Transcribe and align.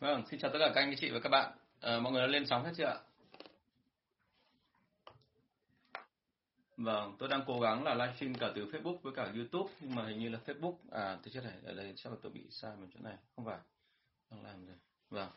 Vâng, 0.00 0.22
xin 0.30 0.40
chào 0.40 0.50
tất 0.52 0.58
cả 0.60 0.72
các 0.74 0.80
anh 0.80 0.94
chị 0.96 1.10
và 1.10 1.20
các 1.20 1.28
bạn. 1.28 1.52
À, 1.80 1.98
mọi 1.98 2.12
người 2.12 2.22
đã 2.22 2.26
lên 2.26 2.46
sóng 2.46 2.64
hết 2.64 2.72
chưa 2.76 2.84
ạ? 2.84 2.98
Vâng, 6.76 7.16
tôi 7.18 7.28
đang 7.28 7.44
cố 7.46 7.60
gắng 7.60 7.84
là 7.84 7.94
livestream 7.94 8.34
cả 8.34 8.52
từ 8.54 8.66
Facebook 8.66 8.98
với 9.02 9.12
cả 9.16 9.32
YouTube 9.36 9.72
nhưng 9.80 9.94
mà 9.94 10.06
hình 10.06 10.18
như 10.18 10.28
là 10.28 10.38
Facebook 10.46 10.74
à 10.90 11.18
tôi 11.22 11.30
chết 11.32 11.44
này 11.44 11.52
ở 11.64 11.74
đây 11.74 11.94
chắc 11.96 12.10
là 12.10 12.16
tôi 12.22 12.32
bị 12.32 12.46
sai 12.50 12.76
một 12.76 12.86
chỗ 12.94 13.00
này, 13.02 13.16
không 13.36 13.44
phải. 13.44 13.58
Đang 14.30 14.44
làm 14.44 14.66
rồi. 14.66 14.76
Vâng. 15.10 15.28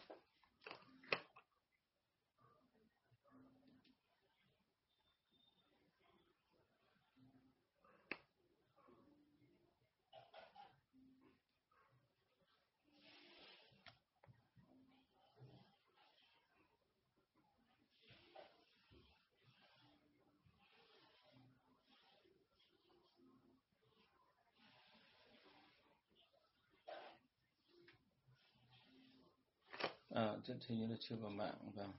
À, 30.41 30.43
chắc 30.47 30.55
hình 30.67 30.79
như 30.79 30.87
là 30.87 30.95
chưa 30.99 31.15
vào 31.15 31.31
mạng, 31.31 31.53
vâng. 31.75 31.91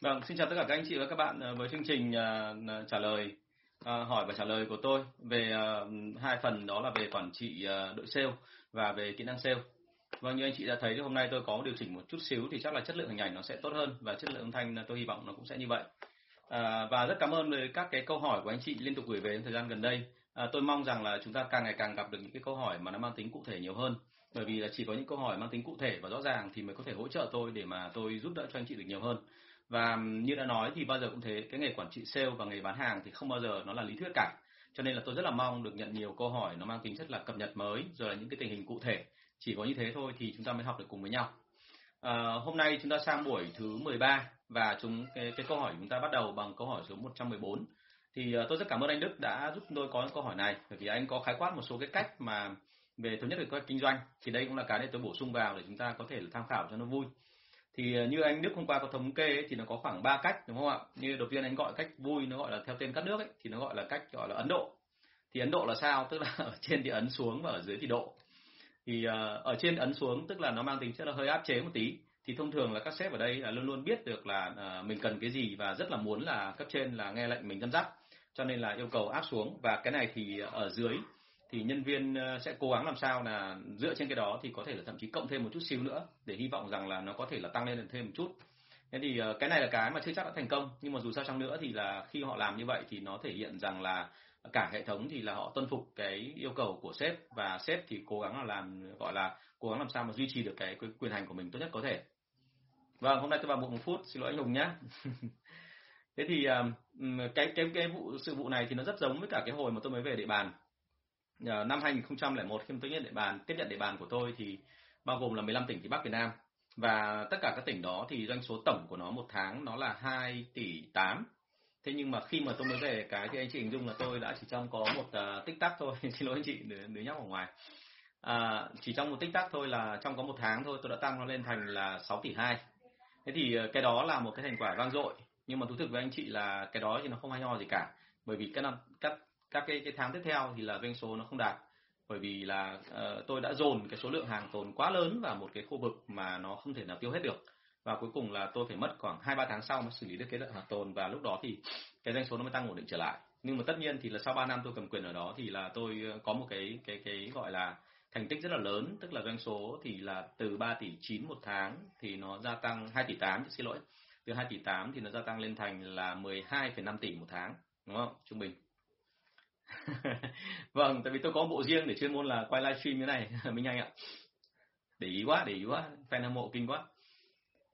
Vâng, 0.00 0.20
xin 0.28 0.36
chào 0.36 0.46
tất 0.46 0.56
cả 0.56 0.64
các 0.68 0.74
anh 0.74 0.84
chị 0.88 0.98
và 0.98 1.06
các 1.06 1.16
bạn 1.16 1.40
ờ, 1.40 1.54
với 1.54 1.68
chương 1.68 1.84
trình 1.84 2.10
uh, 2.10 2.88
trả 2.88 2.98
lời 2.98 3.36
uh, 3.78 3.84
hỏi 3.84 4.26
và 4.28 4.34
trả 4.38 4.44
lời 4.44 4.66
của 4.68 4.76
tôi 4.82 5.04
về 5.18 5.52
uh, 5.56 6.20
hai 6.20 6.38
phần 6.42 6.66
đó 6.66 6.80
là 6.80 6.90
về 6.94 7.08
quản 7.12 7.30
trị 7.32 7.66
uh, 7.66 7.96
đội 7.96 8.06
sale 8.06 8.32
và 8.72 8.92
về 8.92 9.14
kỹ 9.18 9.24
năng 9.24 9.38
sale. 9.38 9.60
Vâng, 10.20 10.36
như 10.36 10.44
anh 10.44 10.52
chị 10.56 10.66
đã 10.66 10.76
thấy 10.80 10.94
thì 10.94 11.00
hôm 11.00 11.14
nay 11.14 11.28
tôi 11.30 11.42
có 11.46 11.62
điều 11.64 11.74
chỉnh 11.78 11.94
một 11.94 12.02
chút 12.08 12.18
xíu 12.20 12.48
thì 12.50 12.60
chắc 12.60 12.74
là 12.74 12.80
chất 12.80 12.96
lượng 12.96 13.08
hình 13.08 13.18
ảnh 13.18 13.34
nó 13.34 13.42
sẽ 13.42 13.56
tốt 13.56 13.72
hơn 13.74 13.96
và 14.00 14.14
chất 14.14 14.30
lượng 14.30 14.42
âm 14.42 14.52
thanh 14.52 14.76
tôi 14.88 14.98
hy 14.98 15.04
vọng 15.04 15.26
nó 15.26 15.32
cũng 15.32 15.46
sẽ 15.46 15.58
như 15.58 15.66
vậy. 15.68 15.82
À, 16.48 16.86
và 16.90 17.06
rất 17.06 17.16
cảm 17.20 17.30
ơn 17.30 17.50
về 17.50 17.70
các 17.74 17.88
cái 17.90 18.02
câu 18.06 18.18
hỏi 18.18 18.40
của 18.44 18.50
anh 18.50 18.60
chị 18.60 18.76
liên 18.80 18.94
tục 18.94 19.04
gửi 19.08 19.20
về 19.20 19.34
trong 19.34 19.42
thời 19.42 19.52
gian 19.52 19.68
gần 19.68 19.82
đây. 19.82 20.02
À, 20.34 20.48
tôi 20.52 20.62
mong 20.62 20.84
rằng 20.84 21.02
là 21.02 21.18
chúng 21.24 21.32
ta 21.32 21.46
càng 21.50 21.64
ngày 21.64 21.74
càng 21.78 21.94
gặp 21.94 22.10
được 22.10 22.18
những 22.22 22.30
cái 22.30 22.42
câu 22.44 22.56
hỏi 22.56 22.78
mà 22.78 22.90
nó 22.90 22.98
mang 22.98 23.12
tính 23.16 23.30
cụ 23.30 23.42
thể 23.46 23.60
nhiều 23.60 23.74
hơn. 23.74 23.94
Bởi 24.34 24.44
vì 24.44 24.58
là 24.58 24.68
chỉ 24.72 24.84
có 24.84 24.92
những 24.92 25.06
câu 25.06 25.18
hỏi 25.18 25.38
mang 25.38 25.48
tính 25.48 25.62
cụ 25.62 25.76
thể 25.80 25.98
và 26.02 26.08
rõ 26.08 26.22
ràng 26.22 26.50
thì 26.54 26.62
mới 26.62 26.76
có 26.76 26.84
thể 26.86 26.92
hỗ 26.92 27.08
trợ 27.08 27.28
tôi 27.32 27.50
để 27.50 27.64
mà 27.64 27.90
tôi 27.94 28.18
giúp 28.18 28.32
đỡ 28.34 28.46
cho 28.52 28.58
anh 28.58 28.64
chị 28.66 28.74
được 28.74 28.84
nhiều 28.86 29.00
hơn. 29.00 29.16
Và 29.68 29.96
như 29.96 30.34
đã 30.34 30.44
nói 30.44 30.70
thì 30.74 30.84
bao 30.84 31.00
giờ 31.00 31.08
cũng 31.10 31.20
thế, 31.20 31.44
cái 31.50 31.60
nghề 31.60 31.72
quản 31.76 31.90
trị 31.90 32.04
sale 32.04 32.30
và 32.30 32.44
nghề 32.44 32.60
bán 32.60 32.76
hàng 32.76 33.00
thì 33.04 33.10
không 33.10 33.28
bao 33.28 33.40
giờ 33.40 33.62
nó 33.66 33.72
là 33.72 33.82
lý 33.82 33.96
thuyết 33.96 34.08
cả. 34.14 34.32
Cho 34.74 34.82
nên 34.82 34.94
là 34.94 35.02
tôi 35.04 35.14
rất 35.14 35.22
là 35.22 35.30
mong 35.30 35.62
được 35.62 35.74
nhận 35.74 35.92
nhiều 35.94 36.14
câu 36.18 36.28
hỏi 36.28 36.56
nó 36.58 36.66
mang 36.66 36.80
tính 36.82 36.96
chất 36.96 37.10
là 37.10 37.18
cập 37.18 37.36
nhật 37.36 37.56
mới 37.56 37.84
rồi 37.94 38.08
là 38.08 38.14
những 38.14 38.28
cái 38.28 38.36
tình 38.40 38.50
hình 38.50 38.66
cụ 38.66 38.80
thể 38.82 39.04
chỉ 39.38 39.54
có 39.56 39.64
như 39.64 39.74
thế 39.74 39.92
thôi 39.94 40.12
thì 40.18 40.32
chúng 40.36 40.44
ta 40.44 40.52
mới 40.52 40.64
học 40.64 40.78
được 40.78 40.86
cùng 40.88 41.02
với 41.02 41.10
nhau. 41.10 41.30
À, 42.00 42.32
hôm 42.44 42.56
nay 42.56 42.78
chúng 42.82 42.90
ta 42.90 42.98
sang 43.06 43.24
buổi 43.24 43.50
thứ 43.54 43.76
13 43.76 44.30
và 44.48 44.78
chúng 44.80 45.06
cái, 45.14 45.32
cái 45.36 45.46
câu 45.48 45.60
hỏi 45.60 45.74
chúng 45.78 45.88
ta 45.88 46.00
bắt 46.00 46.10
đầu 46.12 46.32
bằng 46.32 46.54
câu 46.56 46.66
hỏi 46.66 46.82
số 46.88 46.96
114 46.96 47.64
thì 48.14 48.36
uh, 48.38 48.46
tôi 48.48 48.58
rất 48.58 48.68
cảm 48.68 48.80
ơn 48.80 48.90
anh 48.90 49.00
Đức 49.00 49.20
đã 49.20 49.52
giúp 49.54 49.64
tôi 49.74 49.88
có 49.92 50.08
câu 50.14 50.22
hỏi 50.22 50.34
này 50.34 50.56
bởi 50.70 50.78
vì 50.78 50.86
anh 50.86 51.06
có 51.06 51.20
khái 51.20 51.34
quát 51.38 51.56
một 51.56 51.62
số 51.62 51.78
cái 51.78 51.88
cách 51.92 52.20
mà 52.20 52.50
về 52.96 53.18
thứ 53.20 53.26
nhất 53.26 53.38
là 53.38 53.44
cách 53.50 53.64
kinh 53.66 53.78
doanh 53.78 53.98
thì 54.22 54.32
đây 54.32 54.44
cũng 54.44 54.56
là 54.56 54.64
cái 54.68 54.78
để 54.78 54.88
tôi 54.92 55.02
bổ 55.02 55.14
sung 55.14 55.32
vào 55.32 55.56
để 55.56 55.62
chúng 55.66 55.76
ta 55.76 55.94
có 55.98 56.04
thể 56.08 56.20
tham 56.32 56.42
khảo 56.48 56.66
cho 56.70 56.76
nó 56.76 56.84
vui. 56.84 57.04
Thì 57.76 58.02
uh, 58.04 58.10
như 58.10 58.20
anh 58.20 58.42
Đức 58.42 58.52
hôm 58.56 58.66
qua 58.66 58.78
có 58.78 58.88
thống 58.92 59.12
kê 59.12 59.26
ấy, 59.26 59.46
thì 59.48 59.56
nó 59.56 59.64
có 59.64 59.76
khoảng 59.76 60.02
3 60.02 60.20
cách 60.22 60.48
đúng 60.48 60.56
không 60.56 60.68
ạ? 60.68 60.78
Như 60.96 61.16
đầu 61.16 61.28
tiên 61.30 61.42
anh 61.42 61.54
gọi 61.54 61.72
cách 61.76 61.88
vui 61.98 62.26
nó 62.26 62.38
gọi 62.38 62.50
là 62.50 62.62
theo 62.66 62.76
tên 62.78 62.92
các 62.92 63.04
nước 63.04 63.20
ấy, 63.20 63.28
thì 63.42 63.50
nó 63.50 63.58
gọi 63.58 63.74
là 63.74 63.86
cách 63.88 64.12
gọi 64.12 64.28
là 64.28 64.34
Ấn 64.34 64.48
Độ. 64.48 64.74
Thì 65.34 65.40
Ấn 65.40 65.50
Độ 65.50 65.64
là 65.66 65.74
sao? 65.80 66.06
Tức 66.10 66.20
là 66.20 66.34
ở 66.36 66.52
trên 66.60 66.82
thì 66.82 66.90
ấn 66.90 67.10
xuống 67.10 67.42
và 67.42 67.50
ở 67.50 67.62
dưới 67.62 67.78
thì 67.80 67.86
độ 67.86 68.14
thì 68.88 69.06
uh, 69.06 69.44
ở 69.44 69.56
trên 69.60 69.76
ấn 69.76 69.94
xuống 69.94 70.26
tức 70.26 70.40
là 70.40 70.50
nó 70.50 70.62
mang 70.62 70.78
tính 70.80 70.92
chất 70.92 71.06
là 71.06 71.12
hơi 71.12 71.28
áp 71.28 71.42
chế 71.44 71.60
một 71.60 71.70
tí 71.72 71.96
thì 72.24 72.34
thông 72.34 72.52
thường 72.52 72.72
là 72.72 72.80
các 72.80 72.94
sếp 72.94 73.12
ở 73.12 73.18
đây 73.18 73.34
là 73.34 73.50
luôn 73.50 73.64
luôn 73.64 73.84
biết 73.84 74.04
được 74.04 74.26
là 74.26 74.54
uh, 74.80 74.86
mình 74.86 74.98
cần 74.98 75.18
cái 75.20 75.30
gì 75.30 75.56
và 75.56 75.74
rất 75.74 75.90
là 75.90 75.96
muốn 75.96 76.20
là 76.20 76.54
cấp 76.58 76.66
trên 76.70 76.94
là 76.94 77.10
nghe 77.10 77.28
lệnh 77.28 77.48
mình 77.48 77.60
dẫn 77.60 77.70
dắt 77.72 77.88
cho 78.38 78.44
nên 78.44 78.60
là 78.60 78.74
yêu 78.74 78.86
cầu 78.86 79.08
áp 79.08 79.22
xuống. 79.30 79.58
Và 79.62 79.80
cái 79.84 79.92
này 79.92 80.08
thì 80.14 80.40
ở 80.40 80.68
dưới 80.68 80.96
thì 81.50 81.62
nhân 81.62 81.82
viên 81.82 82.14
ờ, 82.14 82.38
sẽ 82.38 82.54
cố 82.58 82.70
gắng 82.70 82.86
làm 82.86 82.96
sao 82.96 83.22
là 83.22 83.56
dựa 83.76 83.94
trên 83.94 84.08
cái 84.08 84.16
đó 84.16 84.38
thì 84.42 84.50
có 84.52 84.64
thể 84.66 84.74
là 84.74 84.82
thậm 84.86 84.98
chí 84.98 85.06
cộng 85.06 85.28
thêm 85.28 85.44
một 85.44 85.50
chút 85.52 85.60
xíu 85.60 85.82
nữa 85.82 86.06
để 86.26 86.34
hy 86.34 86.48
vọng 86.48 86.70
rằng 86.70 86.88
là 86.88 87.00
nó 87.00 87.12
có 87.12 87.26
thể 87.30 87.38
là 87.40 87.48
tăng 87.48 87.66
lên 87.66 87.88
thêm 87.92 88.04
một 88.04 88.12
chút. 88.14 88.36
Thế 88.92 88.98
thì 89.02 89.20
cái 89.40 89.48
này 89.48 89.60
là 89.60 89.66
cái 89.66 89.90
mà 89.90 90.00
chưa 90.04 90.12
chắc 90.14 90.24
đã 90.26 90.32
thành 90.36 90.48
công 90.48 90.70
nhưng 90.80 90.92
mà 90.92 91.00
dù 91.00 91.12
sao 91.12 91.24
chăng 91.24 91.38
nữa 91.38 91.56
thì 91.60 91.72
là 91.72 92.06
khi 92.10 92.22
họ 92.22 92.36
làm 92.36 92.56
như 92.56 92.64
vậy 92.66 92.82
thì 92.88 93.00
nó 93.00 93.18
thể 93.22 93.30
hiện 93.30 93.58
rằng 93.58 93.82
là 93.82 94.08
cả 94.52 94.70
hệ 94.72 94.82
thống 94.82 95.08
thì 95.10 95.22
là 95.22 95.34
họ 95.34 95.52
tuân 95.54 95.68
phục 95.68 95.92
cái 95.96 96.32
yêu 96.36 96.52
cầu 96.56 96.78
của 96.82 96.92
sếp 96.92 97.14
và 97.36 97.58
sếp 97.58 97.84
thì 97.88 98.02
cố 98.06 98.20
gắng 98.20 98.36
là 98.36 98.44
làm, 98.44 98.96
gọi 98.98 99.12
là 99.12 99.36
cố 99.58 99.70
gắng 99.70 99.78
làm 99.78 99.88
sao 99.88 100.04
mà 100.04 100.12
duy 100.12 100.26
trì 100.28 100.42
được 100.42 100.54
cái 100.56 100.76
quyền 100.98 101.12
hành 101.12 101.26
của 101.26 101.34
mình 101.34 101.50
tốt 101.50 101.58
nhất 101.58 101.68
có 101.72 101.80
thể. 101.80 102.02
Vâng 103.00 103.20
hôm 103.20 103.30
nay 103.30 103.38
tôi 103.42 103.48
vào 103.48 103.56
muộn 103.56 103.70
một 103.70 103.78
phút, 103.84 104.00
xin 104.04 104.22
lỗi 104.22 104.30
anh 104.30 104.38
hùng 104.38 104.52
nhé 104.52 104.68
thế 106.16 106.24
thì 106.28 106.44
à, 106.44 106.64
cái 107.34 107.52
cái 107.56 107.70
cái 107.74 107.88
vụ, 107.88 108.18
sự 108.18 108.34
vụ 108.34 108.48
này 108.48 108.66
thì 108.68 108.74
nó 108.74 108.84
rất 108.84 108.98
giống 108.98 109.20
với 109.20 109.28
cả 109.28 109.42
cái 109.46 109.54
hồi 109.54 109.72
mà 109.72 109.80
tôi 109.82 109.92
mới 109.92 110.02
về 110.02 110.16
địa 110.16 110.26
bàn. 110.26 110.52
Ờ, 111.46 111.64
năm 111.64 111.80
2001 111.82 112.62
khi 112.68 112.74
tôi 112.82 112.90
nhận 112.90 113.04
địa 113.04 113.12
bàn, 113.12 113.40
tiếp 113.46 113.54
nhận 113.58 113.68
địa 113.68 113.76
bàn 113.76 113.96
của 113.98 114.06
tôi 114.10 114.34
thì 114.36 114.58
bao 115.04 115.18
gồm 115.18 115.34
là 115.34 115.42
15 115.42 115.64
tỉnh 115.68 115.80
phía 115.82 115.88
Bắc 115.88 116.04
Việt 116.04 116.10
Nam. 116.10 116.30
Và 116.76 117.26
tất 117.30 117.36
cả 117.42 117.52
các 117.56 117.64
tỉnh 117.66 117.82
đó 117.82 118.06
thì 118.08 118.26
doanh 118.26 118.42
số 118.42 118.62
tổng 118.64 118.86
của 118.88 118.96
nó 118.96 119.10
một 119.10 119.26
tháng 119.28 119.64
nó 119.64 119.76
là 119.76 119.96
2 120.00 120.46
tỷ 120.54 120.82
8 120.92 121.24
thế 121.88 121.94
nhưng 121.96 122.10
mà 122.10 122.20
khi 122.20 122.40
mà 122.40 122.52
tôi 122.58 122.68
mới 122.68 122.78
về 122.78 123.06
cái 123.10 123.28
thì 123.32 123.38
anh 123.38 123.48
chị 123.50 123.58
hình 123.58 123.72
dung 123.72 123.86
là 123.88 123.94
tôi 123.98 124.20
đã 124.20 124.34
chỉ 124.40 124.46
trong 124.50 124.68
có 124.70 124.86
một 124.96 125.04
uh, 125.08 125.46
tích 125.46 125.60
tắc 125.60 125.72
thôi. 125.78 125.94
Xin 126.02 126.28
lỗi 126.28 126.34
anh 126.34 126.42
chị 126.44 126.58
đứa, 126.64 126.86
đứa 126.86 127.00
nhóc 127.00 127.16
ở 127.18 127.24
ngoài. 127.24 127.46
À, 128.20 128.68
chỉ 128.80 128.92
trong 128.92 129.10
một 129.10 129.16
tích 129.20 129.30
tắc 129.32 129.48
thôi 129.52 129.68
là 129.68 129.98
trong 130.02 130.16
có 130.16 130.22
một 130.22 130.36
tháng 130.38 130.64
thôi 130.64 130.78
tôi 130.82 130.90
đã 130.90 130.96
tăng 130.96 131.18
nó 131.18 131.24
lên 131.24 131.42
thành 131.42 131.66
là 131.66 131.98
6 131.98 132.20
tỷ 132.22 132.34
hai. 132.34 132.58
Thế 133.26 133.32
thì 133.34 133.54
ờ, 133.54 133.68
cái 133.72 133.82
đó 133.82 134.02
là 134.02 134.20
một 134.20 134.32
cái 134.36 134.42
thành 134.42 134.56
quả 134.58 134.74
vang 134.78 134.90
dội. 134.90 135.14
Nhưng 135.46 135.58
mà 135.58 135.66
thú 135.68 135.74
thực 135.78 135.90
với 135.90 136.02
anh 136.02 136.10
chị 136.10 136.26
là 136.26 136.68
cái 136.72 136.80
đó 136.80 137.00
thì 137.02 137.08
nó 137.08 137.16
không 137.16 137.30
hay 137.30 137.40
ho 137.40 137.58
gì 137.58 137.66
cả. 137.68 137.90
Bởi 138.26 138.36
vì 138.36 138.52
các 138.54 138.60
năm 138.60 138.74
các 139.00 139.18
các 139.50 139.64
cái 139.66 139.80
cái 139.84 139.92
tháng 139.96 140.12
tiếp 140.12 140.20
theo 140.24 140.54
thì 140.56 140.62
là 140.62 140.78
doanh 140.82 140.94
số 140.94 141.16
nó 141.16 141.24
không 141.24 141.38
đạt. 141.38 141.56
Bởi 142.08 142.18
vì 142.18 142.44
là 142.44 142.78
uh, 142.88 143.26
tôi 143.26 143.40
đã 143.40 143.54
dồn 143.54 143.88
cái 143.88 143.98
số 143.98 144.10
lượng 144.10 144.26
hàng 144.26 144.48
tồn 144.52 144.72
quá 144.72 144.90
lớn 144.90 145.20
vào 145.22 145.34
một 145.34 145.50
cái 145.54 145.64
khu 145.70 145.78
vực 145.78 146.04
mà 146.08 146.38
nó 146.38 146.54
không 146.54 146.74
thể 146.74 146.84
nào 146.84 146.96
tiêu 147.00 147.10
hết 147.10 147.22
được 147.22 147.44
và 147.88 147.96
cuối 148.00 148.10
cùng 148.14 148.32
là 148.32 148.50
tôi 148.54 148.64
phải 148.68 148.76
mất 148.76 148.96
khoảng 148.98 149.18
hai 149.20 149.36
ba 149.36 149.46
tháng 149.48 149.62
sau 149.62 149.82
mới 149.82 149.90
xử 149.90 150.06
lý 150.06 150.16
được 150.16 150.26
cái 150.30 150.40
lượng 150.40 150.52
hạt 150.54 150.64
tồn 150.68 150.92
và 150.92 151.08
lúc 151.08 151.22
đó 151.22 151.38
thì 151.42 151.58
cái 152.04 152.14
doanh 152.14 152.24
số 152.26 152.36
nó 152.36 152.42
mới 152.42 152.52
tăng 152.52 152.68
ổn 152.68 152.76
định 152.76 152.86
trở 152.88 152.96
lại. 152.96 153.18
Nhưng 153.42 153.56
mà 153.56 153.64
tất 153.66 153.78
nhiên 153.78 153.98
thì 154.02 154.10
là 154.10 154.18
sau 154.24 154.34
3 154.34 154.46
năm 154.46 154.60
tôi 154.64 154.72
cầm 154.76 154.88
quyền 154.88 155.02
ở 155.02 155.12
đó 155.12 155.34
thì 155.36 155.50
là 155.50 155.70
tôi 155.74 156.02
ờ, 156.12 156.18
có 156.22 156.32
một 156.32 156.46
cái 156.50 156.78
cái 156.86 157.00
cái 157.04 157.30
gọi 157.34 157.52
là 157.52 157.76
thành 158.12 158.28
tích 158.28 158.42
rất 158.42 158.52
là 158.52 158.58
lớn 158.58 158.96
tức 159.00 159.12
là 159.12 159.22
doanh 159.24 159.38
số 159.38 159.78
thì 159.82 159.96
là 159.96 160.28
từ 160.38 160.56
3 160.56 160.74
tỷ 160.74 160.92
9 161.00 161.28
một 161.28 161.38
tháng 161.42 161.76
thì 161.98 162.16
nó 162.16 162.38
gia 162.38 162.54
tăng 162.54 162.88
2 162.88 163.04
tỷ 163.08 163.14
8 163.14 163.44
xin 163.50 163.66
lỗi. 163.66 163.78
Từ 164.24 164.32
2 164.32 164.46
tỷ 164.50 164.58
8 164.58 164.92
thì 164.92 165.00
nó 165.00 165.10
gia 165.10 165.22
tăng 165.22 165.40
lên 165.40 165.56
thành 165.56 165.82
là 165.82 166.14
12,5 166.14 166.98
tỷ 166.98 167.12
một 167.12 167.26
tháng 167.28 167.54
đúng 167.86 167.96
không? 167.96 168.14
Trung 168.24 168.38
bình. 168.38 168.54
Vâng 170.72 171.00
tại 171.04 171.12
vì 171.12 171.18
tôi 171.22 171.32
có 171.32 171.44
bộ 171.44 171.62
riêng 171.62 171.86
để 171.86 171.94
chuyên 172.00 172.12
môn 172.12 172.26
là 172.26 172.46
quay 172.48 172.62
livestream 172.62 172.98
như 172.98 173.06
này. 173.06 173.30
Minh 173.52 173.64
anh 173.64 173.78
ạ. 173.78 173.88
Để 174.98 175.08
ý 175.08 175.24
quá 175.24 175.44
để 175.46 175.52
ý 175.52 175.64
quá. 175.64 175.88
Fan 176.10 176.22
hâm 176.22 176.34
mộ 176.34 176.50
kinh 176.52 176.66
quá. 176.66 176.84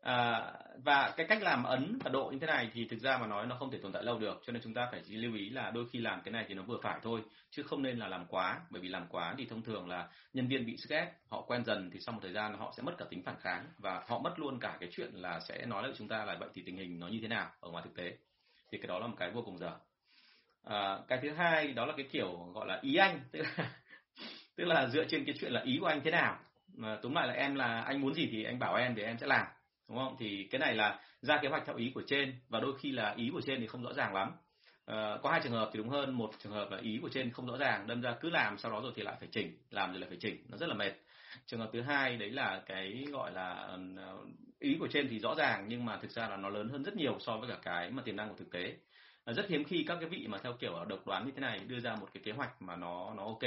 À, 0.05 0.53
và 0.85 1.15
cái 1.17 1.27
cách 1.27 1.43
làm 1.43 1.65
ấn 1.65 1.99
và 2.05 2.11
độ 2.11 2.31
như 2.33 2.39
thế 2.39 2.47
này 2.47 2.71
thì 2.73 2.85
thực 2.85 3.01
ra 3.01 3.19
mà 3.19 3.27
nói 3.27 3.47
nó 3.47 3.57
không 3.57 3.71
thể 3.71 3.79
tồn 3.83 3.93
tại 3.93 4.03
lâu 4.03 4.19
được 4.19 4.43
cho 4.47 4.53
nên 4.53 4.63
chúng 4.63 4.75
ta 4.75 4.89
phải 4.91 5.03
lưu 5.09 5.35
ý 5.35 5.51
là 5.51 5.71
đôi 5.71 5.87
khi 5.93 5.99
làm 5.99 6.21
cái 6.25 6.33
này 6.33 6.45
thì 6.49 6.55
nó 6.55 6.63
vừa 6.63 6.79
phải 6.83 7.01
thôi 7.03 7.21
chứ 7.51 7.63
không 7.63 7.83
nên 7.83 7.99
là 7.99 8.09
làm 8.09 8.27
quá 8.27 8.61
bởi 8.71 8.83
vì 8.83 8.89
làm 8.89 9.07
quá 9.09 9.35
thì 9.39 9.47
thông 9.47 9.63
thường 9.63 9.89
là 9.89 10.09
nhân 10.33 10.49
viên 10.49 10.67
bị 10.67 10.77
sức 10.77 10.91
ép 10.91 11.09
họ 11.31 11.43
quen 11.43 11.65
dần 11.65 11.91
thì 11.93 12.01
sau 12.01 12.13
một 12.13 12.19
thời 12.23 12.33
gian 12.33 12.59
họ 12.59 12.73
sẽ 12.77 12.83
mất 12.83 12.95
cả 12.99 13.05
tính 13.11 13.23
phản 13.23 13.37
kháng 13.41 13.67
và 13.79 14.03
họ 14.07 14.19
mất 14.19 14.39
luôn 14.39 14.59
cả 14.59 14.77
cái 14.81 14.89
chuyện 14.93 15.11
là 15.15 15.41
sẽ 15.41 15.67
nói 15.67 15.83
lại 15.83 15.93
chúng 15.99 16.09
ta 16.09 16.25
là 16.25 16.37
vậy 16.41 16.49
thì 16.55 16.63
tình 16.67 16.77
hình 16.77 17.01
nó 17.01 17.09
như 17.09 17.19
thế 17.23 17.29
nào 17.29 17.51
ở 17.61 17.71
ngoài 17.71 17.85
thực 17.85 17.97
tế. 17.97 18.17
Thì 18.73 18.79
cái 18.79 18.89
đó 18.89 18.99
là 18.99 19.07
một 19.07 19.17
cái 19.19 19.31
vô 19.31 19.43
cùng 19.43 19.59
dở. 19.59 19.73
À, 20.65 20.99
cái 21.09 21.19
thứ 21.23 21.31
hai 21.31 21.73
đó 21.73 21.87
là 21.87 21.95
cái 21.97 22.07
kiểu 22.13 22.53
gọi 22.55 22.67
là 22.67 22.79
ý 22.83 22.97
anh 22.97 23.21
tức 23.33 23.39
là 23.39 23.71
tức 24.57 24.65
là 24.65 24.87
dựa 24.87 25.05
trên 25.09 25.25
cái 25.25 25.35
chuyện 25.41 25.53
là 25.53 25.63
ý 25.65 25.79
của 25.81 25.87
anh 25.87 26.01
thế 26.05 26.11
nào. 26.11 26.39
Mà 26.75 26.99
tóm 27.03 27.15
lại 27.15 27.27
là 27.27 27.35
em 27.35 27.55
là 27.55 27.81
anh 27.81 28.01
muốn 28.01 28.15
gì 28.15 28.29
thì 28.33 28.45
anh 28.45 28.59
bảo 28.59 28.75
em 28.75 28.95
để 28.95 29.05
em 29.05 29.19
sẽ 29.19 29.27
làm 29.27 29.47
đúng 29.89 29.99
không? 29.99 30.17
Thì 30.19 30.49
cái 30.51 30.59
này 30.59 30.75
là 30.75 31.01
ra 31.23 31.39
kế 31.43 31.49
hoạch 31.49 31.63
theo 31.67 31.77
ý 31.77 31.93
của 31.95 32.03
trên 32.07 32.35
và 32.49 32.61
đôi 32.61 32.79
khi 32.79 32.93
là 32.93 33.15
ý 33.17 33.31
của 33.33 33.41
trên 33.41 33.61
thì 33.61 33.67
không 33.67 33.83
rõ 33.83 33.93
ràng 33.93 34.15
lắm. 34.15 34.33
À, 34.87 35.17
có 35.23 35.31
hai 35.31 35.41
trường 35.45 35.53
hợp 35.53 35.71
thì 35.73 35.79
đúng 35.79 35.89
hơn 35.89 36.15
một 36.15 36.31
trường 36.43 36.53
hợp 36.53 36.71
là 36.71 36.79
ý 36.79 36.99
của 37.03 37.09
trên 37.09 37.31
không 37.31 37.47
rõ 37.47 37.57
ràng 37.57 37.87
đâm 37.87 38.01
ra 38.01 38.15
cứ 38.21 38.31
làm 38.31 38.59
sau 38.59 38.73
đó 38.73 38.81
rồi 38.83 38.93
thì 38.97 39.03
lại 39.03 39.17
phải 39.19 39.29
chỉnh 39.33 39.59
làm 39.71 39.91
rồi 39.91 40.01
lại 40.01 40.09
phải 40.09 40.19
chỉnh 40.21 40.47
nó 40.49 40.57
rất 40.57 40.69
là 40.69 40.75
mệt. 40.75 40.93
Trường 41.47 41.61
hợp 41.61 41.71
thứ 41.73 41.81
hai 41.81 42.17
đấy 42.17 42.31
là 42.31 42.63
cái 42.67 43.05
gọi 43.13 43.33
là 43.33 43.51
ờ, 43.97 44.17
ý 44.59 44.77
của 44.81 44.89
trên 44.89 45.09
thì 45.09 45.19
rõ 45.19 45.35
ràng 45.35 45.65
nhưng 45.69 45.85
mà 45.85 45.97
thực 45.97 46.11
ra 46.11 46.29
là 46.29 46.37
nó 46.37 46.49
lớn 46.49 46.69
hơn 46.69 46.85
rất 46.85 46.97
nhiều 46.97 47.17
so 47.21 47.37
với 47.37 47.49
cả 47.49 47.59
cái 47.63 47.91
mà 47.91 48.03
tiềm 48.03 48.17
năng 48.17 48.29
của 48.29 48.37
thực 48.39 48.51
tế. 48.51 48.77
Ờ, 49.25 49.33
rất 49.33 49.49
hiếm 49.49 49.65
khi 49.65 49.85
các 49.89 49.97
cái 50.01 50.09
vị 50.09 50.27
mà 50.29 50.39
theo 50.39 50.53
kiểu 50.53 50.85
độc 50.89 51.07
đoán 51.07 51.25
như 51.27 51.33
thế 51.35 51.41
này 51.41 51.59
đưa 51.59 51.81
ra 51.81 51.95
một 51.97 52.09
cái 52.15 52.23
kế 52.25 52.33
hoạch 52.33 52.63
mà 52.63 52.77
nó 52.77 53.15
nó 53.17 53.25
ok. 53.25 53.43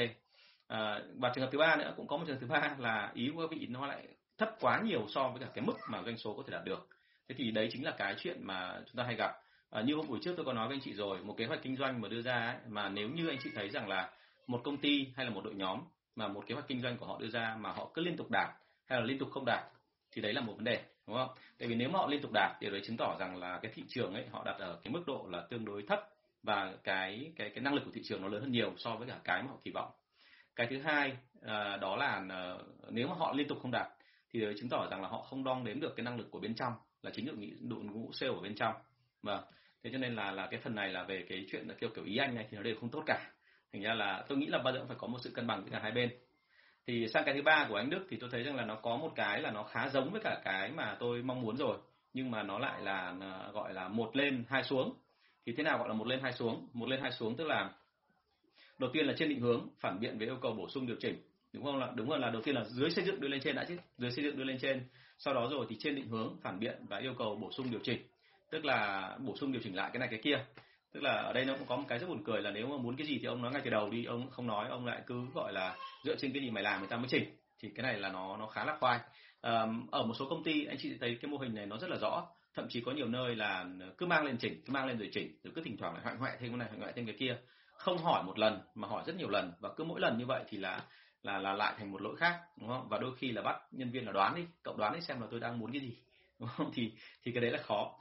À, 0.67 1.01
và 1.15 1.31
trường 1.35 1.43
hợp 1.43 1.49
thứ 1.51 1.57
ba 1.57 1.75
nữa 1.75 1.93
cũng 1.97 2.07
có 2.07 2.17
một 2.17 2.23
trường 2.27 2.35
hợp 2.35 2.41
thứ 2.41 2.47
ba 2.47 2.75
là 2.79 3.11
ý 3.13 3.31
của 3.35 3.47
các 3.47 3.59
vị 3.59 3.67
nó 3.69 3.87
lại 3.87 4.07
thấp 4.37 4.49
quá 4.59 4.81
nhiều 4.81 5.05
so 5.09 5.29
với 5.29 5.39
cả 5.39 5.47
cái 5.53 5.65
mức 5.65 5.73
mà 5.89 6.01
doanh 6.05 6.17
số 6.17 6.33
có 6.33 6.43
thể 6.47 6.51
đạt 6.51 6.65
được 6.65 6.87
thế 7.29 7.35
thì 7.37 7.51
đấy 7.51 7.69
chính 7.71 7.85
là 7.85 7.91
cái 7.97 8.15
chuyện 8.19 8.37
mà 8.43 8.81
chúng 8.85 8.95
ta 8.95 9.03
hay 9.03 9.15
gặp 9.15 9.31
à, 9.69 9.81
như 9.81 9.95
hôm 9.95 10.07
buổi 10.07 10.19
trước 10.21 10.33
tôi 10.37 10.45
có 10.45 10.53
nói 10.53 10.67
với 10.67 10.75
anh 10.75 10.81
chị 10.81 10.93
rồi 10.93 11.23
một 11.23 11.35
kế 11.37 11.45
hoạch 11.45 11.59
kinh 11.63 11.75
doanh 11.75 12.01
mà 12.01 12.09
đưa 12.09 12.21
ra 12.21 12.45
ấy, 12.45 12.55
mà 12.67 12.89
nếu 12.89 13.09
như 13.09 13.27
anh 13.27 13.37
chị 13.43 13.49
thấy 13.55 13.69
rằng 13.69 13.87
là 13.87 14.11
một 14.47 14.61
công 14.63 14.77
ty 14.77 15.07
hay 15.15 15.25
là 15.25 15.31
một 15.31 15.41
đội 15.43 15.55
nhóm 15.55 15.79
mà 16.15 16.27
một 16.27 16.43
kế 16.47 16.53
hoạch 16.53 16.67
kinh 16.67 16.81
doanh 16.81 16.97
của 16.97 17.05
họ 17.05 17.17
đưa 17.19 17.29
ra 17.29 17.55
mà 17.59 17.71
họ 17.71 17.91
cứ 17.93 18.01
liên 18.01 18.17
tục 18.17 18.31
đạt 18.31 18.49
hay 18.85 18.99
là 18.99 19.05
liên 19.05 19.19
tục 19.19 19.29
không 19.31 19.45
đạt 19.45 19.63
thì 20.11 20.21
đấy 20.21 20.33
là 20.33 20.41
một 20.41 20.53
vấn 20.55 20.63
đề 20.63 20.83
đúng 21.07 21.15
không? 21.15 21.29
Tại 21.59 21.67
vì 21.67 21.75
nếu 21.75 21.89
mà 21.89 21.99
họ 21.99 22.07
liên 22.07 22.21
tục 22.21 22.31
đạt 22.33 22.51
thì 22.61 22.69
đấy 22.69 22.81
chứng 22.85 22.97
tỏ 22.97 23.15
rằng 23.19 23.37
là 23.37 23.59
cái 23.61 23.71
thị 23.75 23.83
trường 23.87 24.13
ấy 24.13 24.25
họ 24.31 24.43
đặt 24.45 24.55
ở 24.59 24.79
cái 24.83 24.93
mức 24.93 25.03
độ 25.07 25.27
là 25.31 25.45
tương 25.49 25.65
đối 25.65 25.83
thấp 25.87 25.99
và 26.43 26.73
cái 26.83 27.31
cái 27.35 27.49
cái 27.49 27.63
năng 27.63 27.73
lực 27.73 27.81
của 27.85 27.91
thị 27.93 28.01
trường 28.03 28.21
nó 28.21 28.27
lớn 28.27 28.41
hơn 28.41 28.51
nhiều 28.51 28.73
so 28.77 28.95
với 28.95 29.07
cả 29.07 29.19
cái 29.23 29.43
mà 29.43 29.49
họ 29.49 29.57
kỳ 29.63 29.71
vọng. 29.71 29.91
Cái 30.55 30.67
thứ 30.69 30.81
hai 30.81 31.17
à, 31.41 31.77
đó 31.77 31.95
là 31.95 32.21
à, 32.29 32.55
nếu 32.89 33.07
mà 33.07 33.15
họ 33.15 33.33
liên 33.33 33.47
tục 33.47 33.57
không 33.61 33.71
đạt 33.71 33.87
thì 34.33 34.41
đấy 34.41 34.53
chứng 34.57 34.69
tỏ 34.69 34.87
rằng 34.91 35.01
là 35.01 35.07
họ 35.07 35.21
không 35.21 35.43
đong 35.43 35.65
đếm 35.65 35.79
được 35.79 35.93
cái 35.95 36.03
năng 36.03 36.17
lực 36.17 36.31
của 36.31 36.39
bên 36.39 36.55
trong, 36.55 36.73
là 37.01 37.11
chính 37.13 37.25
đội 37.25 37.35
đội 37.61 37.83
ngũ 37.83 38.11
sale 38.13 38.33
ở 38.33 38.41
bên 38.41 38.55
trong. 38.55 38.73
và 39.23 39.43
Thế 39.83 39.89
cho 39.93 39.97
nên 39.97 40.15
là 40.15 40.31
là 40.31 40.47
cái 40.51 40.59
phần 40.59 40.75
này 40.75 40.89
là 40.89 41.03
về 41.03 41.25
cái 41.29 41.45
chuyện 41.51 41.67
là 41.67 41.73
kiểu 41.79 41.89
kiểu 41.95 42.03
ý 42.03 42.17
anh 42.17 42.35
này 42.35 42.47
thì 42.49 42.57
nó 42.57 42.63
đều 42.63 42.75
không 42.79 42.89
tốt 42.89 43.03
cả. 43.05 43.31
Thành 43.73 43.81
ra 43.81 43.93
là 43.93 44.25
tôi 44.27 44.37
nghĩ 44.37 44.45
là 44.45 44.57
bao 44.57 44.73
giờ 44.73 44.79
cũng 44.79 44.87
phải 44.87 44.97
có 44.99 45.07
một 45.07 45.17
sự 45.21 45.31
cân 45.33 45.47
bằng 45.47 45.63
giữa 45.63 45.71
cả 45.71 45.79
hai 45.83 45.91
bên 45.91 46.09
thì 46.87 47.07
sang 47.07 47.23
cái 47.25 47.33
thứ 47.35 47.41
ba 47.41 47.65
của 47.69 47.75
anh 47.75 47.89
Đức 47.89 48.05
thì 48.09 48.17
tôi 48.19 48.29
thấy 48.31 48.43
rằng 48.43 48.55
là 48.55 48.65
nó 48.65 48.75
có 48.75 48.97
một 48.97 49.11
cái 49.15 49.41
là 49.41 49.51
nó 49.51 49.63
khá 49.63 49.89
giống 49.89 50.11
với 50.11 50.21
cả 50.23 50.41
cái 50.43 50.71
mà 50.71 50.97
tôi 50.99 51.23
mong 51.23 51.41
muốn 51.41 51.57
rồi, 51.57 51.77
nhưng 52.13 52.31
mà 52.31 52.43
nó 52.43 52.59
lại 52.59 52.81
là 52.81 53.15
à, 53.21 53.49
gọi 53.53 53.73
là 53.73 53.87
một 53.87 54.15
lên 54.15 54.43
hai 54.49 54.63
xuống 54.63 54.93
thì 55.45 55.53
thế 55.57 55.63
nào 55.63 55.77
gọi 55.77 55.87
là 55.87 55.93
một 55.93 56.07
lên 56.07 56.19
hai 56.21 56.33
xuống 56.33 56.67
một 56.73 56.89
lên 56.89 57.01
hai 57.01 57.11
xuống 57.11 57.35
tức 57.35 57.47
là, 57.47 57.73
đầu 58.77 58.89
tiên 58.93 59.05
là 59.05 59.13
trên 59.17 59.29
định 59.29 59.39
hướng 59.39 59.69
phản 59.79 59.99
biện 59.99 60.17
với 60.17 60.27
yêu 60.27 60.37
cầu 60.41 60.51
bổ 60.51 60.69
sung 60.69 60.87
điều 60.87 60.95
chỉnh 60.99 61.21
đúng 61.57 61.65
không 61.65 61.79
là 61.79 61.91
đúng 61.95 62.09
rồi, 62.09 62.19
là 62.19 62.29
đầu 62.29 62.41
tiên 62.41 62.55
là 62.55 62.63
dưới 62.63 62.91
xây 62.91 63.05
dựng 63.05 63.21
đưa 63.21 63.27
lên 63.27 63.41
trên 63.41 63.55
đã 63.55 63.65
chứ. 63.67 63.77
Dưới 63.97 64.11
xây 64.11 64.23
dựng 64.23 64.37
đưa 64.37 64.43
lên 64.43 64.57
trên. 64.61 64.87
Sau 65.17 65.33
đó 65.33 65.47
rồi 65.51 65.65
thì 65.69 65.75
trên 65.79 65.95
định 65.95 66.07
hướng, 66.07 66.37
phản 66.43 66.59
biện 66.59 66.85
và 66.89 66.97
yêu 66.97 67.13
cầu 67.17 67.35
bổ 67.35 67.51
sung 67.51 67.71
điều 67.71 67.79
chỉnh. 67.83 68.07
Tức 68.51 68.65
là 68.65 69.11
bổ 69.19 69.35
sung 69.37 69.51
điều 69.51 69.61
chỉnh 69.61 69.75
lại 69.75 69.89
cái 69.93 69.99
này 69.99 70.07
cái 70.11 70.19
kia. 70.23 70.45
Tức 70.93 71.03
là 71.03 71.11
ở 71.11 71.33
đây 71.33 71.45
nó 71.45 71.55
cũng 71.57 71.67
có 71.67 71.75
một 71.75 71.85
cái 71.87 71.99
rất 71.99 72.09
buồn 72.09 72.23
cười 72.23 72.41
là 72.41 72.51
nếu 72.51 72.67
mà 72.67 72.77
muốn 72.77 72.95
cái 72.95 73.07
gì 73.07 73.17
thì 73.21 73.25
ông 73.25 73.41
nói 73.41 73.51
ngay 73.51 73.61
từ 73.65 73.69
đầu 73.69 73.89
đi, 73.89 74.05
ông 74.05 74.29
không 74.29 74.47
nói, 74.47 74.67
ông 74.69 74.85
lại 74.85 75.01
cứ 75.05 75.25
gọi 75.33 75.53
là 75.53 75.75
dựa 76.03 76.15
trên 76.15 76.33
cái 76.33 76.41
gì 76.41 76.49
mày 76.49 76.63
làm 76.63 76.79
người 76.79 76.89
ta 76.89 76.97
mới 76.97 77.07
chỉnh. 77.07 77.23
Thì 77.59 77.69
cái 77.75 77.83
này 77.83 77.99
là 77.99 78.09
nó 78.09 78.37
nó 78.37 78.47
khá 78.47 78.65
là 78.65 78.77
khoai. 78.79 78.99
Ở 79.91 80.03
một 80.05 80.13
số 80.19 80.29
công 80.29 80.43
ty, 80.43 80.65
anh 80.65 80.77
chị 80.79 80.97
thấy 80.99 81.17
cái 81.21 81.31
mô 81.31 81.37
hình 81.37 81.55
này 81.55 81.65
nó 81.65 81.77
rất 81.77 81.89
là 81.89 81.97
rõ. 81.97 82.27
Thậm 82.55 82.65
chí 82.69 82.81
có 82.81 82.91
nhiều 82.91 83.07
nơi 83.07 83.35
là 83.35 83.65
cứ 83.97 84.05
mang 84.05 84.25
lên 84.25 84.37
chỉnh, 84.37 84.61
cứ 84.65 84.73
mang 84.73 84.87
lên 84.87 84.97
rồi 84.97 85.09
chỉnh, 85.13 85.39
rồi 85.43 85.51
cứ 85.55 85.61
thỉnh 85.61 85.77
thoảng 85.77 85.93
lại 85.93 86.03
hoại 86.03 86.15
hoại 86.15 86.37
thêm 86.39 86.49
cái 86.49 86.57
này, 86.57 86.67
hoại 86.67 86.79
hoại 86.79 86.93
thêm 86.95 87.05
cái 87.05 87.15
kia. 87.19 87.37
Không 87.77 87.97
hỏi 87.97 88.23
một 88.23 88.39
lần 88.39 88.59
mà 88.75 88.87
hỏi 88.87 89.03
rất 89.07 89.15
nhiều 89.15 89.29
lần 89.29 89.51
và 89.59 89.69
cứ 89.75 89.83
mỗi 89.83 90.01
lần 90.01 90.17
như 90.17 90.25
vậy 90.25 90.43
thì 90.49 90.57
là 90.57 90.83
là 91.27 91.39
là 91.39 91.53
lại 91.53 91.73
thành 91.77 91.91
một 91.91 92.01
lỗi 92.01 92.15
khác 92.17 92.39
đúng 92.59 92.69
không? 92.69 92.87
Và 92.89 92.97
đôi 92.97 93.15
khi 93.17 93.31
là 93.31 93.41
bắt 93.41 93.61
nhân 93.71 93.91
viên 93.91 94.05
là 94.05 94.11
đoán 94.11 94.35
đi 94.35 94.41
cậu 94.63 94.77
đoán 94.77 94.93
đi 94.93 95.01
xem 95.01 95.21
là 95.21 95.27
tôi 95.31 95.39
đang 95.39 95.59
muốn 95.59 95.71
cái 95.71 95.81
gì 95.81 95.97
đúng 96.39 96.49
không? 96.49 96.71
Thì 96.73 96.91
thì 97.23 97.31
cái 97.31 97.41
đấy 97.41 97.51
là 97.51 97.59
khó. 97.63 97.93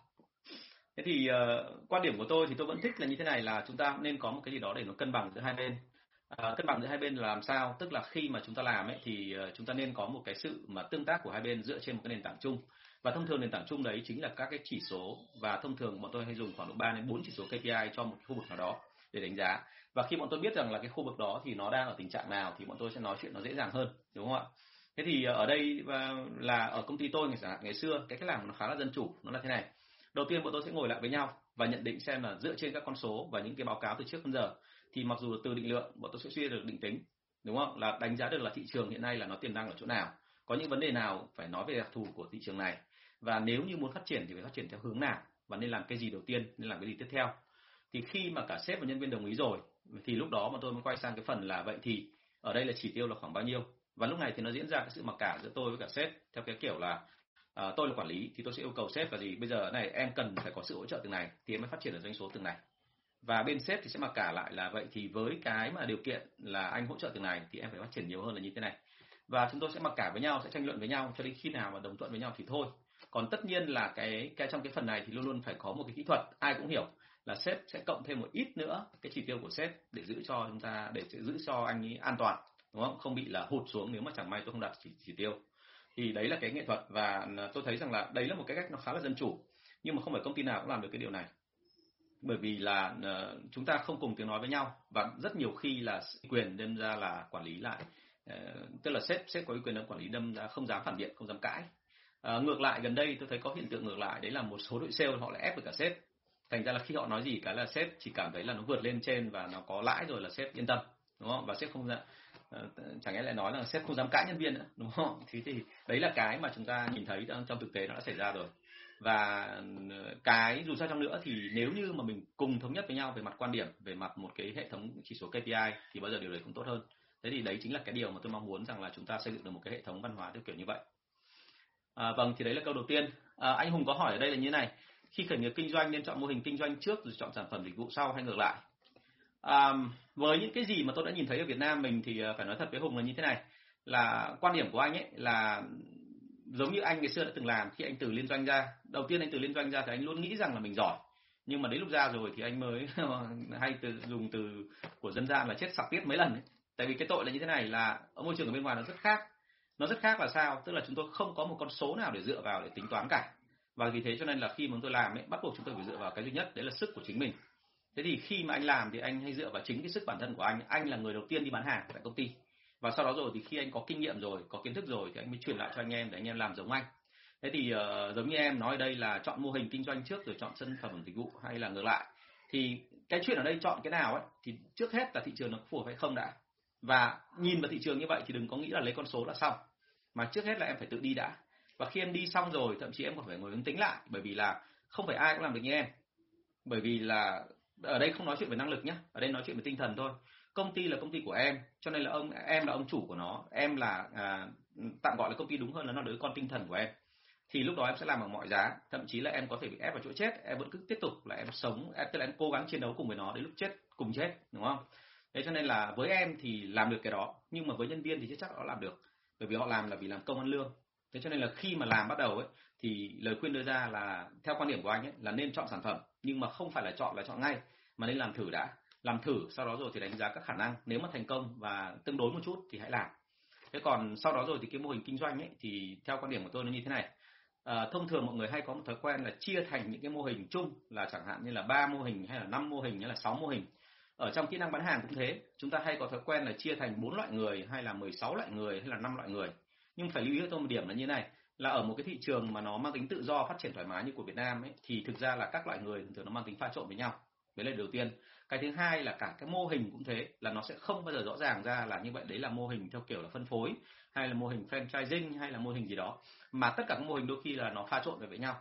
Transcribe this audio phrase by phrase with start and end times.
[0.96, 3.42] Thế thì uh, quan điểm của tôi thì tôi vẫn thích là như thế này
[3.42, 5.54] là chúng ta nên có một cái gì đó để nó cân bằng giữa hai
[5.54, 5.76] bên.
[6.28, 7.76] À, cân bằng giữa hai bên là làm sao?
[7.78, 10.22] Tức là khi mà chúng ta làm ấy thì uh, chúng ta nên có một
[10.24, 12.62] cái sự mà tương tác của hai bên dựa trên một cái nền tảng chung.
[13.02, 15.76] Và thông thường nền tảng chung đấy chính là các cái chỉ số và thông
[15.76, 18.16] thường bọn tôi hay dùng khoảng độ 3 đến 4 chỉ số KPI cho một
[18.26, 18.80] khu vực nào đó
[19.12, 19.62] để đánh giá
[19.96, 21.94] và khi bọn tôi biết rằng là cái khu vực đó thì nó đang ở
[21.98, 24.38] tình trạng nào thì bọn tôi sẽ nói chuyện nó dễ dàng hơn đúng không
[24.38, 24.44] ạ?
[24.96, 28.18] Thế thì ờ, ở đây ờ, là ở công ty tôi ngày, ngày xưa cái
[28.18, 29.64] cách làm nó khá là dân chủ nó là thế này.
[30.14, 32.54] Đầu tiên bọn tôi sẽ ngồi lại với nhau và nhận định xem là dựa
[32.54, 34.54] trên các con số và những cái báo cáo từ trước đến giờ
[34.92, 37.04] thì mặc dù từ định lượng bọn tôi sẽ suy được định tính
[37.44, 37.78] đúng không?
[37.78, 39.86] Là đánh giá được là thị trường hiện nay là nó tiềm năng ở chỗ
[39.86, 40.12] nào.
[40.46, 42.76] Có những vấn đề nào phải nói về đặc thù của thị trường này?
[43.20, 45.22] Và nếu như muốn phát triển thì phải phát triển theo hướng nào?
[45.48, 47.28] Và nên làm cái gì đầu tiên nên làm cái gì tiếp theo?
[47.92, 49.58] Thì khi mà cả sếp và nhân viên đồng ý rồi
[50.04, 52.06] thì lúc đó mà tôi mới quay sang cái phần là vậy thì
[52.40, 53.64] ở đây là chỉ tiêu là khoảng bao nhiêu?
[53.96, 55.86] Và lúc này thì nó diễn ra cái sự mặc cả giữa tôi với cả
[55.88, 57.00] sếp theo cái kiểu là
[57.54, 59.36] à, tôi là quản lý thì tôi sẽ yêu cầu sếp là gì?
[59.36, 61.70] Bây giờ này em cần phải có sự hỗ trợ từng này thì em mới
[61.70, 62.56] phát triển được doanh số từng này.
[63.22, 65.96] Và bên sếp thì sẽ mặc cả lại là vậy thì với cái mà điều
[66.04, 68.40] kiện là anh hỗ trợ từng này thì em phải phát triển nhiều hơn là
[68.40, 68.76] như thế này.
[69.28, 71.34] Và chúng tôi sẽ mặc cả với nhau sẽ tranh luận với nhau cho đến
[71.36, 72.66] khi nào mà đồng thuận với nhau thì thôi.
[73.10, 75.72] Còn tất nhiên là cái cái trong cái phần này thì luôn luôn phải có
[75.72, 76.86] một cái kỹ thuật ai cũng hiểu
[77.26, 80.22] là sếp sẽ cộng thêm một ít nữa cái chỉ tiêu của sếp để giữ
[80.24, 82.38] cho chúng ta để giữ cho anh ấy an toàn
[82.74, 82.98] đúng không?
[82.98, 85.32] Không bị là hụt xuống nếu mà chẳng may tôi không đạt chỉ, chỉ tiêu.
[85.96, 88.44] Thì đấy là cái nghệ thuật và à, tôi thấy rằng là đấy là một
[88.46, 89.44] cái cách nó khá là dân chủ
[89.82, 91.24] nhưng mà không phải công ty nào cũng làm được cái điều này.
[92.22, 95.52] Bởi vì là à, chúng ta không cùng tiếng nói với nhau và rất nhiều
[95.52, 97.82] khi là quyền đâm ra là quản lý lại.
[98.26, 100.96] Ờ, tức là sếp sếp có quyền đâm quản lý đâm ra không dám phản
[100.96, 101.62] biện không dám cãi.
[102.22, 104.58] À, ngược lại gần đây tôi thấy có hiện tượng ngược lại đấy là một
[104.58, 105.98] số đội sale họ lại ép được cả sếp
[106.50, 108.62] thành ra là khi họ nói gì cái là sếp chỉ cảm thấy là nó
[108.62, 110.78] vượt lên trên và nó có lãi rồi là sếp yên tâm
[111.20, 111.46] đúng không?
[111.46, 111.98] Và sếp không dám
[112.50, 112.68] ờ,
[113.02, 115.22] chẳng lẽ lại nói là sếp không dám cãi nhân viên nữa đúng không?
[115.30, 115.54] Thì thì
[115.88, 118.32] đấy là cái mà chúng ta nhìn thấy trong thực tế nó đã xảy ra
[118.32, 118.46] rồi.
[119.00, 119.44] Và
[119.90, 122.96] ờ, cái dù sao trong nữa thì nếu như mà mình cùng thống nhất với
[122.96, 126.00] nhau về mặt quan điểm về mặt một cái hệ thống chỉ số KPI thì
[126.00, 126.80] bao giờ điều đấy cũng tốt hơn.
[127.22, 129.18] Thế thì đấy chính là cái điều mà tôi mong muốn rằng là chúng ta
[129.18, 130.78] xây dựng được một cái hệ thống văn hóa theo kiểu như vậy.
[131.94, 133.10] À, vâng thì đấy là câu đầu tiên.
[133.36, 134.70] À, anh Hùng có hỏi ở đây là như thế này
[135.16, 137.46] khi khởi nghiệp kinh doanh nên chọn mô hình kinh doanh trước rồi chọn sản
[137.50, 138.54] phẩm dịch vụ sau hay ngược lại?
[139.42, 139.72] À,
[140.16, 142.32] với những cái gì mà tôi đã nhìn thấy ở Việt Nam mình thì à,
[142.36, 143.42] phải nói thật với Hùng là như thế này.
[143.84, 145.62] Là quan điểm của anh ấy là
[146.46, 149.04] giống như anh ngày xưa đã từng làm khi anh từ liên doanh ra đầu
[149.08, 150.98] tiên anh từ liên doanh ra thì anh luôn nghĩ rằng là mình giỏi.
[151.46, 152.88] Nhưng mà đến lúc ra rồi thì anh mới
[153.60, 154.70] hay từ dùng từ
[155.00, 156.42] của dân gian là chết sặc tiết mấy lần ấy.
[156.76, 158.76] tại vì cái tội là như thế này là ở môi trường ở bên ngoài
[158.76, 159.20] nó rất khác.
[159.78, 160.62] Nó rất khác là sao?
[160.64, 162.86] Tức là chúng tôi không có một con số nào để dựa vào để tính
[162.90, 163.32] toán cả
[163.76, 165.74] và vì thế cho nên là khi mà tôi làm ấy bắt buộc chúng tôi
[165.74, 167.32] phải dựa vào cái duy nhất đấy là sức của chính mình.
[167.96, 170.18] Thế thì khi mà anh làm thì anh hay dựa vào chính cái sức bản
[170.20, 170.60] thân của anh.
[170.68, 172.30] Anh là người đầu tiên đi bán hàng tại công ty.
[172.80, 175.10] Và sau đó rồi thì khi anh có kinh nghiệm rồi có kiến thức rồi
[175.14, 176.84] thì anh mới truyền lại cho anh em để anh em làm giống anh.
[177.42, 180.26] Thế thì uh, giống như em nói đây là chọn mô hình kinh doanh trước
[180.26, 182.04] rồi chọn sản phẩm dịch vụ hay là ngược lại.
[182.50, 185.50] Thì cái chuyện ở đây chọn cái nào ấy thì trước hết là thị trường
[185.50, 186.32] nó phù hợp hay không đã.
[186.82, 189.24] Và nhìn vào thị trường như vậy thì đừng có nghĩ là lấy con số
[189.24, 189.54] là xong.
[190.14, 191.36] Mà trước hết là em phải tự đi đã
[191.78, 194.22] và khi em đi xong rồi thậm chí em còn phải ngồi tính lại bởi
[194.22, 195.86] vì là không phải ai cũng làm được như em.
[196.64, 197.44] Bởi vì là
[197.82, 199.76] ở đây không nói chuyện về năng lực nhé ở đây nói chuyện về tinh
[199.76, 200.12] thần thôi.
[200.54, 203.04] Công ty là công ty của em cho nên là ông em là ông chủ
[203.08, 203.44] của nó.
[203.50, 204.48] Em là à,
[205.02, 206.88] tạm gọi là công ty đúng hơn là nó đứa con tinh thần của em.
[207.48, 209.68] Thì lúc đó em sẽ làm bằng mọi giá thậm chí là em có thể
[209.68, 212.18] bị ép vào chỗ chết em vẫn cứ tiếp tục là em sống em tức
[212.18, 214.64] là em cố gắng chiến đấu cùng với nó đến lúc chết cùng chết đúng
[214.64, 214.84] không?
[215.34, 218.02] Thế cho nên là với em thì làm được cái đó nhưng mà với nhân
[218.02, 219.02] viên thì chắc chắc họ làm được
[219.40, 220.72] bởi vì họ làm là vì làm công ăn lương
[221.16, 222.46] thế cho nên là khi mà làm bắt đầu ấy
[222.80, 225.68] thì lời khuyên đưa ra là theo quan điểm của anh ấy là nên chọn
[225.68, 227.56] sản phẩm nhưng mà không phải là chọn là chọn ngay
[227.96, 228.68] mà nên làm thử đã.
[229.02, 230.74] Làm thử sau đó rồi thì đánh giá các khả năng.
[230.86, 233.10] Nếu mà thành công và tương đối một chút thì hãy làm.
[233.72, 236.30] Thế còn sau đó rồi thì cái mô hình kinh doanh ấy thì theo quan
[236.30, 237.08] điểm của tôi nó như thế này.
[237.64, 240.10] À, thông thường mọi người hay có một thói quen là chia thành những cái
[240.10, 242.80] mô hình chung là chẳng hạn như là ba mô hình hay là năm mô
[242.80, 243.66] hình hay là sáu mô hình.
[244.16, 246.52] Ở trong kỹ năng bán hàng cũng thế chúng ta hay có thói quen là
[246.58, 249.48] chia thành bốn loại người hay là 16 loại người hay là năm loại người
[249.96, 252.04] nhưng phải lưu ý cho tôi một điểm là như này, là ở một cái
[252.04, 254.36] thị trường mà nó mang tính tự do phát triển thoải mái như của Việt
[254.36, 256.86] Nam ấy, thì thực ra là các loại người thường nó mang tính pha trộn
[256.86, 257.14] với nhau.
[257.56, 258.10] Đấy là đầu tiên.
[258.48, 261.14] Cái thứ hai là cả cái mô hình cũng thế, là nó sẽ không bao
[261.14, 263.44] giờ rõ ràng ra là như vậy, đấy là mô hình theo kiểu là phân
[263.44, 263.74] phối,
[264.12, 266.18] hay là mô hình franchising, hay là mô hình gì đó.
[266.52, 268.60] Mà tất cả các mô hình đôi khi là nó pha trộn về với nhau.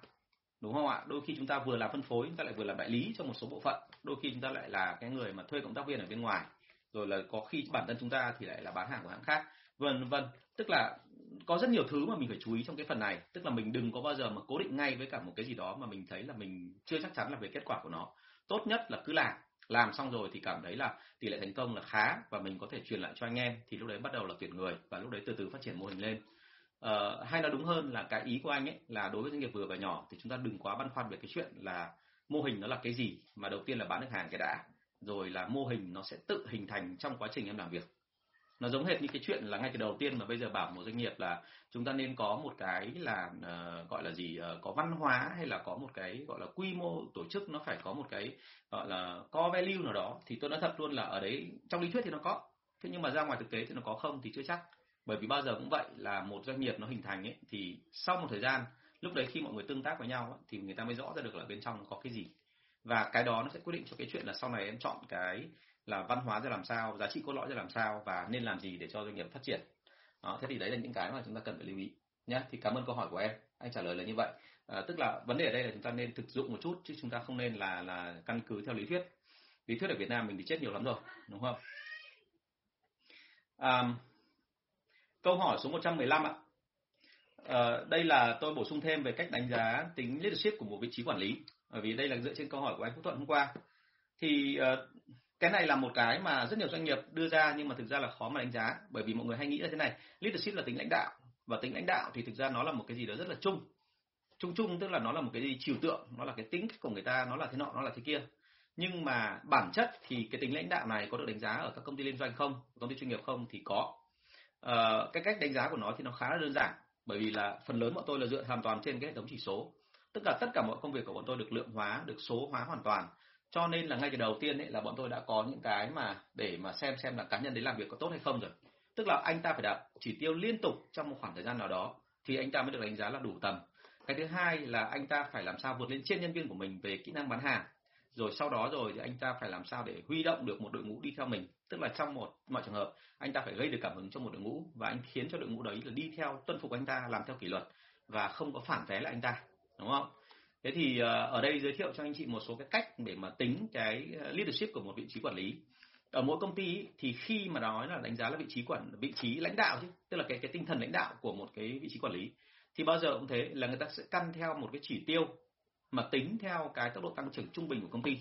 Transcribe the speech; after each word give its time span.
Đúng 0.61 0.73
không 0.73 0.87
ạ? 0.87 1.03
Đôi 1.07 1.21
khi 1.27 1.35
chúng 1.37 1.47
ta 1.47 1.59
vừa 1.59 1.77
làm 1.77 1.91
phân 1.91 2.01
phối, 2.01 2.27
chúng 2.27 2.35
ta 2.35 2.43
lại 2.43 2.53
vừa 2.53 2.63
làm 2.63 2.77
đại 2.77 2.89
lý 2.89 3.13
cho 3.17 3.23
một 3.23 3.33
số 3.33 3.47
bộ 3.47 3.61
phận. 3.63 3.81
Đôi 4.03 4.15
khi 4.23 4.31
chúng 4.31 4.41
ta 4.41 4.49
lại 4.49 4.69
là 4.69 4.97
cái 5.01 5.09
người 5.09 5.33
mà 5.33 5.43
thuê 5.43 5.59
cộng 5.59 5.73
tác 5.73 5.87
viên 5.87 5.99
ở 5.99 6.05
bên 6.05 6.21
ngoài. 6.21 6.45
Rồi 6.93 7.07
là 7.07 7.17
có 7.31 7.41
khi 7.49 7.63
bản 7.71 7.83
thân 7.87 7.97
chúng 7.99 8.09
ta 8.09 8.33
thì 8.39 8.45
lại 8.45 8.61
là 8.61 8.71
bán 8.71 8.91
hàng 8.91 9.03
của 9.03 9.09
hãng 9.09 9.23
khác. 9.23 9.45
Vân 9.77 10.09
vân. 10.09 10.23
Tức 10.57 10.67
là 10.69 10.97
có 11.45 11.57
rất 11.57 11.69
nhiều 11.69 11.83
thứ 11.89 12.05
mà 12.05 12.15
mình 12.15 12.27
phải 12.29 12.37
chú 12.41 12.53
ý 12.53 12.63
trong 12.63 12.75
cái 12.75 12.85
phần 12.85 12.99
này. 12.99 13.21
Tức 13.33 13.45
là 13.45 13.51
mình 13.51 13.71
đừng 13.71 13.91
có 13.91 14.01
bao 14.01 14.15
giờ 14.15 14.29
mà 14.29 14.41
cố 14.47 14.59
định 14.59 14.75
ngay 14.75 14.95
với 14.95 15.07
cả 15.07 15.21
một 15.21 15.33
cái 15.35 15.45
gì 15.45 15.53
đó 15.53 15.77
mà 15.79 15.87
mình 15.87 16.05
thấy 16.09 16.23
là 16.23 16.33
mình 16.37 16.73
chưa 16.85 16.99
chắc 17.01 17.13
chắn 17.13 17.31
là 17.31 17.37
về 17.37 17.49
kết 17.53 17.65
quả 17.65 17.79
của 17.83 17.89
nó. 17.89 18.07
Tốt 18.47 18.67
nhất 18.67 18.81
là 18.89 19.01
cứ 19.05 19.13
làm. 19.13 19.37
Làm 19.67 19.93
xong 19.93 20.11
rồi 20.11 20.29
thì 20.33 20.39
cảm 20.39 20.61
thấy 20.63 20.75
là 20.75 20.99
tỷ 21.19 21.29
lệ 21.29 21.39
thành 21.39 21.53
công 21.53 21.75
là 21.75 21.81
khá 21.81 22.17
và 22.29 22.39
mình 22.39 22.57
có 22.57 22.67
thể 22.71 22.81
truyền 22.85 23.01
lại 23.01 23.11
cho 23.15 23.27
anh 23.27 23.35
em. 23.35 23.57
Thì 23.67 23.77
lúc 23.77 23.89
đấy 23.89 23.99
bắt 23.99 24.13
đầu 24.13 24.25
là 24.25 24.33
tuyển 24.39 24.55
người 24.55 24.75
và 24.89 24.99
lúc 24.99 25.11
đấy 25.11 25.21
từ 25.25 25.33
từ 25.37 25.49
phát 25.49 25.61
triển 25.61 25.79
mô 25.79 25.85
hình 25.85 26.01
lên. 26.01 26.21
Ờ, 26.79 27.23
hay 27.23 27.41
nói 27.41 27.51
đúng 27.51 27.65
hơn 27.65 27.93
là 27.93 28.03
cái 28.03 28.21
ý 28.25 28.39
của 28.43 28.49
anh 28.49 28.65
ấy 28.65 28.79
là 28.87 29.09
đối 29.09 29.21
với 29.21 29.31
doanh 29.31 29.39
nghiệp 29.39 29.51
vừa 29.53 29.65
và 29.65 29.75
nhỏ 29.75 30.07
thì 30.11 30.17
chúng 30.23 30.29
ta 30.29 30.37
đừng 30.37 30.59
quá 30.59 30.75
băn 30.75 30.89
khoăn 30.89 31.09
về 31.09 31.17
cái 31.17 31.29
chuyện 31.33 31.53
là 31.61 31.93
mô 32.29 32.41
hình 32.41 32.59
nó 32.59 32.67
là 32.67 32.79
cái 32.83 32.93
gì 32.93 33.19
mà 33.35 33.49
đầu 33.49 33.59
tiên 33.65 33.77
là 33.77 33.85
bán 33.85 34.01
được 34.01 34.07
hàng 34.11 34.27
cái 34.31 34.37
đã 34.37 34.63
rồi 35.01 35.29
là 35.29 35.47
mô 35.47 35.65
hình 35.65 35.93
nó 35.93 36.03
sẽ 36.03 36.17
tự 36.27 36.45
hình 36.49 36.67
thành 36.67 36.97
trong 36.97 37.17
quá 37.17 37.29
trình 37.31 37.45
em 37.45 37.57
làm 37.57 37.69
việc 37.69 37.94
nó 38.59 38.69
giống 38.69 38.85
hệt 38.85 39.01
như 39.01 39.07
cái 39.13 39.21
chuyện 39.25 39.43
là 39.43 39.57
ngay 39.57 39.69
từ 39.73 39.79
đầu 39.79 39.95
tiên 39.99 40.19
mà 40.19 40.25
bây 40.25 40.37
giờ 40.37 40.49
bảo 40.49 40.71
một 40.71 40.83
doanh 40.83 40.97
nghiệp 40.97 41.13
là 41.17 41.41
chúng 41.71 41.85
ta 41.85 41.93
nên 41.93 42.15
có 42.15 42.39
một 42.43 42.53
cái 42.57 42.91
là 42.95 43.29
uh, 43.37 43.89
gọi 43.89 44.03
là 44.03 44.11
gì 44.11 44.39
uh, 44.39 44.61
có 44.61 44.71
văn 44.71 44.91
hóa 44.91 45.31
hay 45.37 45.45
là 45.47 45.57
có 45.57 45.77
một 45.77 45.89
cái 45.93 46.25
gọi 46.27 46.39
là 46.39 46.45
quy 46.55 46.73
mô 46.73 47.01
tổ 47.13 47.21
chức 47.29 47.49
nó 47.49 47.59
phải 47.65 47.77
có 47.83 47.93
một 47.93 48.05
cái 48.09 48.35
gọi 48.71 48.87
là 48.87 49.19
có 49.31 49.49
value 49.53 49.77
nào 49.83 49.93
đó 49.93 50.19
thì 50.25 50.35
tôi 50.35 50.49
nói 50.49 50.59
thật 50.61 50.79
luôn 50.79 50.91
là 50.91 51.03
ở 51.03 51.19
đấy 51.19 51.51
trong 51.69 51.81
lý 51.81 51.91
thuyết 51.91 52.01
thì 52.03 52.11
nó 52.11 52.17
có 52.17 52.41
thế 52.83 52.89
nhưng 52.91 53.01
mà 53.01 53.09
ra 53.09 53.23
ngoài 53.23 53.39
thực 53.39 53.51
tế 53.51 53.65
thì 53.65 53.75
nó 53.75 53.81
có 53.85 53.93
không 53.93 54.21
thì 54.21 54.31
chưa 54.35 54.43
chắc. 54.47 54.59
Bởi 55.05 55.17
vì 55.17 55.27
bao 55.27 55.41
giờ 55.41 55.55
cũng 55.55 55.69
vậy 55.69 55.85
là 55.97 56.23
một 56.23 56.45
doanh 56.45 56.59
nghiệp 56.59 56.75
nó 56.79 56.87
hình 56.87 57.01
thành 57.01 57.23
ấy 57.23 57.35
thì 57.49 57.79
sau 57.91 58.17
một 58.17 58.27
thời 58.29 58.39
gian 58.39 58.65
lúc 59.01 59.13
đấy 59.13 59.25
khi 59.25 59.41
mọi 59.41 59.53
người 59.53 59.65
tương 59.67 59.83
tác 59.83 59.95
với 59.99 60.07
nhau 60.07 60.25
ấy, 60.31 60.39
thì 60.47 60.57
người 60.57 60.75
ta 60.75 60.83
mới 60.83 60.95
rõ 60.95 61.13
ra 61.15 61.21
được 61.21 61.35
là 61.35 61.45
bên 61.45 61.61
trong 61.61 61.77
nó 61.77 61.83
có 61.89 61.99
cái 62.03 62.13
gì. 62.13 62.27
Và 62.83 63.09
cái 63.13 63.23
đó 63.23 63.43
nó 63.43 63.49
sẽ 63.53 63.59
quyết 63.63 63.73
định 63.73 63.83
cho 63.85 63.95
cái 63.97 64.07
chuyện 64.11 64.25
là 64.25 64.33
sau 64.33 64.49
này 64.49 64.65
em 64.65 64.79
chọn 64.79 64.97
cái 65.09 65.49
là 65.85 66.03
văn 66.03 66.19
hóa 66.19 66.39
ra 66.39 66.49
làm 66.49 66.65
sao 66.65 66.97
giá 66.97 67.07
trị 67.07 67.21
cốt 67.25 67.33
lõi 67.33 67.49
ra 67.49 67.55
làm 67.55 67.69
sao 67.69 68.01
và 68.05 68.27
nên 68.29 68.43
làm 68.43 68.59
gì 68.59 68.77
để 68.77 68.87
cho 68.87 69.03
doanh 69.03 69.15
nghiệp 69.15 69.27
phát 69.33 69.43
triển. 69.43 69.59
Đó, 70.23 70.37
thế 70.41 70.47
thì 70.49 70.57
đấy 70.57 70.69
là 70.69 70.77
những 70.77 70.93
cái 70.93 71.11
mà 71.11 71.21
chúng 71.25 71.35
ta 71.35 71.41
cần 71.45 71.57
phải 71.57 71.65
lưu 71.65 71.77
ý 71.77 71.91
nhé. 72.27 72.41
Thì 72.51 72.57
cảm 72.57 72.75
ơn 72.75 72.85
câu 72.85 72.95
hỏi 72.95 73.07
của 73.11 73.17
em. 73.17 73.31
Anh 73.57 73.71
trả 73.71 73.81
lời 73.81 73.95
là 73.95 74.03
như 74.03 74.15
vậy. 74.15 74.33
À, 74.67 74.81
tức 74.87 74.99
là 74.99 75.21
vấn 75.25 75.37
đề 75.37 75.45
ở 75.45 75.53
đây 75.53 75.63
là 75.63 75.71
chúng 75.73 75.81
ta 75.81 75.91
nên 75.91 76.13
thực 76.13 76.29
dụng 76.29 76.51
một 76.51 76.57
chút 76.61 76.81
chứ 76.83 76.93
chúng 77.01 77.09
ta 77.09 77.19
không 77.19 77.37
nên 77.37 77.55
là 77.55 77.81
là 77.81 78.15
căn 78.25 78.41
cứ 78.47 78.61
theo 78.65 78.75
lý 78.75 78.85
thuyết. 78.85 79.01
Lý 79.67 79.79
thuyết 79.79 79.89
ở 79.89 79.95
Việt 79.99 80.09
Nam 80.09 80.27
mình 80.27 80.37
thì 80.37 80.43
chết 80.43 80.61
nhiều 80.61 80.71
lắm 80.71 80.83
rồi 80.83 80.95
đúng 81.27 81.41
không? 81.41 81.55
À, 83.57 83.83
câu 85.21 85.37
hỏi 85.37 85.57
số 85.63 85.69
115 85.69 86.23
ạ. 86.23 86.33
À, 87.47 87.77
đây 87.89 88.03
là 88.03 88.37
tôi 88.41 88.55
bổ 88.55 88.65
sung 88.65 88.81
thêm 88.81 89.03
về 89.03 89.11
cách 89.11 89.31
đánh 89.31 89.49
giá 89.49 89.85
tính 89.95 90.19
leadership 90.21 90.53
của 90.59 90.65
một 90.65 90.77
vị 90.81 90.87
trí 90.91 91.03
quản 91.03 91.17
lý 91.17 91.35
bởi 91.69 91.81
vì 91.81 91.93
đây 91.93 92.07
là 92.07 92.17
dựa 92.17 92.33
trên 92.33 92.49
câu 92.49 92.61
hỏi 92.61 92.73
của 92.77 92.83
anh 92.83 92.91
Phúc 92.95 93.03
Thuận 93.03 93.17
hôm 93.17 93.25
qua. 93.25 93.53
Thì 94.19 94.57
uh, 94.73 94.94
cái 95.39 95.51
này 95.51 95.67
là 95.67 95.75
một 95.75 95.91
cái 95.95 96.19
mà 96.19 96.45
rất 96.45 96.59
nhiều 96.59 96.67
doanh 96.67 96.83
nghiệp 96.83 96.97
đưa 97.11 97.27
ra 97.27 97.53
nhưng 97.57 97.67
mà 97.67 97.75
thực 97.77 97.87
ra 97.87 97.99
là 97.99 98.11
khó 98.19 98.29
mà 98.29 98.39
đánh 98.39 98.51
giá 98.51 98.75
bởi 98.89 99.03
vì 99.03 99.13
mọi 99.13 99.25
người 99.25 99.37
hay 99.37 99.47
nghĩ 99.47 99.57
là 99.57 99.67
thế 99.71 99.75
này 99.75 99.93
leadership 100.19 100.55
là 100.55 100.63
tính 100.65 100.77
lãnh 100.77 100.89
đạo 100.89 101.11
và 101.47 101.57
tính 101.61 101.73
lãnh 101.73 101.85
đạo 101.85 102.11
thì 102.13 102.21
thực 102.21 102.35
ra 102.35 102.49
nó 102.49 102.63
là 102.63 102.71
một 102.71 102.85
cái 102.87 102.97
gì 102.97 103.05
đó 103.05 103.15
rất 103.15 103.27
là 103.27 103.35
chung. 103.41 103.65
Chung 104.39 104.55
chung 104.55 104.79
tức 104.79 104.91
là 104.91 104.99
nó 104.99 105.11
là 105.11 105.21
một 105.21 105.29
cái 105.33 105.41
gì 105.41 105.57
trừu 105.59 105.75
tượng 105.81 106.07
nó 106.17 106.23
là 106.23 106.33
cái 106.37 106.45
tính 106.51 106.67
của 106.79 106.89
người 106.89 107.01
ta 107.01 107.25
nó 107.29 107.35
là 107.35 107.47
thế 107.51 107.57
nọ 107.57 107.71
nó 107.75 107.81
là 107.81 107.91
thế 107.95 108.01
kia. 108.05 108.21
Nhưng 108.77 109.05
mà 109.05 109.39
bản 109.43 109.71
chất 109.73 109.91
thì 110.07 110.27
cái 110.31 110.41
tính 110.41 110.55
lãnh 110.55 110.69
đạo 110.69 110.87
này 110.87 111.07
có 111.11 111.17
được 111.17 111.25
đánh 111.27 111.39
giá 111.39 111.51
ở 111.51 111.71
các 111.75 111.81
công 111.83 111.97
ty 111.97 112.03
liên 112.03 112.17
doanh 112.17 112.33
không 112.35 112.61
công 112.79 112.89
ty 112.89 112.95
chuyên 112.95 113.09
nghiệp 113.09 113.19
không 113.25 113.45
thì 113.49 113.61
có. 113.65 113.93
Ờ, 114.59 115.09
cái 115.13 115.23
cách 115.23 115.37
đánh 115.41 115.53
giá 115.53 115.69
của 115.69 115.77
nó 115.77 115.93
thì 115.97 116.03
nó 116.03 116.11
khá 116.11 116.29
là 116.29 116.37
đơn 116.41 116.53
giản 116.53 116.73
bởi 117.05 117.19
vì 117.19 117.31
là 117.31 117.59
phần 117.65 117.79
lớn 117.79 117.93
bọn 117.93 118.03
tôi 118.07 118.19
là 118.19 118.27
dựa 118.27 118.43
hoàn 118.43 118.61
toàn 118.61 118.81
trên 118.83 118.99
cái 118.99 119.09
hệ 119.09 119.15
thống 119.15 119.25
chỉ 119.29 119.37
số. 119.37 119.73
Tức 120.13 120.23
là 120.25 120.37
tất 120.41 120.47
cả 120.53 120.61
mọi 120.61 120.77
công 120.81 120.91
việc 120.91 121.05
của 121.05 121.13
bọn 121.13 121.23
tôi 121.27 121.37
được 121.37 121.53
lượng 121.53 121.69
hóa 121.69 122.03
được 122.05 122.17
số 122.19 122.47
hóa 122.51 122.63
hoàn 122.63 122.83
toàn 122.83 123.07
cho 123.51 123.67
nên 123.67 123.85
là 123.85 123.95
ngay 123.95 124.09
từ 124.09 124.17
đầu 124.17 124.37
tiên 124.39 124.57
ấy 124.57 124.69
là 124.69 124.81
bọn 124.81 124.93
tôi 124.97 125.09
đã 125.09 125.19
có 125.19 125.45
những 125.49 125.61
cái 125.61 125.89
mà 125.89 126.15
để 126.33 126.57
mà 126.57 126.73
xem 126.73 126.95
xem 126.97 127.17
là 127.17 127.23
cá 127.23 127.39
nhân 127.39 127.53
đấy 127.53 127.63
làm 127.63 127.77
việc 127.77 127.89
có 127.89 127.97
tốt 127.99 128.09
hay 128.09 128.19
không 128.19 128.39
rồi. 128.39 128.51
Tức 128.95 129.07
là 129.07 129.21
anh 129.25 129.41
ta 129.41 129.53
phải 129.53 129.61
đạt 129.61 129.77
chỉ 129.99 130.17
tiêu 130.19 130.33
liên 130.33 130.57
tục 130.61 130.73
trong 130.91 131.09
một 131.09 131.17
khoảng 131.19 131.35
thời 131.35 131.43
gian 131.43 131.57
nào 131.57 131.67
đó 131.67 131.95
thì 132.25 132.37
anh 132.37 132.51
ta 132.51 132.61
mới 132.61 132.71
được 132.71 132.81
đánh 132.81 132.95
giá 132.95 133.09
là 133.09 133.19
đủ 133.19 133.39
tầm. 133.41 133.59
Cái 134.07 134.17
thứ 134.17 134.25
hai 134.25 134.57
là 134.57 134.85
anh 134.85 135.07
ta 135.07 135.25
phải 135.31 135.43
làm 135.43 135.59
sao 135.59 135.75
vượt 135.79 135.89
lên 135.89 136.01
trên 136.05 136.21
nhân 136.21 136.33
viên 136.33 136.47
của 136.47 136.55
mình 136.55 136.79
về 136.83 136.97
kỹ 136.97 137.11
năng 137.11 137.29
bán 137.29 137.39
hàng. 137.39 137.65
Rồi 138.15 138.31
sau 138.35 138.49
đó 138.49 138.69
rồi 138.71 138.91
thì 138.93 138.99
anh 138.99 139.17
ta 139.17 139.33
phải 139.41 139.49
làm 139.49 139.65
sao 139.65 139.83
để 139.83 140.01
huy 140.07 140.23
động 140.23 140.45
được 140.45 140.61
một 140.61 140.69
đội 140.73 140.83
ngũ 140.83 140.99
đi 141.01 141.13
theo 141.17 141.25
mình. 141.25 141.47
Tức 141.69 141.79
là 141.79 141.87
trong 141.87 142.13
một 142.13 142.35
mọi 142.47 142.63
trường 142.65 142.73
hợp, 142.73 142.93
anh 143.17 143.33
ta 143.33 143.41
phải 143.41 143.53
gây 143.53 143.69
được 143.69 143.79
cảm 143.81 143.95
hứng 143.95 144.09
cho 144.09 144.19
một 144.19 144.29
đội 144.33 144.41
ngũ 144.41 144.63
và 144.75 144.87
anh 144.87 144.99
khiến 145.11 145.29
cho 145.29 145.37
đội 145.37 145.49
ngũ 145.49 145.63
đấy 145.63 145.81
là 145.85 145.91
đi 145.91 146.13
theo 146.17 146.43
tuân 146.45 146.59
phục 146.59 146.71
anh 146.71 146.85
ta, 146.85 147.07
làm 147.09 147.21
theo 147.27 147.35
kỷ 147.39 147.47
luật 147.47 147.63
và 148.07 148.27
không 148.27 148.53
có 148.53 148.59
phản 148.59 148.85
vé 148.87 148.99
lại 148.99 149.13
anh 149.13 149.21
ta, 149.21 149.41
đúng 149.79 149.89
không? 149.89 150.09
Thế 150.65 150.71
thì 150.71 150.99
ờ, 150.99 151.25
ở 151.25 151.41
đây 151.41 151.59
giới 151.59 151.73
thiệu 151.73 151.91
cho 151.93 152.03
anh 152.03 152.13
chị 152.13 152.25
một 152.25 152.39
số 152.47 152.55
cái 152.55 152.67
cách 152.71 152.99
để 152.99 153.15
mà 153.15 153.29
tính 153.29 153.67
cái 153.73 154.07
ờ, 154.19 154.31
leadership 154.31 154.69
của 154.73 154.81
một 154.81 154.93
vị 154.95 155.05
trí 155.09 155.19
quản 155.19 155.35
lý. 155.35 155.55
Ở 156.11 156.21
mỗi 156.21 156.37
công 156.41 156.55
ty 156.55 156.87
thì 156.97 157.13
khi 157.13 157.49
mà 157.49 157.59
nói 157.59 157.87
là 157.87 157.97
đánh 158.03 158.15
giá 158.15 158.29
là 158.29 158.37
vị 158.37 158.45
trí 158.49 158.63
quản 158.63 158.89
vị 158.99 159.13
trí 159.15 159.35
lãnh 159.35 159.55
đạo 159.55 159.77
chứ 159.81 159.87
tức 160.09 160.17
là 160.17 160.23
cái 160.29 160.39
cái 160.41 160.51
tinh 160.51 160.65
thần 160.65 160.79
lãnh 160.79 160.91
đạo 160.91 161.13
của 161.21 161.33
một 161.33 161.49
cái 161.55 161.79
vị 161.81 161.87
trí 161.91 161.99
quản 161.99 162.13
lý 162.13 162.31
thì 162.75 162.83
bao 162.83 162.99
giờ 162.99 163.13
cũng 163.13 163.27
thế 163.27 163.49
là 163.53 163.67
người 163.67 163.77
ta 163.77 163.85
sẽ 163.89 164.03
căn 164.11 164.33
theo 164.33 164.57
một 164.57 164.69
cái 164.71 164.79
chỉ 164.83 165.03
tiêu 165.07 165.27
mà 165.91 166.07
tính 166.11 166.37
theo 166.41 166.71
cái 166.73 166.89
tốc 166.89 167.03
độ 167.03 167.09
tăng 167.09 167.29
trưởng 167.31 167.47
trung 167.53 167.67
bình 167.67 167.81
của 167.81 167.87
công 167.91 168.03
ty. 168.03 168.17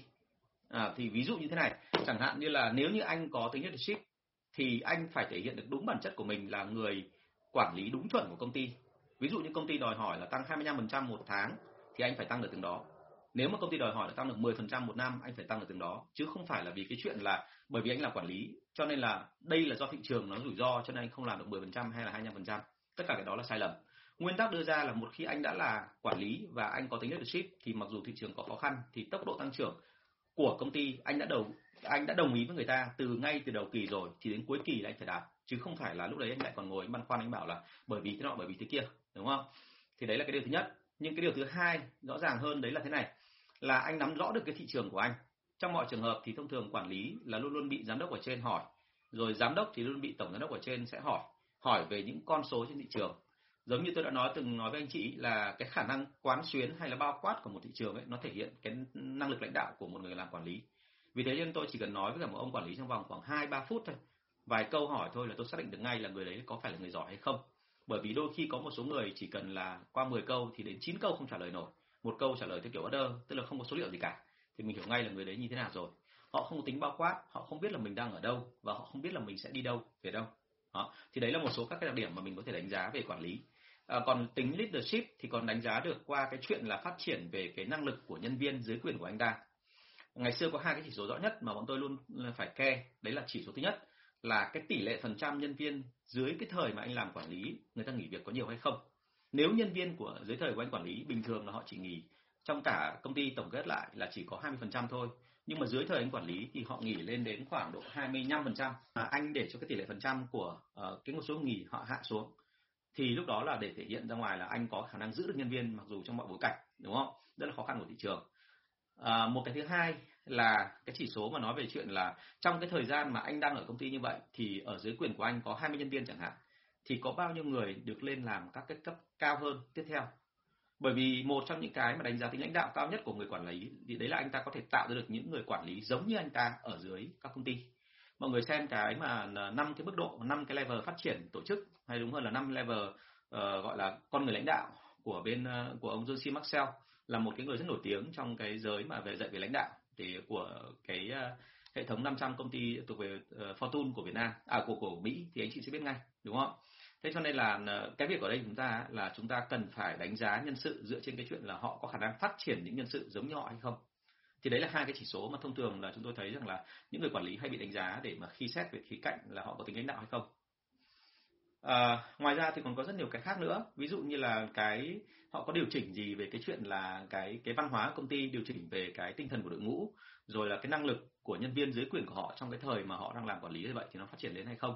À, 0.68 0.92
thì 0.96 1.08
ví 1.08 1.22
dụ 1.22 1.36
như 1.36 1.48
thế 1.48 1.56
này 1.56 1.74
chẳng 2.06 2.20
hạn 2.20 2.40
như 2.40 2.48
là 2.48 2.72
nếu 2.72 2.90
như 2.90 3.00
anh 3.00 3.28
có 3.30 3.50
tính 3.52 3.62
leadership 3.62 3.98
thì 4.54 4.80
anh 4.80 5.08
phải 5.12 5.26
thể 5.30 5.38
hiện 5.38 5.56
được 5.56 5.64
đúng 5.68 5.86
bản 5.86 5.98
chất 6.02 6.16
của 6.16 6.24
mình 6.24 6.50
là 6.50 6.64
người 6.64 7.04
quản 7.52 7.74
lý 7.76 7.90
đúng 7.90 8.08
chuẩn 8.08 8.26
của 8.30 8.36
công 8.36 8.52
ty. 8.52 8.70
Ví 9.18 9.28
dụ 9.28 9.38
như 9.38 9.50
công 9.54 9.66
ty 9.66 9.78
đòi 9.78 9.94
hỏi 9.94 10.18
là 10.20 10.26
tăng 10.26 10.44
25% 10.48 11.08
một 11.08 11.24
tháng 11.26 11.56
thì 11.96 12.04
anh 12.04 12.14
phải 12.16 12.26
tăng 12.26 12.42
được 12.42 12.48
từng 12.52 12.60
đó. 12.60 12.84
Nếu 13.34 13.48
mà 13.48 13.58
công 13.58 13.70
ty 13.70 13.78
đòi 13.78 13.94
hỏi 13.94 14.08
là 14.08 14.14
tăng 14.14 14.28
được 14.28 14.36
10% 14.38 14.86
một 14.86 14.96
năm, 14.96 15.20
anh 15.22 15.34
phải 15.36 15.44
tăng 15.44 15.60
được 15.60 15.66
từng 15.68 15.78
đó, 15.78 16.04
chứ 16.14 16.26
không 16.26 16.46
phải 16.46 16.64
là 16.64 16.70
vì 16.70 16.84
cái 16.84 16.98
chuyện 17.02 17.18
là 17.18 17.48
bởi 17.68 17.82
vì 17.82 17.90
anh 17.90 18.00
là 18.00 18.10
quản 18.10 18.26
lý, 18.26 18.54
cho 18.74 18.86
nên 18.86 18.98
là 18.98 19.26
đây 19.40 19.66
là 19.66 19.76
do 19.76 19.86
thị 19.86 19.98
trường 20.02 20.28
nó 20.28 20.36
rủi 20.44 20.54
ro, 20.56 20.82
cho 20.86 20.92
nên 20.92 21.04
anh 21.04 21.10
không 21.10 21.24
làm 21.24 21.38
được 21.38 21.46
10% 21.48 21.92
hay 21.92 22.04
là 22.04 22.12
25% 22.46 22.60
tất 22.96 23.04
cả 23.08 23.14
cái 23.14 23.24
đó 23.24 23.36
là 23.36 23.42
sai 23.42 23.58
lầm. 23.58 23.70
Nguyên 24.18 24.36
tắc 24.36 24.52
đưa 24.52 24.62
ra 24.62 24.84
là 24.84 24.92
một 24.92 25.08
khi 25.12 25.24
anh 25.24 25.42
đã 25.42 25.54
là 25.54 25.88
quản 26.02 26.18
lý 26.18 26.46
và 26.52 26.66
anh 26.66 26.88
có 26.88 26.98
tính 27.00 27.10
leadership, 27.10 27.44
thì 27.62 27.72
mặc 27.72 27.88
dù 27.90 28.02
thị 28.06 28.12
trường 28.16 28.34
có 28.34 28.42
khó 28.42 28.56
khăn, 28.56 28.76
thì 28.92 29.08
tốc 29.10 29.26
độ 29.26 29.36
tăng 29.38 29.50
trưởng 29.50 29.80
của 30.34 30.56
công 30.60 30.70
ty, 30.70 30.98
anh 31.04 31.18
đã 31.18 31.26
đầu 31.26 31.46
anh 31.82 32.06
đã 32.06 32.14
đồng 32.14 32.34
ý 32.34 32.44
với 32.44 32.56
người 32.56 32.64
ta 32.64 32.90
từ 32.96 33.08
ngay 33.08 33.42
từ 33.46 33.52
đầu 33.52 33.68
kỳ 33.72 33.86
rồi, 33.86 34.10
thì 34.20 34.30
đến 34.30 34.44
cuối 34.46 34.58
kỳ 34.64 34.80
là 34.80 34.88
anh 34.90 34.98
phải 34.98 35.06
đạt. 35.06 35.22
Chứ 35.46 35.58
không 35.60 35.76
phải 35.76 35.94
là 35.94 36.06
lúc 36.06 36.18
đấy 36.18 36.30
anh 36.30 36.42
lại 36.42 36.52
còn 36.56 36.68
ngồi 36.68 36.86
băn 36.86 37.04
khoăn, 37.04 37.20
anh 37.20 37.30
bảo 37.30 37.46
là 37.46 37.62
bởi 37.86 38.00
vì 38.00 38.16
thế 38.16 38.22
nọ, 38.22 38.34
bởi 38.38 38.46
vì 38.46 38.54
thế 38.60 38.66
kia, 38.70 38.82
đúng 39.14 39.26
không? 39.26 39.44
Thì 39.98 40.06
đấy 40.06 40.18
là 40.18 40.24
cái 40.24 40.32
điều 40.32 40.42
thứ 40.42 40.50
nhất 40.50 40.78
nhưng 40.98 41.14
cái 41.14 41.22
điều 41.22 41.32
thứ 41.32 41.44
hai 41.44 41.80
rõ 42.02 42.18
ràng 42.18 42.38
hơn 42.38 42.60
đấy 42.60 42.72
là 42.72 42.80
thế 42.84 42.90
này, 42.90 43.10
là 43.60 43.78
anh 43.78 43.98
nắm 43.98 44.14
rõ 44.14 44.32
được 44.32 44.42
cái 44.46 44.54
thị 44.58 44.66
trường 44.68 44.90
của 44.90 44.98
anh. 44.98 45.14
Trong 45.58 45.72
mọi 45.72 45.86
trường 45.90 46.02
hợp 46.02 46.20
thì 46.24 46.32
thông 46.32 46.48
thường 46.48 46.70
quản 46.72 46.88
lý 46.88 47.16
là 47.24 47.38
luôn 47.38 47.52
luôn 47.52 47.68
bị 47.68 47.84
giám 47.84 47.98
đốc 47.98 48.10
ở 48.10 48.18
trên 48.22 48.40
hỏi, 48.40 48.62
rồi 49.12 49.34
giám 49.34 49.54
đốc 49.54 49.72
thì 49.74 49.82
luôn 49.82 50.00
bị 50.00 50.14
tổng 50.18 50.32
giám 50.32 50.40
đốc 50.40 50.50
ở 50.50 50.58
trên 50.62 50.86
sẽ 50.86 51.00
hỏi 51.00 51.20
hỏi 51.58 51.86
về 51.90 52.02
những 52.02 52.20
con 52.26 52.44
số 52.44 52.66
trên 52.68 52.78
thị 52.78 52.86
trường. 52.90 53.20
Giống 53.66 53.84
như 53.84 53.92
tôi 53.94 54.04
đã 54.04 54.10
nói, 54.10 54.32
từng 54.34 54.56
nói 54.56 54.70
với 54.70 54.80
anh 54.80 54.88
chị 54.88 55.14
là 55.16 55.54
cái 55.58 55.68
khả 55.68 55.82
năng 55.82 56.06
quán 56.22 56.40
xuyến 56.44 56.74
hay 56.78 56.90
là 56.90 56.96
bao 56.96 57.18
quát 57.22 57.40
của 57.44 57.50
một 57.50 57.60
thị 57.62 57.70
trường 57.74 57.94
ấy, 57.94 58.04
nó 58.06 58.18
thể 58.22 58.30
hiện 58.30 58.54
cái 58.62 58.76
năng 58.94 59.30
lực 59.30 59.42
lãnh 59.42 59.52
đạo 59.54 59.72
của 59.78 59.86
một 59.88 60.02
người 60.02 60.14
làm 60.14 60.28
quản 60.30 60.44
lý. 60.44 60.62
Vì 61.14 61.22
thế 61.24 61.34
nên 61.34 61.52
tôi 61.52 61.66
chỉ 61.70 61.78
cần 61.78 61.92
nói 61.92 62.10
với 62.10 62.20
cả 62.20 62.32
một 62.32 62.38
ông 62.38 62.52
quản 62.52 62.66
lý 62.66 62.76
trong 62.76 62.88
vòng 62.88 63.04
khoảng 63.08 63.20
hai 63.20 63.46
ba 63.46 63.64
phút 63.68 63.82
thôi. 63.86 63.96
Vài 64.46 64.64
câu 64.70 64.88
hỏi 64.88 65.10
thôi 65.12 65.28
là 65.28 65.34
tôi 65.36 65.46
xác 65.46 65.58
định 65.58 65.70
được 65.70 65.78
ngay 65.80 65.98
là 65.98 66.08
người 66.08 66.24
đấy 66.24 66.42
có 66.46 66.60
phải 66.62 66.72
là 66.72 66.78
người 66.78 66.90
giỏi 66.90 67.06
hay 67.06 67.16
không 67.16 67.40
bởi 67.86 68.00
vì 68.02 68.12
đôi 68.12 68.32
khi 68.36 68.46
có 68.50 68.58
một 68.58 68.70
số 68.76 68.84
người 68.84 69.12
chỉ 69.16 69.26
cần 69.26 69.54
là 69.54 69.80
qua 69.92 70.08
10 70.08 70.22
câu 70.22 70.50
thì 70.56 70.64
đến 70.64 70.78
9 70.80 70.98
câu 70.98 71.16
không 71.16 71.28
trả 71.28 71.38
lời 71.38 71.50
nổi. 71.50 71.70
Một 72.02 72.16
câu 72.18 72.36
trả 72.40 72.46
lời 72.46 72.60
theo 72.60 72.72
kiểu 72.72 72.82
order 72.82 73.10
tức 73.28 73.36
là 73.36 73.46
không 73.46 73.58
có 73.58 73.64
số 73.64 73.76
liệu 73.76 73.90
gì 73.90 73.98
cả. 73.98 74.20
Thì 74.58 74.64
mình 74.64 74.76
hiểu 74.76 74.84
ngay 74.88 75.02
là 75.02 75.10
người 75.10 75.24
đấy 75.24 75.36
như 75.36 75.48
thế 75.48 75.56
nào 75.56 75.70
rồi. 75.74 75.90
Họ 76.32 76.42
không 76.42 76.58
có 76.58 76.64
tính 76.66 76.80
bao 76.80 76.94
quát 76.96 77.22
họ 77.30 77.42
không 77.42 77.60
biết 77.60 77.72
là 77.72 77.78
mình 77.78 77.94
đang 77.94 78.12
ở 78.12 78.20
đâu 78.20 78.52
và 78.62 78.72
họ 78.72 78.88
không 78.92 79.02
biết 79.02 79.12
là 79.12 79.20
mình 79.20 79.38
sẽ 79.38 79.50
đi 79.50 79.62
đâu 79.62 79.82
về 80.02 80.10
đâu 80.10 80.26
đó 80.74 80.92
thì 81.12 81.20
đấy 81.20 81.32
là 81.32 81.38
một 81.38 81.50
số 81.52 81.66
các 81.66 81.78
cái 81.80 81.88
đặc 81.88 81.94
điểm 81.94 82.14
mà 82.14 82.22
mình 82.22 82.36
có 82.36 82.42
thể 82.46 82.52
đánh 82.52 82.68
giá 82.68 82.90
về 82.94 83.02
quản 83.08 83.20
lý. 83.20 83.40
À, 83.86 84.00
còn 84.06 84.28
tính 84.34 84.58
leadership 84.58 85.04
thì 85.18 85.28
còn 85.28 85.46
đánh 85.46 85.60
giá 85.60 85.80
được 85.80 85.96
qua 86.06 86.28
cái 86.30 86.40
chuyện 86.42 86.66
là 86.66 86.76
phát 86.84 86.94
triển 86.98 87.28
về 87.32 87.52
cái 87.56 87.64
năng 87.64 87.84
lực 87.84 88.02
của 88.06 88.16
nhân 88.16 88.36
viên 88.36 88.62
dưới 88.62 88.78
quyền 88.82 88.98
của 88.98 89.04
anh 89.04 89.18
ta. 89.18 89.38
Ngày 90.14 90.32
xưa 90.32 90.50
có 90.50 90.58
hai 90.58 90.74
cái 90.74 90.82
chỉ 90.84 90.90
số 90.90 91.06
rõ 91.06 91.16
nhất 91.16 91.42
mà 91.42 91.54
bọn 91.54 91.64
tôi 91.68 91.78
luôn 91.78 91.96
phải 92.36 92.48
ke 92.54 92.84
đấy 93.02 93.14
là 93.14 93.24
chỉ 93.26 93.42
số 93.46 93.52
thứ 93.52 93.62
nhất 93.62 93.84
là 94.24 94.50
cái 94.52 94.62
tỷ 94.68 94.82
lệ 94.82 95.00
phần 95.02 95.16
trăm 95.16 95.38
nhân 95.38 95.54
viên 95.54 95.82
dưới 96.06 96.36
cái 96.40 96.48
thời 96.50 96.72
mà 96.72 96.82
anh 96.82 96.92
làm 96.92 97.12
quản 97.14 97.30
lý 97.30 97.58
người 97.74 97.84
ta 97.84 97.92
nghỉ 97.92 98.08
việc 98.08 98.24
có 98.24 98.32
nhiều 98.32 98.46
hay 98.46 98.56
không? 98.58 98.78
Nếu 99.32 99.50
nhân 99.50 99.72
viên 99.72 99.96
của 99.96 100.18
dưới 100.24 100.36
thời 100.36 100.52
của 100.54 100.62
anh 100.62 100.70
quản 100.70 100.84
lý 100.84 101.04
bình 101.08 101.22
thường 101.22 101.46
là 101.46 101.52
họ 101.52 101.62
chỉ 101.66 101.76
nghỉ 101.76 102.02
trong 102.44 102.62
cả 102.64 102.98
công 103.02 103.14
ty 103.14 103.30
tổng 103.30 103.50
kết 103.50 103.66
lại 103.66 103.88
là 103.94 104.10
chỉ 104.12 104.24
có 104.26 104.40
20% 104.60 104.88
thôi. 104.88 105.08
Nhưng 105.46 105.58
mà 105.58 105.66
dưới 105.66 105.84
thời 105.88 105.98
anh 105.98 106.10
quản 106.10 106.26
lý 106.26 106.48
thì 106.52 106.64
họ 106.68 106.80
nghỉ 106.80 106.94
lên 106.94 107.24
đến 107.24 107.44
khoảng 107.50 107.72
độ 107.72 107.82
25% 107.94 108.72
à, 108.92 109.02
anh 109.10 109.32
để 109.32 109.48
cho 109.52 109.58
cái 109.58 109.68
tỷ 109.68 109.74
lệ 109.74 109.84
phần 109.88 110.00
trăm 110.00 110.26
của 110.32 110.60
uh, 110.80 111.04
cái 111.04 111.14
một 111.14 111.22
số 111.28 111.38
nghỉ 111.38 111.64
họ 111.70 111.84
hạ 111.88 112.00
xuống 112.02 112.32
thì 112.94 113.08
lúc 113.08 113.26
đó 113.26 113.42
là 113.42 113.58
để 113.60 113.72
thể 113.76 113.84
hiện 113.84 114.08
ra 114.08 114.16
ngoài 114.16 114.38
là 114.38 114.46
anh 114.46 114.68
có 114.70 114.88
khả 114.90 114.98
năng 114.98 115.12
giữ 115.12 115.26
được 115.26 115.36
nhân 115.36 115.48
viên 115.48 115.76
mặc 115.76 115.86
dù 115.88 116.02
trong 116.04 116.16
mọi 116.16 116.26
bối 116.26 116.38
cảnh 116.40 116.58
đúng 116.78 116.94
không? 116.94 117.08
Rất 117.36 117.46
là 117.46 117.52
khó 117.52 117.64
khăn 117.64 117.78
của 117.80 117.86
thị 117.88 117.94
trường. 117.98 118.28
À, 118.96 119.26
một 119.28 119.42
cái 119.44 119.54
thứ 119.54 119.62
hai 119.62 119.94
là 120.26 120.70
cái 120.86 120.94
chỉ 120.98 121.06
số 121.06 121.30
mà 121.30 121.38
nói 121.38 121.54
về 121.54 121.66
chuyện 121.70 121.88
là 121.88 122.14
trong 122.40 122.60
cái 122.60 122.68
thời 122.70 122.84
gian 122.84 123.12
mà 123.12 123.20
anh 123.20 123.40
đang 123.40 123.56
ở 123.56 123.64
công 123.68 123.78
ty 123.78 123.90
như 123.90 124.00
vậy 124.00 124.18
thì 124.32 124.60
ở 124.66 124.78
dưới 124.78 124.96
quyền 124.98 125.14
của 125.14 125.24
anh 125.24 125.40
có 125.44 125.54
20 125.54 125.78
nhân 125.78 125.90
viên 125.90 126.06
chẳng 126.06 126.18
hạn 126.18 126.32
thì 126.84 126.98
có 127.02 127.12
bao 127.12 127.34
nhiêu 127.34 127.44
người 127.44 127.74
được 127.74 128.02
lên 128.02 128.22
làm 128.22 128.50
các 128.52 128.64
cái 128.68 128.78
cấp 128.84 128.94
cao 129.18 129.38
hơn 129.40 129.60
tiếp 129.74 129.84
theo 129.88 130.02
bởi 130.78 130.94
vì 130.94 131.22
một 131.22 131.44
trong 131.46 131.60
những 131.60 131.72
cái 131.72 131.96
mà 131.96 132.02
đánh 132.02 132.18
giá 132.18 132.28
tính 132.28 132.40
lãnh 132.40 132.52
đạo 132.52 132.72
cao 132.74 132.90
nhất 132.90 133.00
của 133.04 133.14
người 133.14 133.26
quản 133.30 133.48
lý 133.48 133.70
thì 133.88 133.96
đấy 133.96 134.08
là 134.08 134.16
anh 134.16 134.30
ta 134.30 134.42
có 134.44 134.50
thể 134.54 134.60
tạo 134.70 134.88
ra 134.88 134.94
được 134.94 135.04
những 135.08 135.30
người 135.30 135.42
quản 135.46 135.64
lý 135.64 135.80
giống 135.80 136.06
như 136.08 136.16
anh 136.16 136.30
ta 136.30 136.54
ở 136.62 136.78
dưới 136.78 137.08
các 137.20 137.32
công 137.34 137.44
ty 137.44 137.56
mọi 138.18 138.30
người 138.30 138.42
xem 138.42 138.66
cái 138.66 138.96
mà 138.96 139.26
năm 139.26 139.74
cái 139.76 139.84
mức 139.84 139.96
độ 139.96 140.18
năm 140.22 140.44
cái 140.44 140.56
level 140.56 140.80
phát 140.86 140.94
triển 140.96 141.28
tổ 141.32 141.42
chức 141.42 141.58
hay 141.86 141.98
đúng 141.98 142.12
hơn 142.12 142.24
là 142.24 142.30
năm 142.30 142.54
level 142.54 142.78
uh, 142.88 142.94
gọi 143.30 143.76
là 143.76 143.98
con 144.10 144.24
người 144.24 144.34
lãnh 144.34 144.44
đạo 144.44 144.70
của 145.02 145.22
bên 145.24 145.44
uh, 145.44 145.80
của 145.80 145.90
ông 145.90 146.04
John 146.04 146.16
C. 146.16 146.34
Maxwell 146.34 146.72
là 147.06 147.18
một 147.18 147.34
cái 147.36 147.46
người 147.46 147.56
rất 147.56 147.64
nổi 147.68 147.78
tiếng 147.82 148.12
trong 148.12 148.36
cái 148.36 148.58
giới 148.58 148.84
mà 148.84 149.00
về 149.00 149.16
dạy 149.16 149.28
về 149.28 149.38
lãnh 149.38 149.52
đạo 149.52 149.70
thì 149.96 150.18
của 150.28 150.72
cái 150.86 151.10
uh, 151.12 151.38
hệ 151.74 151.84
thống 151.84 152.02
500 152.02 152.36
công 152.36 152.50
ty 152.50 152.78
thuộc 152.88 152.98
về 152.98 153.14
uh, 153.16 153.56
Fortune 153.58 153.92
của 153.94 154.02
Việt 154.02 154.14
Nam 154.14 154.32
à 154.46 154.64
của 154.66 154.76
của 154.80 155.00
Mỹ 155.00 155.26
thì 155.34 155.42
anh 155.42 155.50
chị 155.54 155.60
sẽ 155.66 155.72
biết 155.72 155.82
ngay 155.82 155.96
đúng 156.24 156.36
không? 156.36 156.52
Thế 157.04 157.10
cho 157.14 157.20
nên 157.20 157.36
là 157.36 157.60
ờ, 157.66 157.94
cái 157.98 158.08
việc 158.08 158.20
ở 158.20 158.28
đây 158.28 158.40
chúng 158.44 158.54
ta 158.54 158.86
là 158.90 159.12
chúng 159.16 159.28
ta 159.28 159.46
cần 159.50 159.68
phải 159.72 159.96
đánh 159.96 160.16
giá 160.16 160.42
nhân 160.44 160.56
sự 160.56 160.82
dựa 160.84 161.00
trên 161.00 161.16
cái 161.16 161.26
chuyện 161.30 161.42
là 161.42 161.54
họ 161.54 161.78
có 161.82 161.88
khả 161.88 161.98
năng 161.98 162.18
phát 162.20 162.34
triển 162.38 162.64
những 162.64 162.76
nhân 162.76 162.86
sự 162.86 163.10
giống 163.10 163.28
như 163.28 163.34
họ 163.34 163.46
hay 163.50 163.60
không. 163.60 163.74
Thì 164.42 164.50
đấy 164.50 164.60
là 164.60 164.68
hai 164.72 164.84
cái 164.84 164.92
chỉ 164.98 165.04
số 165.04 165.28
mà 165.28 165.38
thông 165.42 165.54
thường 165.54 165.80
là 165.80 165.92
chúng 165.94 166.04
tôi 166.04 166.12
thấy 166.16 166.30
rằng 166.30 166.46
là 166.46 166.64
những 166.90 167.00
người 167.00 167.10
quản 167.12 167.24
lý 167.24 167.36
hay 167.36 167.48
bị 167.50 167.58
đánh 167.58 167.72
giá 167.72 168.00
để 168.02 168.16
mà 168.20 168.26
khi 168.26 168.48
xét 168.48 168.66
về 168.72 168.80
khía 168.88 168.98
cạnh 169.02 169.18
là 169.28 169.42
họ 169.42 169.54
có 169.58 169.64
tính 169.64 169.76
lãnh 169.76 169.86
đạo 169.86 169.96
hay 169.96 170.06
không 170.10 170.22
à, 171.64 172.04
ngoài 172.18 172.34
ra 172.34 172.50
thì 172.54 172.62
còn 172.64 172.74
có 172.74 172.84
rất 172.84 172.94
nhiều 172.94 173.08
cái 173.10 173.22
khác 173.22 173.40
nữa. 173.40 173.64
Ví 173.76 173.88
dụ 173.88 173.98
như 173.98 174.16
là 174.16 174.48
cái 174.54 175.00
họ 175.32 175.44
có 175.44 175.52
điều 175.52 175.64
chỉnh 175.70 175.94
gì 175.94 176.14
về 176.14 176.28
cái 176.32 176.40
chuyện 176.46 176.62
là 176.62 177.06
cái 177.10 177.40
cái 177.44 177.54
văn 177.54 177.68
hóa 177.68 177.92
công 177.96 178.08
ty 178.08 178.28
điều 178.28 178.42
chỉnh 178.46 178.68
về 178.70 178.92
cái 178.94 179.12
tinh 179.12 179.28
thần 179.28 179.42
của 179.42 179.48
đội 179.48 179.60
ngũ 179.60 179.92
rồi 180.26 180.48
là 180.48 180.56
cái 180.56 180.66
năng 180.66 180.84
lực 180.84 181.10
của 181.22 181.36
nhân 181.36 181.54
viên 181.54 181.72
dưới 181.72 181.84
quyền 181.90 182.06
của 182.06 182.14
họ 182.14 182.34
trong 182.36 182.50
cái 182.50 182.60
thời 182.62 182.84
mà 182.84 182.96
họ 182.96 183.12
đang 183.14 183.26
làm 183.26 183.40
quản 183.40 183.52
lý 183.52 183.62
như 183.62 183.74
vậy 183.74 183.84
thì 183.92 184.00
nó 184.00 184.06
phát 184.06 184.18
triển 184.18 184.34
đến 184.34 184.46
hay 184.46 184.56
không? 184.56 184.74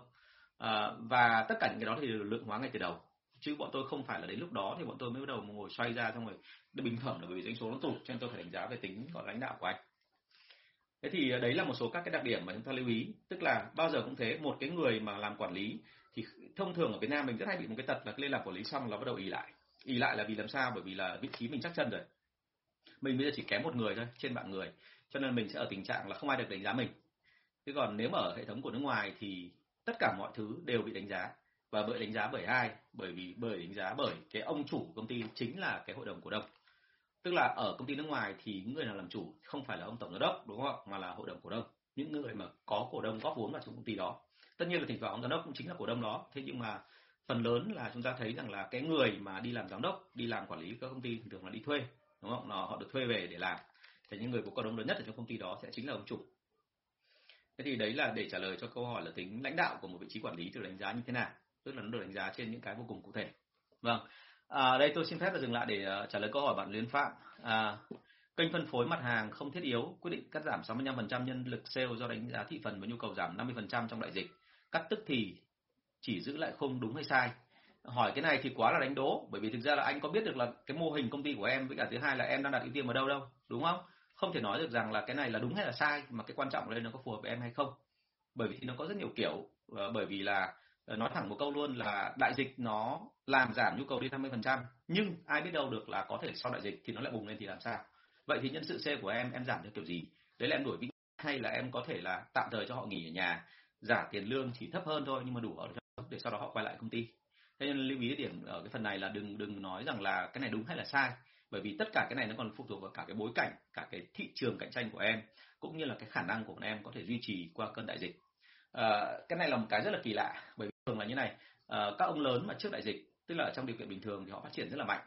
À, 0.58 0.90
và 0.98 1.46
tất 1.48 1.54
cả 1.60 1.68
những 1.70 1.80
cái 1.80 1.86
đó 1.86 1.98
thì 2.00 2.06
được 2.06 2.22
lượng 2.22 2.44
hóa 2.44 2.58
ngay 2.58 2.70
từ 2.72 2.78
đầu. 2.78 3.00
Chứ 3.40 3.56
bọn 3.58 3.70
tôi 3.72 3.88
không 3.88 4.04
phải 4.04 4.20
là 4.20 4.26
đến 4.26 4.40
lúc 4.40 4.52
đó 4.52 4.76
thì 4.78 4.84
bọn 4.84 4.96
tôi 4.98 5.10
mới 5.10 5.20
bắt 5.20 5.28
đầu 5.28 5.42
ngồi 5.42 5.70
xoay 5.70 5.92
ra 5.92 6.10
xong 6.14 6.26
rồi 6.26 6.36
bình 6.72 6.96
phẩm 7.04 7.20
là 7.20 7.26
bởi 7.26 7.36
vì 7.36 7.42
doanh 7.42 7.56
số 7.56 7.70
nó 7.70 7.78
tụt 7.82 7.94
cho 8.04 8.14
nên 8.14 8.18
tôi 8.18 8.30
phải 8.30 8.42
đánh 8.42 8.52
giá 8.52 8.66
về 8.66 8.76
tính 8.76 9.06
gọi 9.12 9.26
lãnh 9.26 9.40
đạo 9.40 9.56
của 9.60 9.66
anh. 9.66 9.76
Thế 11.02 11.08
thì 11.10 11.30
ờ, 11.30 11.38
đấy 11.38 11.54
là 11.54 11.64
một 11.64 11.74
số 11.74 11.90
các 11.90 12.02
cái 12.04 12.12
đặc 12.12 12.24
điểm 12.24 12.46
mà 12.46 12.52
chúng 12.52 12.62
ta 12.62 12.72
lưu 12.72 12.88
ý. 12.88 13.14
Tức 13.28 13.42
là 13.42 13.70
bao 13.76 13.90
giờ 13.90 14.02
cũng 14.02 14.16
thế 14.16 14.38
một 14.38 14.56
cái 14.60 14.70
người 14.70 15.00
mà 15.00 15.18
làm 15.18 15.36
quản 15.36 15.52
lý 15.52 15.80
thì 16.14 16.24
thông 16.56 16.74
thường 16.74 16.92
ở 16.92 16.98
Việt 16.98 17.10
Nam 17.10 17.26
mình 17.26 17.36
rất 17.36 17.46
hay 17.48 17.56
bị 17.56 17.66
một 17.66 17.74
cái 17.76 17.86
tật 17.86 18.06
là 18.06 18.12
lên 18.16 18.30
làm 18.30 18.40
quản 18.44 18.56
lý 18.56 18.64
xong 18.64 18.90
là 18.90 18.96
bắt 18.96 19.04
đầu 19.06 19.14
ý 19.14 19.28
lại. 19.28 19.52
Ý 19.84 19.98
lại 19.98 20.16
là 20.16 20.24
vì 20.28 20.34
làm 20.34 20.48
sao? 20.48 20.72
Bởi 20.74 20.82
vì 20.82 20.94
là 20.94 21.18
vị 21.22 21.28
trí 21.38 21.48
mình 21.48 21.60
chắc 21.60 21.72
chân 21.74 21.90
rồi. 21.90 22.00
Mình 23.00 23.18
bây 23.18 23.26
giờ 23.26 23.32
chỉ 23.36 23.42
kém 23.42 23.62
một 23.62 23.76
người 23.76 23.94
thôi, 23.94 24.06
trên 24.18 24.34
bạn 24.34 24.50
người. 24.50 24.72
Cho 25.10 25.20
nên 25.20 25.34
mình 25.34 25.48
sẽ 25.48 25.58
ở 25.58 25.66
tình 25.70 25.84
trạng 25.84 26.08
là 26.08 26.18
không 26.18 26.30
ai 26.30 26.38
được 26.38 26.48
đánh 26.50 26.62
giá 26.62 26.72
mình. 26.72 26.88
Thế 27.66 27.72
còn 27.76 27.96
nếu 27.96 28.08
mà 28.08 28.18
ở 28.18 28.36
hệ 28.36 28.44
thống 28.44 28.62
của 28.62 28.70
nước 28.70 28.78
ngoài 28.78 29.12
thì 29.18 29.50
tất 29.84 29.92
cả 29.98 30.14
mọi 30.18 30.30
thứ 30.34 30.62
đều 30.64 30.82
bị 30.82 30.92
đánh 30.92 31.08
giá. 31.08 31.30
Và 31.70 31.86
bởi 31.86 32.00
đánh 32.00 32.12
giá 32.12 32.28
bởi 32.32 32.44
ai? 32.44 32.70
Bởi 32.92 33.12
vì, 33.12 33.34
bởi 33.36 33.58
đánh 33.58 33.74
giá 33.74 33.94
bởi 33.94 34.14
cái 34.30 34.42
ông 34.42 34.66
chủ 34.66 34.86
công 34.96 35.06
ty 35.06 35.24
chính 35.34 35.60
là 35.60 35.82
cái 35.86 35.96
hội 35.96 36.06
đồng 36.06 36.20
cổ 36.20 36.30
đông. 36.30 36.44
Tức 37.22 37.34
là 37.34 37.54
ở 37.56 37.74
công 37.78 37.86
ty 37.86 37.94
nước 37.94 38.06
ngoài 38.06 38.34
thì 38.44 38.62
những 38.66 38.74
người 38.74 38.84
nào 38.84 38.94
làm 38.94 39.08
chủ 39.08 39.34
không 39.42 39.64
phải 39.64 39.78
là 39.78 39.84
ông 39.84 39.96
tổng 39.96 40.12
giám 40.12 40.20
đốc, 40.20 40.44
đúng 40.48 40.62
không 40.62 40.76
mà 40.90 40.98
là 40.98 41.10
hội 41.10 41.26
đồng 41.26 41.40
cổ 41.42 41.50
đông. 41.50 41.64
Những 41.96 42.12
người 42.12 42.34
mà 42.34 42.46
có 42.66 42.88
cổ 42.92 43.00
đông 43.00 43.18
góp 43.18 43.36
vốn 43.36 43.52
vào 43.52 43.62
trong 43.64 43.74
công 43.74 43.84
ty 43.84 43.94
đó 43.94 44.20
tất 44.58 44.68
nhiên 44.68 44.80
là 44.80 44.86
thỉnh 44.88 45.00
thoảng 45.00 45.22
giám 45.22 45.30
đốc 45.30 45.42
cũng 45.44 45.54
chính 45.54 45.68
là 45.68 45.74
cổ 45.78 45.86
đông 45.86 46.00
đó. 46.00 46.26
Thế 46.32 46.42
nhưng 46.46 46.58
mà 46.58 46.80
phần 47.26 47.42
lớn 47.42 47.72
là 47.74 47.90
chúng 47.94 48.02
ta 48.02 48.14
thấy 48.18 48.32
rằng 48.32 48.50
là 48.50 48.68
cái 48.70 48.80
người 48.82 49.10
mà 49.20 49.40
đi 49.40 49.52
làm 49.52 49.68
giám 49.68 49.82
đốc 49.82 50.10
đi 50.14 50.26
làm 50.26 50.46
quản 50.46 50.60
lý 50.60 50.76
các 50.80 50.88
công 50.88 51.00
ty 51.00 51.18
thường 51.18 51.30
thường 51.30 51.44
là 51.44 51.50
đi 51.50 51.60
thuê 51.60 51.78
đúng 52.22 52.30
không? 52.30 52.48
Họ 52.48 52.76
được 52.80 52.88
thuê 52.92 53.04
về 53.04 53.26
để 53.30 53.38
làm. 53.38 53.58
Thì 54.10 54.18
những 54.18 54.30
người 54.30 54.42
có 54.42 54.50
cổ 54.54 54.62
đông 54.62 54.78
lớn 54.78 54.86
nhất 54.86 54.96
ở 54.96 55.02
trong 55.06 55.16
công 55.16 55.26
ty 55.26 55.36
đó 55.36 55.58
sẽ 55.62 55.68
chính 55.72 55.86
là 55.86 55.92
ông 55.92 56.04
chủ. 56.06 56.26
Thế 57.58 57.64
thì 57.64 57.76
đấy 57.76 57.92
là 57.92 58.12
để 58.16 58.28
trả 58.30 58.38
lời 58.38 58.56
cho 58.60 58.66
câu 58.74 58.86
hỏi 58.86 59.02
là 59.04 59.10
tính 59.14 59.42
lãnh 59.42 59.56
đạo 59.56 59.78
của 59.80 59.88
một 59.88 59.98
vị 60.00 60.06
trí 60.10 60.20
quản 60.20 60.36
lý 60.36 60.50
được 60.50 60.60
đánh 60.62 60.78
giá 60.78 60.92
như 60.92 61.02
thế 61.06 61.12
nào? 61.12 61.30
Tức 61.64 61.74
là 61.74 61.82
nó 61.82 61.88
được 61.88 62.00
đánh 62.00 62.12
giá 62.12 62.32
trên 62.36 62.50
những 62.50 62.60
cái 62.60 62.74
vô 62.74 62.84
cùng 62.88 63.02
cụ 63.02 63.12
thể. 63.12 63.30
Vâng. 63.82 64.00
À, 64.48 64.78
đây 64.78 64.92
tôi 64.94 65.04
xin 65.04 65.18
phép 65.18 65.32
là 65.32 65.40
dừng 65.40 65.52
lại 65.52 65.66
để 65.68 65.84
ờ, 65.84 66.06
trả 66.06 66.18
lời 66.18 66.30
câu 66.32 66.42
hỏi 66.42 66.54
bạn 66.54 66.70
Liên 66.70 66.88
Phạm. 66.88 67.12
À, 67.42 67.76
kênh 68.36 68.52
phân 68.52 68.66
phối 68.66 68.86
mặt 68.86 69.00
hàng 69.02 69.30
không 69.30 69.52
thiết 69.52 69.62
yếu 69.62 69.96
quyết 70.00 70.10
định 70.10 70.30
cắt 70.30 70.42
giảm 70.44 70.62
65% 70.62 71.24
nhân 71.24 71.44
lực 71.44 71.62
sale 71.64 71.96
do 71.98 72.08
đánh 72.08 72.28
giá 72.28 72.44
thị 72.44 72.60
phần 72.64 72.80
và 72.80 72.86
nhu 72.86 72.96
cầu 72.96 73.14
giảm 73.14 73.36
50% 73.36 73.88
trong 73.88 74.00
đại 74.00 74.12
dịch 74.12 74.30
cắt 74.72 74.82
tức 74.90 75.04
thì 75.06 75.36
chỉ 76.00 76.20
giữ 76.20 76.36
lại 76.36 76.52
không 76.58 76.80
đúng 76.80 76.94
hay 76.94 77.04
sai. 77.04 77.30
Hỏi 77.84 78.12
cái 78.14 78.22
này 78.22 78.40
thì 78.42 78.50
quá 78.56 78.72
là 78.72 78.78
đánh 78.80 78.94
đố, 78.94 79.28
bởi 79.30 79.40
vì 79.40 79.50
thực 79.50 79.60
ra 79.60 79.74
là 79.74 79.82
anh 79.82 80.00
có 80.00 80.08
biết 80.08 80.24
được 80.24 80.36
là 80.36 80.52
cái 80.66 80.76
mô 80.76 80.90
hình 80.90 81.10
công 81.10 81.22
ty 81.22 81.34
của 81.34 81.44
em 81.44 81.68
với 81.68 81.76
cả 81.76 81.88
thứ 81.90 81.98
hai 81.98 82.16
là 82.16 82.24
em 82.24 82.42
đang 82.42 82.52
đặt 82.52 82.62
ưu 82.62 82.70
tiên 82.74 82.86
ở 82.86 82.92
đâu 82.92 83.08
đâu, 83.08 83.20
đúng 83.48 83.62
không? 83.62 83.80
Không 84.14 84.32
thể 84.32 84.40
nói 84.40 84.58
được 84.58 84.70
rằng 84.70 84.92
là 84.92 85.04
cái 85.06 85.16
này 85.16 85.30
là 85.30 85.38
đúng 85.38 85.54
hay 85.54 85.66
là 85.66 85.72
sai, 85.72 86.02
mà 86.10 86.24
cái 86.24 86.34
quan 86.36 86.50
trọng 86.50 86.68
ở 86.68 86.74
đây 86.74 86.80
nó 86.80 86.90
có 86.92 87.00
phù 87.04 87.10
hợp 87.10 87.18
với 87.22 87.30
em 87.30 87.40
hay 87.40 87.50
không. 87.50 87.74
Bởi 88.34 88.48
vì 88.48 88.58
nó 88.62 88.74
có 88.78 88.86
rất 88.86 88.96
nhiều 88.96 89.08
kiểu 89.16 89.48
ờ, 89.76 89.92
bởi 89.92 90.06
vì 90.06 90.22
là 90.22 90.54
ờ, 90.84 90.96
nói 90.96 91.10
thẳng 91.14 91.28
một 91.28 91.36
câu 91.38 91.50
luôn 91.50 91.76
là 91.76 92.14
đại 92.18 92.32
dịch 92.36 92.58
nó 92.58 93.00
làm 93.26 93.54
giảm 93.54 93.76
nhu 93.78 93.84
cầu 93.84 94.00
đi 94.00 94.08
50% 94.08 94.58
nhưng 94.88 95.16
ai 95.26 95.42
biết 95.42 95.50
đâu 95.50 95.70
được 95.70 95.88
là 95.88 96.06
có 96.08 96.18
thể 96.22 96.32
sau 96.34 96.52
đại 96.52 96.60
dịch 96.62 96.82
thì 96.84 96.92
nó 96.92 97.00
lại 97.00 97.12
bùng 97.12 97.28
lên 97.28 97.36
thì 97.40 97.46
làm 97.46 97.60
sao? 97.60 97.78
Vậy 98.26 98.38
thì 98.42 98.50
nhân 98.50 98.64
sự 98.64 98.78
C 98.78 99.02
của 99.02 99.08
em 99.08 99.32
em 99.32 99.44
giảm 99.44 99.60
theo 99.62 99.72
kiểu 99.74 99.84
gì? 99.84 100.04
Đấy 100.38 100.48
là 100.48 100.56
em 100.56 100.64
đổi 100.64 100.76
vị 100.76 100.88
hay 101.18 101.38
là 101.38 101.50
em 101.50 101.70
có 101.70 101.84
thể 101.86 102.00
là 102.00 102.24
tạm 102.34 102.48
thời 102.52 102.66
cho 102.68 102.74
họ 102.74 102.86
nghỉ 102.86 103.08
ở 103.08 103.12
nhà? 103.12 103.46
Giả 103.80 104.08
tiền 104.10 104.24
lương 104.24 104.52
chỉ 104.58 104.70
thấp 104.70 104.86
hơn 104.86 105.04
thôi 105.06 105.22
nhưng 105.24 105.34
mà 105.34 105.40
đủ 105.40 105.56
ở 105.56 105.68
để 106.10 106.18
sau 106.18 106.32
đó 106.32 106.38
họ 106.38 106.50
quay 106.50 106.64
lại 106.64 106.76
công 106.78 106.90
ty. 106.90 107.08
Thế 107.58 107.66
nên 107.66 107.78
lưu 107.78 108.00
ý 108.00 108.14
điểm 108.14 108.44
ở 108.44 108.60
cái 108.60 108.68
phần 108.68 108.82
này 108.82 108.98
là 108.98 109.08
đừng 109.08 109.38
đừng 109.38 109.62
nói 109.62 109.84
rằng 109.84 110.00
là 110.00 110.30
cái 110.32 110.40
này 110.40 110.50
đúng 110.50 110.64
hay 110.64 110.76
là 110.76 110.84
sai. 110.84 111.10
Bởi 111.50 111.60
vì 111.60 111.76
tất 111.78 111.88
cả 111.92 112.06
cái 112.10 112.16
này 112.16 112.26
nó 112.26 112.34
còn 112.38 112.52
phụ 112.56 112.66
thuộc 112.68 112.82
vào 112.82 112.90
cả 112.90 113.04
cái 113.06 113.16
bối 113.16 113.30
cảnh 113.34 113.52
cả 113.72 113.88
cái 113.90 114.06
thị 114.14 114.30
trường 114.34 114.58
cạnh 114.58 114.70
tranh 114.70 114.90
của 114.90 114.98
em 114.98 115.22
cũng 115.60 115.78
như 115.78 115.84
là 115.84 115.96
cái 115.98 116.08
khả 116.10 116.22
năng 116.22 116.44
của 116.44 116.56
em 116.62 116.82
có 116.82 116.90
thể 116.94 117.04
duy 117.04 117.18
trì 117.22 117.50
qua 117.54 117.72
cơn 117.74 117.86
đại 117.86 117.98
dịch. 117.98 118.20
À, 118.72 119.18
cái 119.28 119.38
này 119.38 119.50
là 119.50 119.56
một 119.56 119.66
cái 119.70 119.82
rất 119.82 119.90
là 119.90 120.00
kỳ 120.02 120.12
lạ 120.12 120.42
bởi 120.56 120.68
vì 120.68 120.72
thường 120.86 120.98
là 120.98 121.06
như 121.06 121.14
này 121.14 121.36
à, 121.66 121.90
các 121.98 122.04
ông 122.04 122.20
lớn 122.20 122.46
mà 122.46 122.54
trước 122.58 122.72
đại 122.72 122.82
dịch 122.82 123.08
tức 123.26 123.34
là 123.34 123.52
trong 123.56 123.66
điều 123.66 123.76
kiện 123.76 123.88
bình 123.88 124.00
thường 124.00 124.24
thì 124.24 124.30
họ 124.30 124.40
phát 124.40 124.52
triển 124.52 124.70
rất 124.70 124.76
là 124.76 124.84
mạnh. 124.84 125.00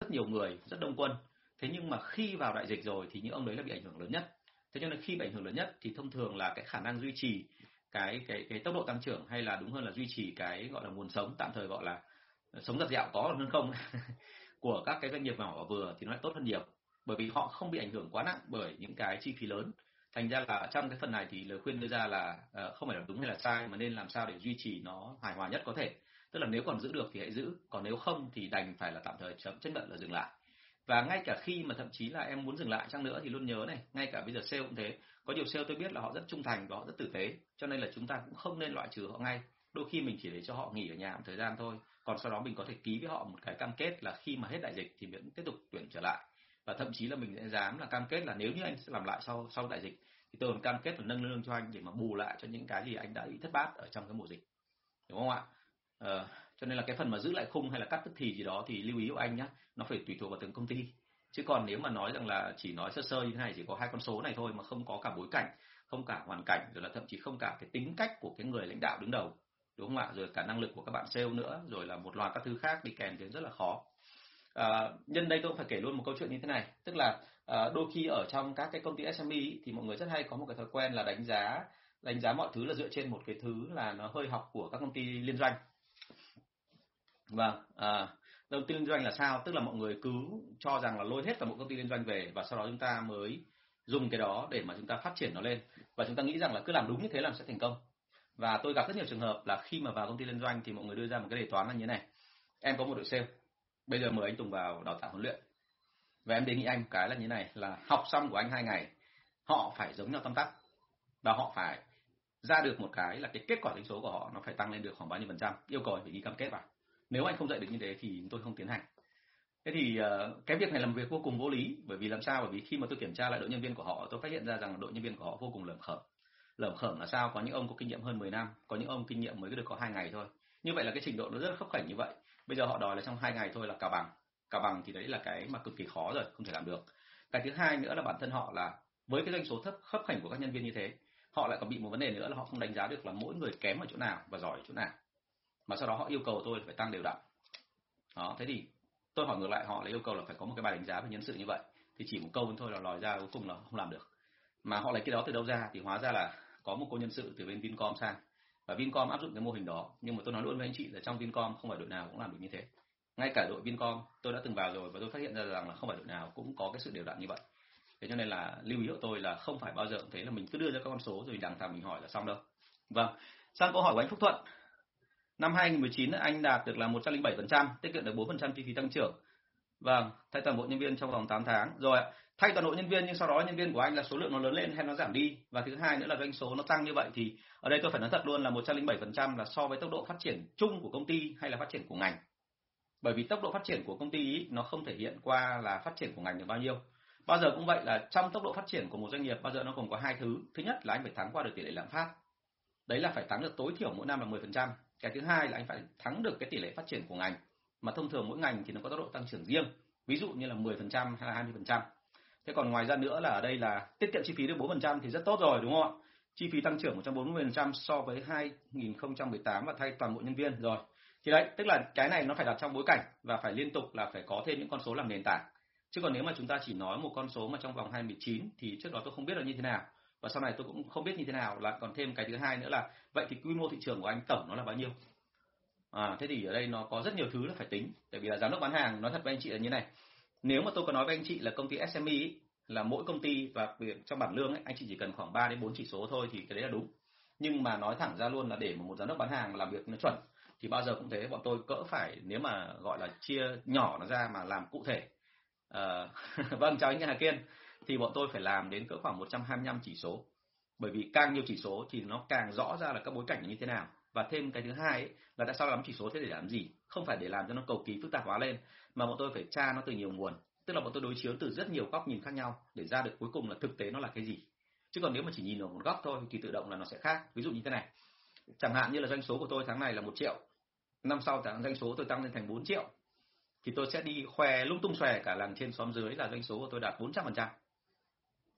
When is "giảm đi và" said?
184.94-185.62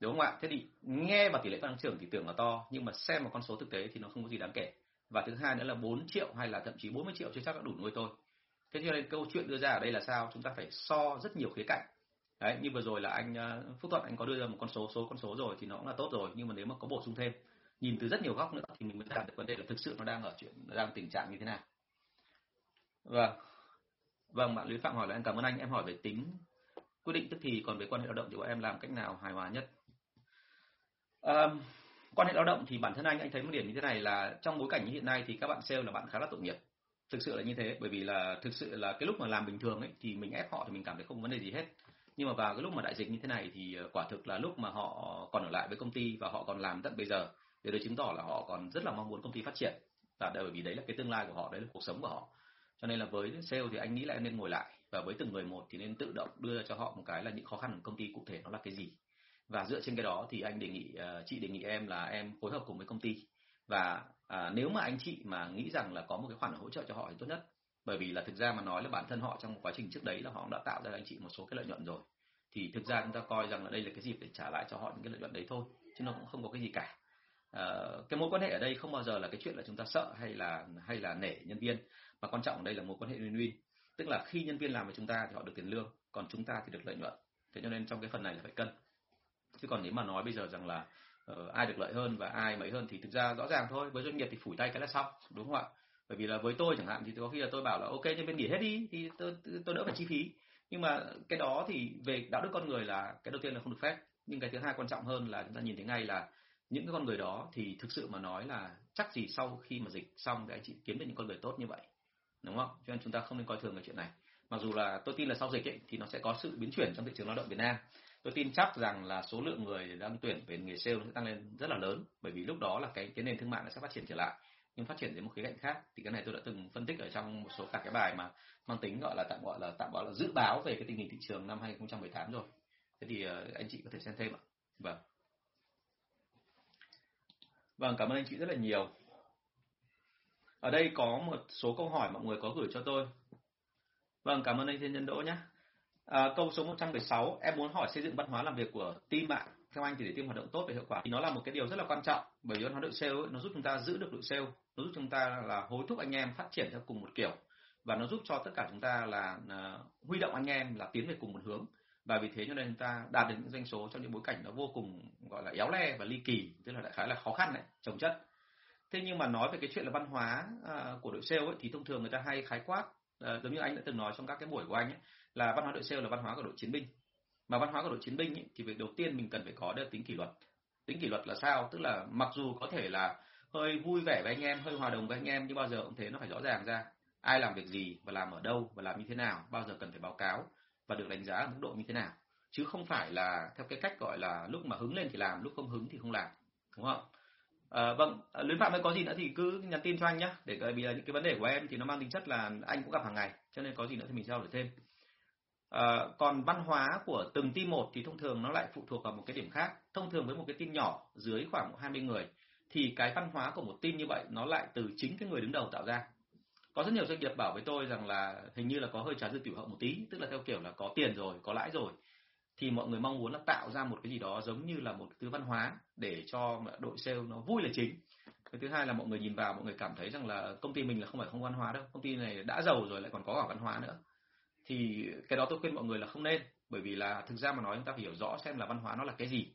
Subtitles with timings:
[0.01, 0.39] Đúng không ạ?
[0.41, 3.23] Thế thì nghe vào tỷ lệ tăng trưởng thì tưởng là to, nhưng mà xem
[3.23, 4.73] vào con số thực tế thì nó không có gì đáng kể.
[5.11, 7.57] Và thứ hai nữa là 4 triệu hay là thậm chí 40 triệu chưa chắc
[7.57, 8.09] đã đủ nuôi tôi.
[8.73, 10.31] Thế cho nên câu chuyện đưa ra ở đây là sao?
[10.35, 11.87] Chúng ta phải so rất nhiều khía cạnh.
[12.41, 14.69] Đấy, như vừa rồi là anh à, Phúc Thuận anh có đưa ra một con
[14.69, 16.75] số số con số rồi thì nó cũng là tốt rồi, nhưng mà nếu mà
[16.81, 17.33] có bổ sung thêm,
[17.81, 19.81] nhìn từ rất nhiều góc nữa thì mình mới đạt được vấn đề là thực
[19.81, 21.59] sự nó đang ở chuyện đang tình trạng như thế nào.
[23.05, 23.39] Vâng.
[24.29, 26.39] Vâng, bạn Luyến Phạm hỏi là em cảm ơn anh, em hỏi về tính
[27.03, 28.91] quyết định tức thì còn về quan hệ lao động thì bọn em làm cách
[28.91, 29.71] nào hài hòa nhất?
[31.23, 31.51] À,
[32.15, 34.01] quan hệ lao động thì bản thân anh anh thấy một điểm như thế này
[34.01, 36.27] là trong bối cảnh như hiện nay thì các bạn sale là bạn khá là
[36.31, 36.57] tội nghiệp.
[37.11, 39.47] Thực sự là như thế bởi vì là thực sự là cái lúc mà làm
[39.47, 41.41] bình thường ấy thì mình ép họ thì mình cảm thấy không có vấn đề
[41.41, 41.65] gì hết.
[42.17, 44.29] Nhưng mà vào cái lúc mà đại dịch như thế này thì ờ, quả thực
[44.29, 46.97] là lúc mà họ còn ở lại với công ty và họ còn làm tận
[46.97, 47.29] bây giờ
[47.65, 49.73] điều đấy chứng tỏ là họ còn rất là mong muốn công ty phát triển.
[50.19, 52.09] Và bởi vì đấy là cái tương lai của họ đấy là cuộc sống của
[52.09, 52.29] họ.
[52.83, 54.71] Cho nên là với sale thì anh nghĩ là em nên ngồi lại.
[54.91, 57.31] Và với từng người một thì nên tự động đưa cho họ một cái là
[57.31, 58.91] những khó khăn của công ty cụ thể nó là cái gì
[59.51, 62.05] và dựa trên cái đó thì anh đề nghị uh, chị đề nghị em là
[62.05, 63.17] em phối hợp cùng với công ty.
[63.67, 66.71] Và uh, nếu mà anh chị mà nghĩ rằng là có một cái khoản hỗ
[66.71, 67.47] trợ cho họ thì tốt nhất.
[67.85, 70.05] Bởi vì là thực ra mà nói là bản thân họ trong quá trình trước
[70.05, 72.01] đấy là họ đã tạo ra anh chị một số cái lợi nhuận rồi.
[72.53, 74.65] Thì thực ra chúng ta coi rằng là đây là cái dịp để trả lại
[74.71, 75.65] cho họ những cái lợi nhuận đấy thôi
[75.99, 76.97] chứ nó cũng không có cái gì cả.
[77.57, 79.77] Uh, cái mối quan hệ ở đây không bao giờ là cái chuyện là chúng
[79.77, 81.77] ta sợ hay là hay là nể nhân viên.
[82.21, 83.53] Mà quan trọng ở đây là mối quan hệ win-win.
[83.97, 86.27] Tức là khi nhân viên làm với chúng ta thì họ được tiền lương còn
[86.29, 87.13] chúng ta thì được lợi nhuận.
[87.55, 88.69] Thế cho nên trong cái phần này là phải cân
[89.59, 90.87] chứ còn nếu mà nói bây giờ rằng là
[91.33, 93.91] uh, ai được lợi hơn và ai mấy hơn thì thực ra rõ ràng thôi
[93.91, 95.65] với doanh nghiệp thì phủi tay cái là xong đúng không ạ?
[96.09, 98.05] Bởi vì là với tôi chẳng hạn thì có khi là tôi bảo là ok
[98.05, 99.37] nhân viên nghỉ hết đi thì tôi
[99.67, 100.31] tôi đỡ phải chi phí.
[100.71, 103.61] Nhưng mà cái đó thì về đạo đức con người là cái đầu tiên là
[103.61, 103.97] không được phép.
[104.27, 106.29] Nhưng cái thứ hai quan trọng hơn là chúng ta nhìn thấy ngay là
[106.71, 109.81] những cái con người đó thì thực sự mà nói là chắc gì sau khi
[109.81, 111.81] mà dịch xong thì anh chị kiếm được những con người tốt như vậy
[112.43, 112.69] đúng không?
[112.87, 114.09] Cho nên chúng ta không nên coi thường cái chuyện này.
[114.51, 116.71] Mặc dù là tôi tin là sau dịch ấy, thì nó sẽ có sự biến
[116.71, 117.77] chuyển trong thị trường lao động Việt Nam
[118.23, 121.25] tôi tin chắc rằng là số lượng người đang tuyển về nghề sale sẽ tăng
[121.25, 123.71] lên rất là lớn, bởi vì lúc đó là cái cái nền thương mại nó
[123.71, 124.39] sẽ phát triển trở lại,
[124.77, 125.81] nhưng phát triển đến một khía cạnh khác.
[125.97, 128.15] Thì cái này tôi đã từng phân tích ở trong một số cả cái bài
[128.17, 128.31] mà
[128.67, 130.97] mang tính gọi là tạm gọi là, tạm gọi là dự báo về cái tình
[130.97, 132.45] hình thị trường năm 2018 rồi.
[133.01, 134.41] Thế thì ờ, anh chị có thể xem thêm ạ.
[134.79, 134.99] Vâng.
[137.79, 138.91] Vâng cảm ơn anh chị rất là nhiều.
[140.61, 143.07] Ở đây có một số câu hỏi mọi người có gửi cho tôi.
[144.23, 145.37] Vâng cảm ơn anh thiên nhân đỗ nhé
[146.11, 149.33] à, câu số 116 em muốn hỏi xây dựng văn hóa làm việc của team
[149.33, 151.01] ạ theo anh thì để team hoạt động tốt và hiệu quả.
[151.05, 152.93] Thì nó là một cái điều rất là quan trọng bởi vì văn hóa đội
[152.93, 154.47] sale ấy, nó giúp chúng ta giữ được đội sale
[154.77, 157.31] nó giúp chúng ta là hối thúc anh em phát triển theo cùng một kiểu
[157.85, 160.89] và nó giúp cho tất cả chúng ta là uh, huy động anh em là
[160.93, 161.67] tiến về cùng một hướng.
[162.05, 164.23] Và vì thế cho nên chúng ta đạt được những doanh số trong những bối
[164.25, 167.09] cảnh nó vô cùng gọi là éo le và ly kỳ tức là đại khái
[167.09, 168.21] là khó khăn đấy trồng chất.
[168.91, 171.55] Thế nhưng mà nói về cái chuyện là văn hóa uh, của đội sale ấy,
[171.61, 172.85] thì thông thường người ta hay khái quát
[173.25, 174.99] uh, giống như anh đã từng nói trong các cái buổi của anh ấy,
[175.35, 176.87] là văn hóa đội sale là văn hóa của đội chiến binh.
[177.49, 179.53] Mà văn hóa của đội chiến binh ấy, thì việc đầu tiên mình cần phải
[179.57, 180.31] có được tính kỷ luật.
[180.87, 181.69] Tính kỷ luật là sao?
[181.73, 183.17] Tức là mặc dù có thể là
[183.53, 185.83] hơi vui vẻ với anh em hơi hòa đồng với anh em nhưng bao giờ
[185.85, 186.85] cũng thế nó phải rõ ràng ra.
[187.21, 189.77] Ai làm việc gì và làm ở đâu và làm như thế nào bao giờ
[189.81, 190.51] cần phải báo cáo
[190.87, 192.13] và được đánh giá ở mức độ như thế nào.
[192.51, 195.43] Chứ không phải là theo cái cách gọi là lúc mà hứng lên thì làm
[195.43, 196.29] lúc không hứng thì không làm
[196.77, 197.05] đúng không?
[197.71, 200.19] À, vâng ờ, luyến phạm ơi có gì nữa thì cứ nhắn tin cho anh
[200.19, 202.11] nhé để bởi vì là những cái vấn đề của em thì nó mang tính
[202.11, 204.39] chất là anh cũng gặp hàng ngày cho nên có gì nữa thì mình trao
[204.39, 204.71] đổi thêm
[205.71, 209.03] à, còn văn hóa của từng team một thì thông thường nó lại phụ thuộc
[209.03, 209.73] vào một cái điểm khác.
[209.95, 212.27] Thông thường với một cái team nhỏ dưới khoảng 20 người
[212.71, 215.41] thì cái văn hóa của một team như vậy nó lại từ chính cái người
[215.41, 216.05] đứng đầu tạo ra.
[216.75, 219.15] Có rất nhiều doanh nghiệp bảo với tôi rằng là hình như là có hơi
[219.19, 221.53] trái dư tiểu hậu một tí tức là theo kiểu là có tiền rồi có
[221.53, 221.93] lãi rồi
[222.57, 224.93] thì mọi người mong muốn là tạo ra một cái gì đó giống như là
[224.93, 227.95] một thứ văn hóa để cho đội sale nó vui là chính.
[228.53, 230.73] Cái thứ hai là mọi người nhìn vào mọi người cảm thấy rằng là công
[230.73, 233.01] ty mình là không phải không văn hóa đâu công ty này đã giàu rồi
[233.01, 233.97] lại còn có cả văn hóa nữa
[234.71, 237.53] thì cái đó tôi khuyên mọi người là không nên bởi vì là thực ra
[237.53, 239.47] mà nói chúng ta phải hiểu rõ xem là văn hóa nó là cái gì.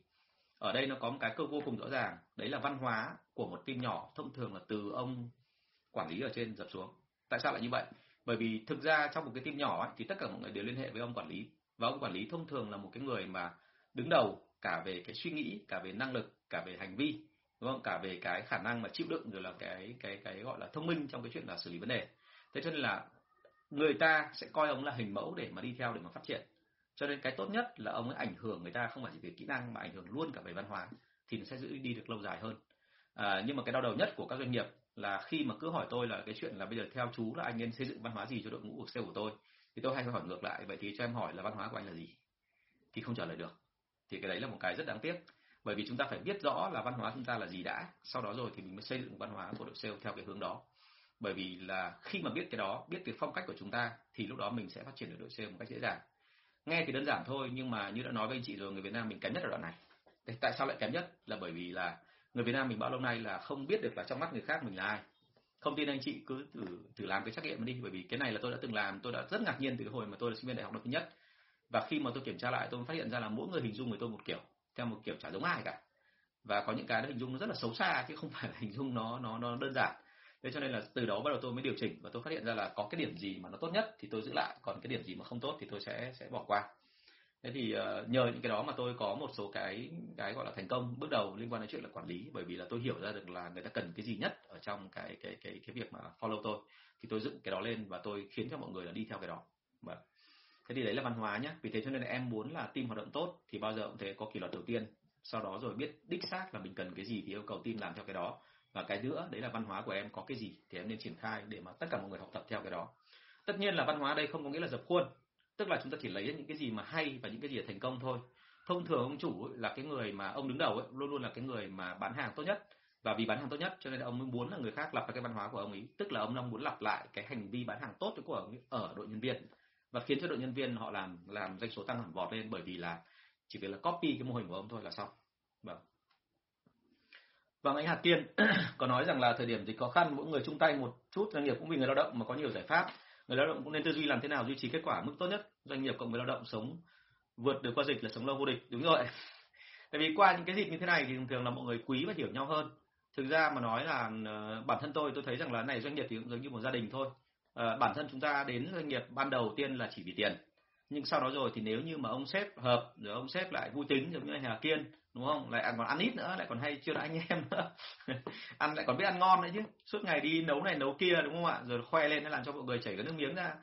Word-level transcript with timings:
Ở 0.58 0.72
đây 0.72 0.86
nó 0.86 0.96
có 1.00 1.10
một 1.10 1.18
cái 1.20 1.34
cơ 1.36 1.46
vô 1.46 1.62
cùng 1.64 1.76
rõ 1.76 1.88
ràng 1.88 2.16
đấy 2.36 2.48
là 2.48 2.58
văn 2.58 2.78
hóa 2.78 3.16
của 3.34 3.46
một 3.46 3.62
team 3.66 3.80
nhỏ 3.80 4.12
thông 4.14 4.32
thường 4.32 4.54
là 4.54 4.60
từ 4.68 4.90
ông 4.94 5.30
quản 5.90 6.10
lý 6.10 6.20
ở 6.20 6.30
trên 6.34 6.56
dập 6.56 6.66
xuống. 6.70 6.90
Tại 7.28 7.40
sao 7.40 7.52
lại 7.52 7.62
như 7.62 7.68
vậy? 7.70 7.84
Bởi 8.24 8.36
vì 8.36 8.64
thực 8.66 8.82
ra 8.82 9.08
trong 9.14 9.24
một 9.24 9.30
cái 9.34 9.44
team 9.44 9.56
nhỏ 9.56 9.84
ấy, 9.84 9.90
thì 9.96 10.04
tất 10.04 10.14
cả 10.18 10.26
mọi 10.26 10.40
người 10.40 10.52
đều 10.52 10.64
liên 10.64 10.76
hệ 10.76 10.90
với 10.90 11.00
ông 11.00 11.14
quản 11.14 11.28
lý 11.28 11.50
và 11.78 11.88
ông 11.88 12.00
quản 12.00 12.12
lý 12.12 12.28
thông 12.30 12.46
thường 12.46 12.70
là 12.70 12.76
một 12.76 12.90
cái 12.92 13.02
người 13.02 13.26
mà 13.26 13.54
đứng 13.94 14.08
đầu 14.08 14.42
cả 14.62 14.82
về 14.86 15.02
cái 15.06 15.14
suy 15.14 15.30
nghĩ 15.30 15.60
cả 15.68 15.80
về 15.84 15.92
năng 15.92 16.12
lực 16.12 16.34
cả 16.50 16.62
về 16.66 16.76
hành 16.78 16.96
vi 16.96 17.20
đúng 17.60 17.70
không? 17.72 17.82
Cả 17.82 18.00
về 18.02 18.18
cái 18.22 18.42
khả 18.42 18.58
năng 18.58 18.82
mà 18.82 18.88
chịu 18.92 19.06
đựng 19.10 19.30
rồi 19.30 19.42
là 19.42 19.52
cái 19.58 19.94
cái 20.00 20.20
cái 20.24 20.40
gọi 20.42 20.58
là 20.60 20.68
thông 20.72 20.86
minh 20.86 21.08
trong 21.08 21.22
cái 21.22 21.30
chuyện 21.34 21.46
là 21.46 21.56
xử 21.56 21.70
lý 21.70 21.78
vấn 21.78 21.88
đề. 21.88 22.06
Thế 22.54 22.60
cho 22.64 22.70
nên 22.70 22.80
là 22.80 23.06
người 23.70 23.94
ta 23.94 24.30
sẽ 24.34 24.46
coi 24.52 24.68
ông 24.68 24.84
là 24.84 24.92
hình 24.92 25.14
mẫu 25.14 25.34
để 25.34 25.50
mà 25.52 25.62
đi 25.62 25.74
theo 25.78 25.92
để 25.92 26.00
mà 26.00 26.10
phát 26.10 26.20
triển. 26.24 26.40
Cho 26.96 27.06
nên 27.06 27.20
cái 27.20 27.34
tốt 27.36 27.50
nhất 27.50 27.80
là 27.80 27.92
ông 27.92 28.08
ấy 28.08 28.18
ảnh 28.18 28.34
hưởng 28.38 28.62
người 28.62 28.72
ta 28.72 28.86
không 28.86 29.02
phải 29.02 29.12
chỉ 29.14 29.28
về 29.28 29.34
kỹ 29.36 29.44
năng 29.44 29.74
mà 29.74 29.80
ảnh 29.80 29.94
hưởng 29.94 30.10
luôn 30.10 30.32
cả 30.32 30.40
về 30.40 30.52
văn 30.52 30.64
hóa 30.68 30.88
thì 31.28 31.38
nó 31.38 31.44
sẽ 31.44 31.56
giữ 31.56 31.78
đi 31.78 31.94
được 31.94 32.10
lâu 32.10 32.22
dài 32.22 32.38
hơn. 32.40 32.54
À, 33.14 33.42
nhưng 33.46 33.56
mà 33.56 33.62
cái 33.62 33.72
đau 33.72 33.82
đầu 33.82 33.94
nhất 33.94 34.12
của 34.16 34.26
các 34.26 34.38
doanh 34.38 34.50
nghiệp 34.50 34.66
là 34.96 35.22
khi 35.26 35.44
mà 35.44 35.54
cứ 35.60 35.70
hỏi 35.70 35.86
tôi 35.90 36.08
là 36.08 36.22
cái 36.26 36.34
chuyện 36.38 36.56
là 36.56 36.66
bây 36.66 36.78
giờ 36.78 36.84
theo 36.94 37.10
chú 37.12 37.34
là 37.34 37.44
anh 37.44 37.58
nên 37.58 37.72
xây 37.72 37.86
dựng 37.86 38.02
văn 38.02 38.12
hóa 38.12 38.26
gì 38.26 38.42
cho 38.44 38.50
đội 38.50 38.60
ngũ 38.60 38.76
của 38.76 38.86
sale 38.86 39.06
của 39.06 39.12
tôi 39.14 39.32
thì 39.76 39.82
tôi 39.82 39.94
hay 39.94 40.04
hỏi 40.04 40.22
ngược 40.26 40.44
lại 40.44 40.64
vậy 40.64 40.76
thì 40.80 40.94
cho 40.98 41.04
em 41.04 41.14
hỏi 41.14 41.34
là 41.34 41.42
văn 41.42 41.52
hóa 41.52 41.68
của 41.68 41.76
anh 41.76 41.86
là 41.86 41.92
gì? 41.92 42.08
Thì 42.92 43.02
không 43.02 43.14
trả 43.14 43.24
lời 43.24 43.36
được. 43.36 43.60
Thì 44.10 44.20
cái 44.20 44.28
đấy 44.28 44.40
là 44.40 44.46
một 44.46 44.56
cái 44.60 44.74
rất 44.76 44.86
đáng 44.86 44.98
tiếc 44.98 45.14
bởi 45.64 45.74
vì 45.74 45.86
chúng 45.88 45.96
ta 45.96 46.06
phải 46.10 46.18
biết 46.18 46.42
rõ 46.42 46.70
là 46.72 46.82
văn 46.82 46.94
hóa 46.94 47.12
chúng 47.14 47.24
ta 47.24 47.38
là 47.38 47.46
gì 47.46 47.62
đã 47.62 47.88
sau 48.02 48.22
đó 48.22 48.34
rồi 48.36 48.50
thì 48.56 48.62
mình 48.62 48.76
mới 48.76 48.82
xây 48.82 49.02
dựng 49.02 49.18
văn 49.18 49.30
hóa 49.30 49.52
của 49.58 49.64
đội 49.64 49.74
sale 49.74 49.94
theo 50.02 50.12
cái 50.12 50.24
hướng 50.24 50.40
đó 50.40 50.62
bởi 51.20 51.32
vì 51.32 51.56
là 51.56 51.94
khi 52.02 52.22
mà 52.22 52.30
biết 52.30 52.48
cái 52.50 52.58
đó, 52.58 52.86
biết 52.88 53.02
cái 53.04 53.14
phong 53.18 53.32
cách 53.32 53.44
của 53.46 53.54
chúng 53.58 53.70
ta, 53.70 53.92
thì 54.14 54.26
lúc 54.26 54.38
đó 54.38 54.50
mình 54.50 54.70
sẽ 54.70 54.82
phát 54.82 54.96
triển 54.96 55.10
được 55.10 55.16
đội 55.20 55.30
sale 55.30 55.50
một 55.50 55.56
cách 55.58 55.68
dễ 55.68 55.78
dàng. 55.80 55.98
Nghe 56.66 56.84
thì 56.86 56.92
đơn 56.92 57.04
giản 57.06 57.22
thôi, 57.26 57.50
nhưng 57.52 57.70
mà 57.70 57.90
như 57.90 58.02
đã 58.02 58.10
nói 58.12 58.28
với 58.28 58.36
anh 58.36 58.42
chị 58.44 58.56
rồi, 58.56 58.72
người 58.72 58.82
Việt 58.82 58.92
Nam 58.92 59.08
mình 59.08 59.20
kém 59.20 59.32
nhất 59.34 59.42
ở 59.42 59.48
đoạn 59.48 59.62
này. 59.62 59.74
Tại 60.40 60.52
sao 60.58 60.66
lại 60.66 60.76
kém 60.80 60.92
nhất? 60.92 61.12
Là 61.26 61.36
bởi 61.40 61.52
vì 61.52 61.70
là 61.70 61.98
người 62.34 62.44
Việt 62.44 62.52
Nam 62.52 62.68
mình 62.68 62.78
bao 62.78 62.90
lâu 62.90 63.00
nay 63.00 63.18
là 63.18 63.38
không 63.38 63.66
biết 63.66 63.82
được 63.82 63.92
là 63.96 64.04
trong 64.04 64.20
mắt 64.20 64.32
người 64.32 64.42
khác 64.42 64.64
mình 64.64 64.76
là 64.76 64.84
ai. 64.84 65.00
Không 65.58 65.76
tin 65.76 65.88
anh 65.88 65.98
chị 66.00 66.22
cứ 66.26 66.46
thử 66.54 66.78
thử 66.96 67.06
làm 67.06 67.24
cái 67.24 67.32
trắc 67.34 67.44
nghiệm 67.44 67.64
đi, 67.64 67.78
bởi 67.82 67.90
vì 67.90 68.02
cái 68.02 68.18
này 68.18 68.32
là 68.32 68.38
tôi 68.42 68.52
đã 68.52 68.58
từng 68.62 68.74
làm, 68.74 69.00
tôi 69.00 69.12
đã 69.12 69.26
rất 69.30 69.42
ngạc 69.42 69.60
nhiên 69.60 69.76
từ 69.76 69.84
cái 69.84 69.92
hồi 69.92 70.06
mà 70.06 70.16
tôi 70.20 70.30
là 70.30 70.36
sinh 70.36 70.46
viên 70.46 70.56
đại 70.56 70.64
học 70.64 70.72
năm 70.72 70.82
thứ 70.84 70.90
nhất. 70.90 71.08
Và 71.70 71.86
khi 71.88 71.98
mà 71.98 72.10
tôi 72.14 72.22
kiểm 72.24 72.38
tra 72.38 72.50
lại, 72.50 72.68
tôi 72.70 72.84
phát 72.84 72.94
hiện 72.94 73.10
ra 73.10 73.20
là 73.20 73.28
mỗi 73.28 73.48
người 73.48 73.62
hình 73.62 73.74
dung 73.74 73.88
người 73.88 73.98
tôi 74.00 74.08
một 74.08 74.20
kiểu, 74.24 74.40
theo 74.76 74.86
một 74.86 75.00
kiểu 75.04 75.14
chả 75.20 75.30
giống 75.30 75.44
ai 75.44 75.62
cả. 75.64 75.80
Và 76.44 76.64
có 76.66 76.72
những 76.72 76.86
cái 76.86 77.02
nó 77.02 77.08
hình 77.08 77.18
dung 77.18 77.32
nó 77.32 77.38
rất 77.38 77.48
là 77.48 77.54
xấu 77.54 77.74
xa, 77.74 78.04
chứ 78.08 78.16
không 78.16 78.30
phải 78.30 78.50
là 78.50 78.56
hình 78.58 78.72
dung 78.72 78.94
nó 78.94 79.18
nó 79.18 79.38
nó 79.38 79.56
đơn 79.56 79.72
giản 79.74 79.94
thế 80.46 80.52
cho 80.52 80.60
nên 80.60 80.70
là 80.70 80.82
từ 80.94 81.06
đó 81.06 81.20
bắt 81.20 81.30
đầu 81.30 81.40
tôi 81.42 81.52
mới 81.52 81.62
điều 81.62 81.74
chỉnh 81.80 81.98
và 82.02 82.10
tôi 82.12 82.22
phát 82.22 82.30
hiện 82.30 82.44
ra 82.44 82.54
là 82.54 82.72
có 82.76 82.88
cái 82.90 83.00
điểm 83.00 83.18
gì 83.18 83.38
mà 83.38 83.48
nó 83.50 83.58
tốt 83.58 83.70
nhất 83.72 83.96
thì 83.98 84.08
tôi 84.10 84.22
giữ 84.22 84.32
lại 84.34 84.56
còn 84.62 84.80
cái 84.82 84.88
điểm 84.88 85.02
gì 85.02 85.14
mà 85.14 85.24
không 85.24 85.40
tốt 85.40 85.56
thì 85.60 85.66
tôi 85.70 85.80
sẽ 85.80 86.12
sẽ 86.14 86.28
bỏ 86.30 86.44
qua. 86.46 86.62
Thế 87.42 87.50
thì 87.54 87.74
uh, 87.76 88.08
nhờ 88.08 88.26
những 88.26 88.42
cái 88.42 88.48
đó 88.48 88.62
mà 88.62 88.72
tôi 88.76 88.94
có 88.98 89.14
một 89.14 89.30
số 89.34 89.50
cái 89.50 89.90
cái 90.16 90.32
gọi 90.32 90.44
là 90.44 90.52
thành 90.56 90.68
công 90.68 90.94
bước 90.98 91.10
đầu 91.10 91.36
liên 91.36 91.52
quan 91.52 91.62
đến 91.62 91.70
chuyện 91.70 91.82
là 91.82 91.88
quản 91.92 92.06
lý 92.06 92.30
bởi 92.32 92.44
vì 92.44 92.56
là 92.56 92.66
tôi 92.70 92.80
hiểu 92.80 93.00
ra 93.00 93.12
được 93.12 93.28
là 93.28 93.48
người 93.48 93.62
ta 93.62 93.70
cần 93.70 93.92
cái 93.96 94.06
gì 94.06 94.16
nhất 94.16 94.38
ở 94.48 94.58
trong 94.58 94.88
cái 94.88 95.16
cái 95.22 95.36
cái 95.40 95.60
cái 95.66 95.74
việc 95.74 95.92
mà 95.92 96.00
follow 96.20 96.42
tôi 96.42 96.58
thì 97.02 97.08
tôi 97.10 97.20
dựng 97.20 97.40
cái 97.40 97.52
đó 97.52 97.60
lên 97.60 97.84
và 97.88 97.98
tôi 97.98 98.28
khiến 98.30 98.48
cho 98.50 98.56
mọi 98.58 98.70
người 98.70 98.84
là 98.84 98.92
đi 98.92 99.06
theo 99.10 99.18
cái 99.18 99.28
đó. 99.28 99.42
Và 99.82 99.96
thế 100.68 100.74
thì 100.74 100.82
đấy 100.82 100.94
là 100.94 101.02
văn 101.02 101.14
hóa 101.14 101.38
nhé 101.38 101.50
vì 101.62 101.70
thế 101.70 101.82
cho 101.84 101.90
nên 101.90 102.02
là 102.02 102.08
em 102.08 102.30
muốn 102.30 102.52
là 102.52 102.66
team 102.66 102.86
hoạt 102.86 102.98
động 102.98 103.10
tốt 103.10 103.40
thì 103.48 103.58
bao 103.58 103.74
giờ 103.74 103.88
cũng 103.88 103.98
thế 103.98 104.14
có 104.18 104.30
kỷ 104.34 104.40
luật 104.40 104.52
đầu 104.52 104.62
tiên 104.62 104.86
sau 105.22 105.42
đó 105.42 105.58
rồi 105.62 105.74
biết 105.74 106.00
đích 106.08 106.20
xác 106.30 106.54
là 106.54 106.60
mình 106.60 106.74
cần 106.74 106.94
cái 106.96 107.04
gì 107.04 107.22
thì 107.26 107.32
yêu 107.32 107.42
cầu 107.46 107.62
team 107.64 107.78
làm 107.78 107.94
theo 107.94 108.04
cái 108.04 108.14
đó 108.14 108.38
và 108.76 108.82
cái 108.82 109.02
nữa 109.02 109.28
đấy 109.30 109.40
là 109.40 109.48
văn 109.48 109.64
hóa 109.64 109.82
của 109.82 109.92
em 109.92 110.10
có 110.10 110.24
cái 110.26 110.36
gì 110.36 110.54
thì 110.70 110.78
em 110.78 110.88
nên 110.88 110.98
triển 110.98 111.16
khai 111.16 111.42
để 111.48 111.60
mà 111.60 111.72
tất 111.72 111.86
cả 111.90 111.98
mọi 111.98 112.10
người 112.10 112.18
học 112.18 112.30
tập 112.32 112.44
theo 112.48 112.60
cái 112.60 112.70
đó. 112.70 112.88
Tất 113.46 113.58
nhiên 113.58 113.74
là 113.74 113.84
văn 113.84 113.98
hóa 113.98 114.14
đây 114.14 114.26
không 114.26 114.44
có 114.44 114.50
nghĩa 114.50 114.60
là 114.60 114.68
dập 114.68 114.82
khuôn 114.86 115.04
tức 115.56 115.68
là 115.68 115.80
chúng 115.82 115.92
ta 115.92 115.98
chỉ 116.00 116.08
lấy 116.08 116.34
những 116.36 116.46
cái 116.46 116.56
gì 116.56 116.70
mà 116.70 116.82
hay 116.82 117.18
và 117.22 117.28
những 117.28 117.40
cái 117.40 117.50
gì 117.50 117.56
là 117.56 117.64
thành 117.66 117.80
công 117.80 118.00
thôi. 118.00 118.18
Thông 118.66 118.86
thường 118.86 119.02
ông 119.02 119.18
chủ 119.18 119.48
là 119.54 119.72
cái 119.76 119.84
người 119.84 120.12
mà 120.12 120.28
ông 120.28 120.48
đứng 120.48 120.58
đầu 120.58 120.78
ấy, 120.78 120.86
luôn 120.92 121.10
luôn 121.10 121.22
là 121.22 121.30
cái 121.34 121.44
người 121.44 121.66
mà 121.66 121.94
bán 121.94 122.14
hàng 122.14 122.32
tốt 122.36 122.42
nhất. 122.42 122.68
Và 123.02 123.14
vì 123.14 123.26
bán 123.26 123.38
hàng 123.38 123.48
tốt 123.48 123.56
nhất 123.56 123.76
cho 123.80 123.90
nên 123.90 124.00
là 124.00 124.06
ông 124.06 124.18
mới 124.18 124.28
muốn 124.28 124.50
là 124.50 124.56
người 124.56 124.72
khác 124.72 124.94
lặp 124.94 125.04
lại 125.04 125.12
cái 125.14 125.22
văn 125.22 125.32
hóa 125.32 125.48
của 125.48 125.58
ông 125.58 125.72
ấy. 125.72 125.88
Tức 125.96 126.12
là 126.12 126.20
ông 126.20 126.34
đang 126.34 126.50
muốn 126.50 126.62
lặp 126.62 126.82
lại 126.82 127.06
cái 127.12 127.24
hành 127.26 127.50
vi 127.50 127.64
bán 127.64 127.80
hàng 127.80 127.94
tốt 127.98 128.14
của 128.24 128.34
ông 128.34 128.48
ấy 128.48 128.60
ở 128.68 128.92
đội 128.96 129.08
nhân 129.08 129.20
viên. 129.20 129.46
Và 129.90 130.00
khiến 130.00 130.18
cho 130.20 130.28
đội 130.28 130.38
nhân 130.38 130.54
viên 130.54 130.76
họ 130.76 130.90
làm 130.90 131.18
làm 131.26 131.58
doanh 131.58 131.70
số 131.70 131.84
tăng 131.84 132.02
hẳn 132.02 132.12
vọt 132.12 132.32
lên 132.32 132.50
bởi 132.50 132.62
vì 132.62 132.76
là 132.76 133.02
chỉ 133.48 133.58
việc 133.58 133.68
là 133.68 133.78
copy 133.78 134.16
cái 134.18 134.28
mô 134.28 134.34
hình 134.34 134.48
của 134.48 134.54
ông 134.54 134.68
thôi 134.68 134.82
là 134.82 134.90
xong. 134.90 135.08
Vâng 135.62 135.78
vâng 137.66 137.76
anh 137.76 137.86
Hà 137.86 137.94
Kiên 137.94 138.26
có 138.78 138.86
nói 138.86 139.04
rằng 139.04 139.20
là 139.20 139.34
thời 139.38 139.46
điểm 139.46 139.64
dịch 139.66 139.78
khó 139.78 139.88
khăn 139.88 140.16
mỗi 140.16 140.26
người 140.26 140.42
chung 140.44 140.58
tay 140.58 140.76
một 140.76 140.96
chút 141.10 141.30
doanh 141.32 141.44
nghiệp 141.44 141.56
cũng 141.58 141.68
vì 141.68 141.76
người 141.76 141.86
lao 141.86 141.94
động 141.94 142.18
mà 142.18 142.24
có 142.24 142.34
nhiều 142.34 142.50
giải 142.50 142.64
pháp. 142.68 142.86
Người 143.28 143.36
lao 143.36 143.46
động 143.46 143.60
cũng 143.64 143.72
nên 143.72 143.84
tư 143.84 143.92
duy 143.92 144.04
làm 144.04 144.20
thế 144.20 144.28
nào 144.28 144.44
duy 144.46 144.54
trì 144.58 144.68
kết 144.68 144.80
quả 144.84 145.02
mức 145.02 145.14
tốt 145.18 145.26
nhất. 145.26 145.50
Doanh 145.64 145.82
nghiệp 145.82 145.94
cộng 145.98 146.10
với 146.10 146.18
lao 146.18 146.26
động 146.26 146.44
sống 146.44 146.76
vượt 147.36 147.62
được 147.62 147.72
qua 147.74 147.84
dịch 147.84 148.04
là 148.04 148.10
sống 148.10 148.26
lâu 148.26 148.36
vô 148.36 148.44
địch. 148.44 148.66
Đúng 148.70 148.82
rồi. 148.82 148.98
Tại 149.90 150.00
vì 150.00 150.14
qua 150.16 150.36
những 150.36 150.44
cái 150.44 150.56
dịch 150.56 150.70
như 150.70 150.78
thế 150.78 150.86
này 150.86 151.04
thì 151.08 151.14
thường 151.14 151.26
thường 151.28 151.44
là 151.44 151.50
mọi 151.50 151.64
người 151.64 151.82
quý 151.86 152.04
và 152.04 152.14
hiểu 152.16 152.28
nhau 152.32 152.46
hơn. 152.46 152.70
Thực 153.16 153.26
ra 153.30 153.50
mà 153.54 153.60
nói 153.60 153.84
là 153.84 154.10
ờ, 154.26 154.62
bản 154.66 154.78
thân 154.80 154.92
tôi 154.92 155.10
tôi 155.14 155.22
thấy 155.26 155.36
rằng 155.36 155.52
là 155.52 155.62
này 155.62 155.80
doanh 155.80 155.94
nghiệp 155.94 156.06
thì 156.10 156.16
cũng 156.16 156.30
giống 156.30 156.40
như 156.40 156.50
một 156.50 156.60
gia 156.60 156.70
đình 156.70 156.88
thôi. 156.92 157.08
À, 157.54 157.76
bản 157.76 157.92
thân 157.96 158.08
chúng 158.10 158.20
ta 158.20 158.44
đến 158.48 158.70
doanh 158.74 158.88
nghiệp 158.88 159.04
ban 159.10 159.30
đầu 159.30 159.54
tiên 159.56 159.76
là 159.76 159.90
chỉ 159.94 160.02
vì 160.02 160.12
tiền. 160.16 160.36
Nhưng 160.90 161.04
sau 161.04 161.20
đó 161.20 161.30
rồi 161.34 161.50
thì 161.54 161.60
nếu 161.60 161.80
như 161.80 161.98
mà 161.98 162.08
ông 162.08 162.26
sếp 162.26 162.58
hợp 162.58 162.92
rồi 162.96 163.14
ông 163.14 163.28
sếp 163.28 163.52
lại 163.52 163.70
vui 163.70 163.84
tính 163.88 164.10
giống 164.12 164.26
như 164.26 164.32
anh 164.32 164.44
Hà 164.44 164.58
Kiên 164.62 164.84
đúng 165.16 165.26
không? 165.26 165.50
Lại 165.50 165.62
à, 165.62 165.74
còn 165.78 165.86
ăn 165.86 165.98
ít 165.98 166.16
nữa, 166.16 166.34
lại 166.38 166.46
còn 166.48 166.60
hay 166.60 166.80
chưa 166.82 166.94
đã 166.94 167.00
anh 167.00 167.20
em 167.28 167.42
nữa. 167.50 167.70
Ăn, 168.58 168.74
lại 168.74 168.84
còn 168.86 168.96
biết 168.96 169.04
ăn 169.04 169.18
ngon 169.18 169.42
nữa 169.42 169.48
chứ. 169.54 169.60
Suốt 169.86 169.98
ngày 170.04 170.20
đi 170.20 170.42
nấu 170.42 170.62
này, 170.62 170.74
nấu 170.78 170.94
kia, 170.98 171.14
đúng 171.24 171.34
không 171.34 171.44
ạ? 171.44 171.60
Rồi 171.66 171.82
khoe 171.82 172.08
lên 172.08 172.24
nó 172.24 172.30
làm 172.30 172.44
cho 172.44 172.52
mọi 172.52 172.62
người 172.62 172.78
chảy 172.78 172.96
cái 172.96 173.04
nước 173.04 173.14
miếng 173.16 173.34
ra. 173.34 173.54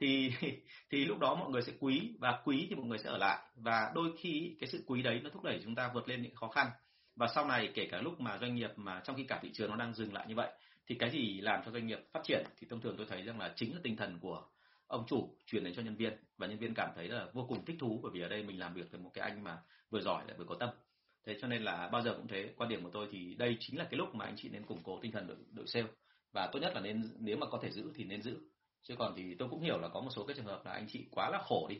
Thì 0.00 0.32
thì 0.90 1.04
lúc 1.04 1.18
đó 1.18 1.34
mọi 1.34 1.50
người 1.50 1.62
sẽ 1.62 1.72
quý, 1.80 2.12
và 2.20 2.40
quý 2.44 2.66
thì 2.68 2.74
mọi 2.74 2.86
người 2.86 2.98
sẽ 2.98 3.10
ở 3.10 3.18
lại. 3.18 3.38
Và 3.56 3.92
đôi 3.94 4.12
khi 4.18 4.56
cái 4.60 4.68
sự 4.68 4.84
quý 4.86 5.02
đấy 5.02 5.20
nó 5.24 5.30
thúc 5.30 5.42
đẩy 5.42 5.60
chúng 5.64 5.74
ta 5.74 5.90
vượt 5.94 6.08
lên 6.08 6.22
những 6.22 6.34
khó 6.34 6.48
khăn. 6.48 6.66
Và 7.16 7.26
sau 7.34 7.46
này 7.46 7.72
kể 7.74 7.88
cả 7.90 8.00
lúc 8.00 8.20
mà 8.20 8.38
doanh 8.38 8.54
nghiệp 8.54 8.70
mà 8.76 9.00
trong 9.04 9.16
khi 9.16 9.24
cả 9.24 9.38
thị 9.42 9.50
trường 9.52 9.70
nó 9.70 9.76
đang 9.76 9.94
dừng 9.94 10.12
lại 10.12 10.26
như 10.28 10.34
vậy, 10.34 10.50
thì 10.86 10.94
cái 10.94 11.10
gì 11.10 11.40
làm 11.40 11.60
cho 11.64 11.72
doanh 11.72 11.86
nghiệp 11.86 11.98
phát 12.12 12.20
triển 12.24 12.44
thì 12.58 12.66
thông 12.70 12.80
thường 12.80 12.94
tôi 12.96 13.06
thấy 13.08 13.22
rằng 13.22 13.40
là 13.40 13.52
chính 13.56 13.74
là 13.74 13.80
tinh 13.82 13.96
thần 13.96 14.18
của 14.20 14.42
ông 14.86 15.04
chủ 15.08 15.36
truyền 15.46 15.64
đến 15.64 15.74
cho 15.74 15.82
nhân 15.82 15.96
viên. 15.96 16.12
Và 16.38 16.46
nhân 16.46 16.58
viên 16.58 16.74
cảm 16.74 16.90
thấy 16.94 17.08
là 17.08 17.26
vô 17.32 17.46
cùng 17.48 17.64
thích 17.64 17.76
thú 17.80 18.00
bởi 18.02 18.12
vì 18.14 18.20
ở 18.20 18.28
đây 18.28 18.42
mình 18.42 18.58
làm 18.58 18.74
việc 18.74 18.90
với 18.90 19.00
một 19.00 19.10
cái 19.14 19.30
anh 19.30 19.44
mà 19.44 19.58
vừa 19.90 20.00
giỏi 20.00 20.24
lại 20.26 20.36
vừa 20.38 20.44
có 20.44 20.56
tâm 20.60 20.68
thế 21.26 21.38
cho 21.40 21.48
nên 21.48 21.62
là 21.62 21.88
bao 21.92 22.02
giờ 22.02 22.14
cũng 22.16 22.28
thế. 22.28 22.52
Quan 22.56 22.68
điểm 22.68 22.84
của 22.84 22.90
tôi 22.92 23.08
thì 23.10 23.34
đây 23.34 23.56
chính 23.60 23.78
là 23.78 23.84
cái 23.84 23.98
lúc 23.98 24.14
mà 24.14 24.24
anh 24.24 24.34
chị 24.36 24.48
nên 24.48 24.66
củng 24.66 24.82
cố 24.84 24.98
tinh 25.02 25.12
thần 25.12 25.26
đội, 25.26 25.36
đội 25.52 25.66
sale. 25.66 25.86
Và 26.32 26.46
tốt 26.52 26.58
nhất 26.58 26.72
là 26.74 26.80
nên 26.80 27.02
nếu 27.18 27.36
mà 27.36 27.46
có 27.46 27.58
thể 27.62 27.70
giữ 27.70 27.92
thì 27.94 28.04
nên 28.04 28.22
giữ. 28.22 28.38
Chứ 28.82 28.94
còn 28.98 29.14
thì 29.16 29.34
tôi 29.34 29.48
cũng 29.48 29.62
hiểu 29.62 29.78
là 29.78 29.88
có 29.88 30.00
một 30.00 30.10
số 30.10 30.26
cái 30.26 30.36
trường 30.36 30.46
hợp 30.46 30.62
là 30.64 30.72
anh 30.72 30.86
chị 30.88 31.06
quá 31.10 31.30
là 31.30 31.42
khổ 31.44 31.66
đi. 31.70 31.78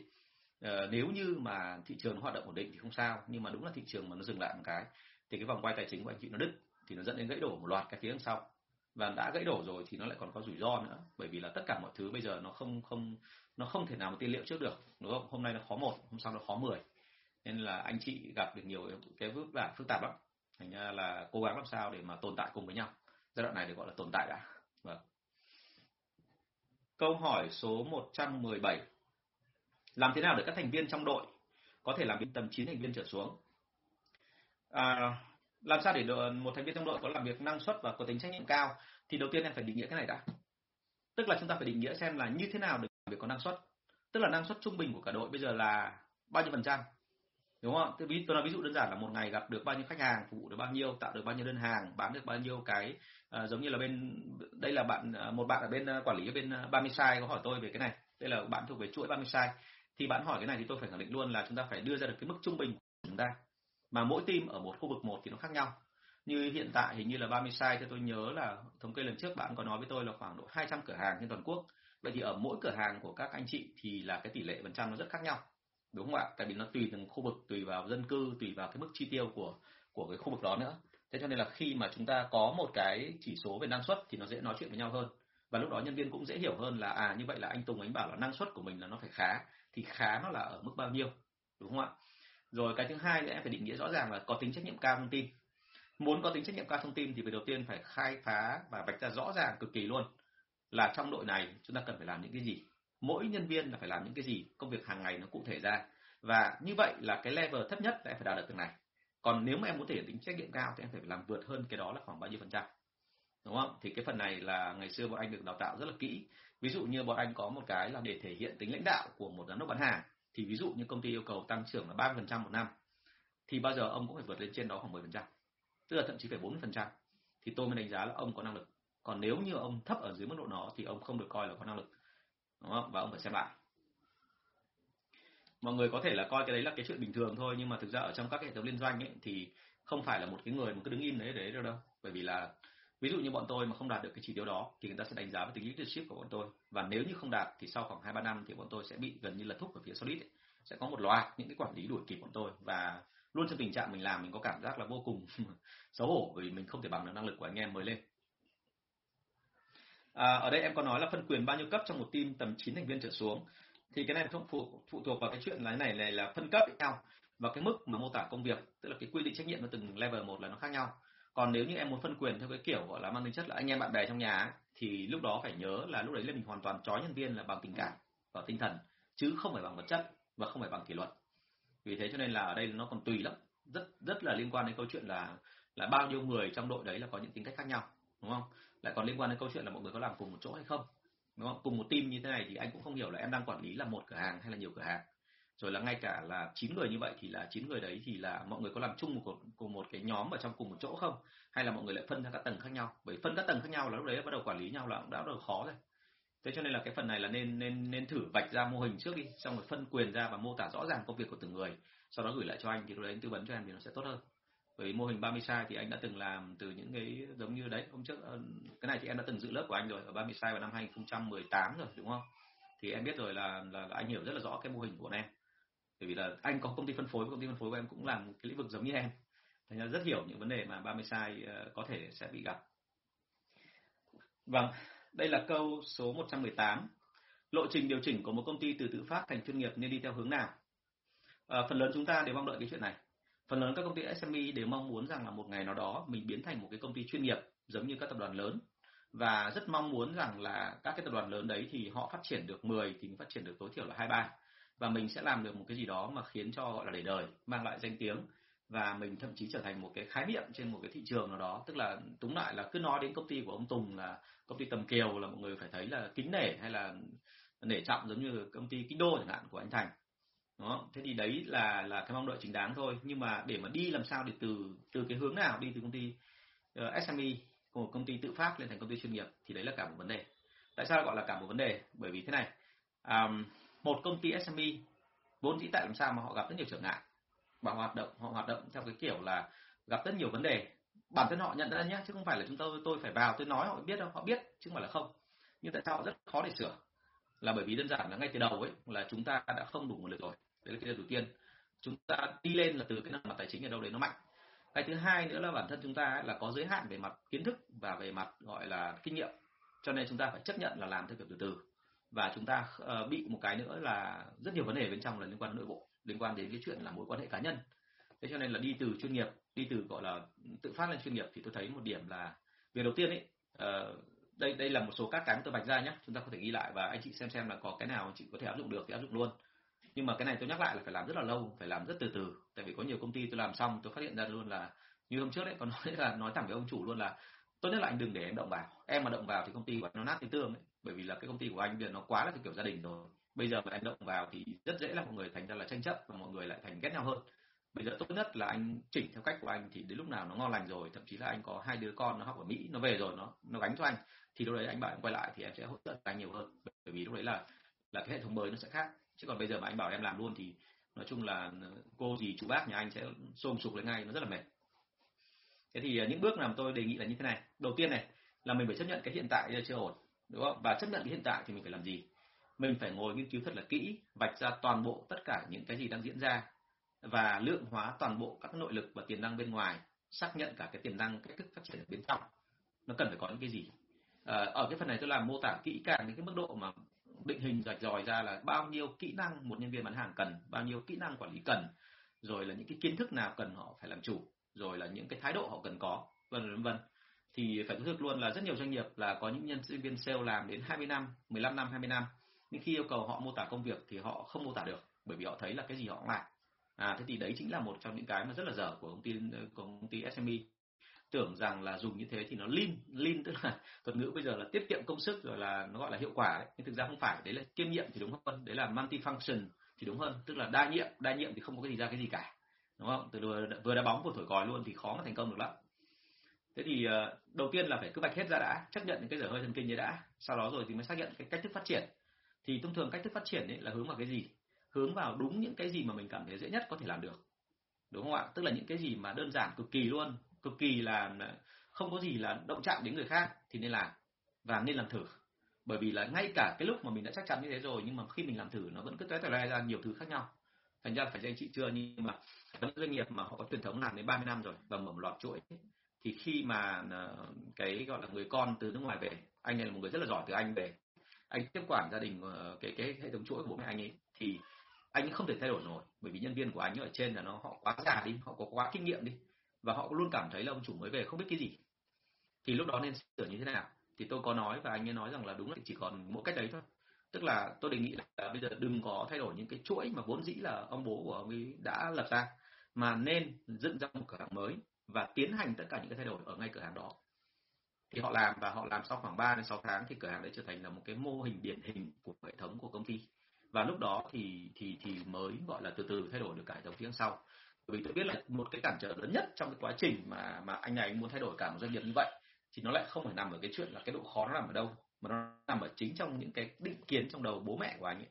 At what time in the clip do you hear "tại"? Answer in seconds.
22.35-22.51, 24.13-24.27, 66.73-66.95, 76.37-76.47, 280.75-280.85, 285.73-285.85, 295.73-295.81, 332.55-332.65, 369.29-369.63, 371.23-371.43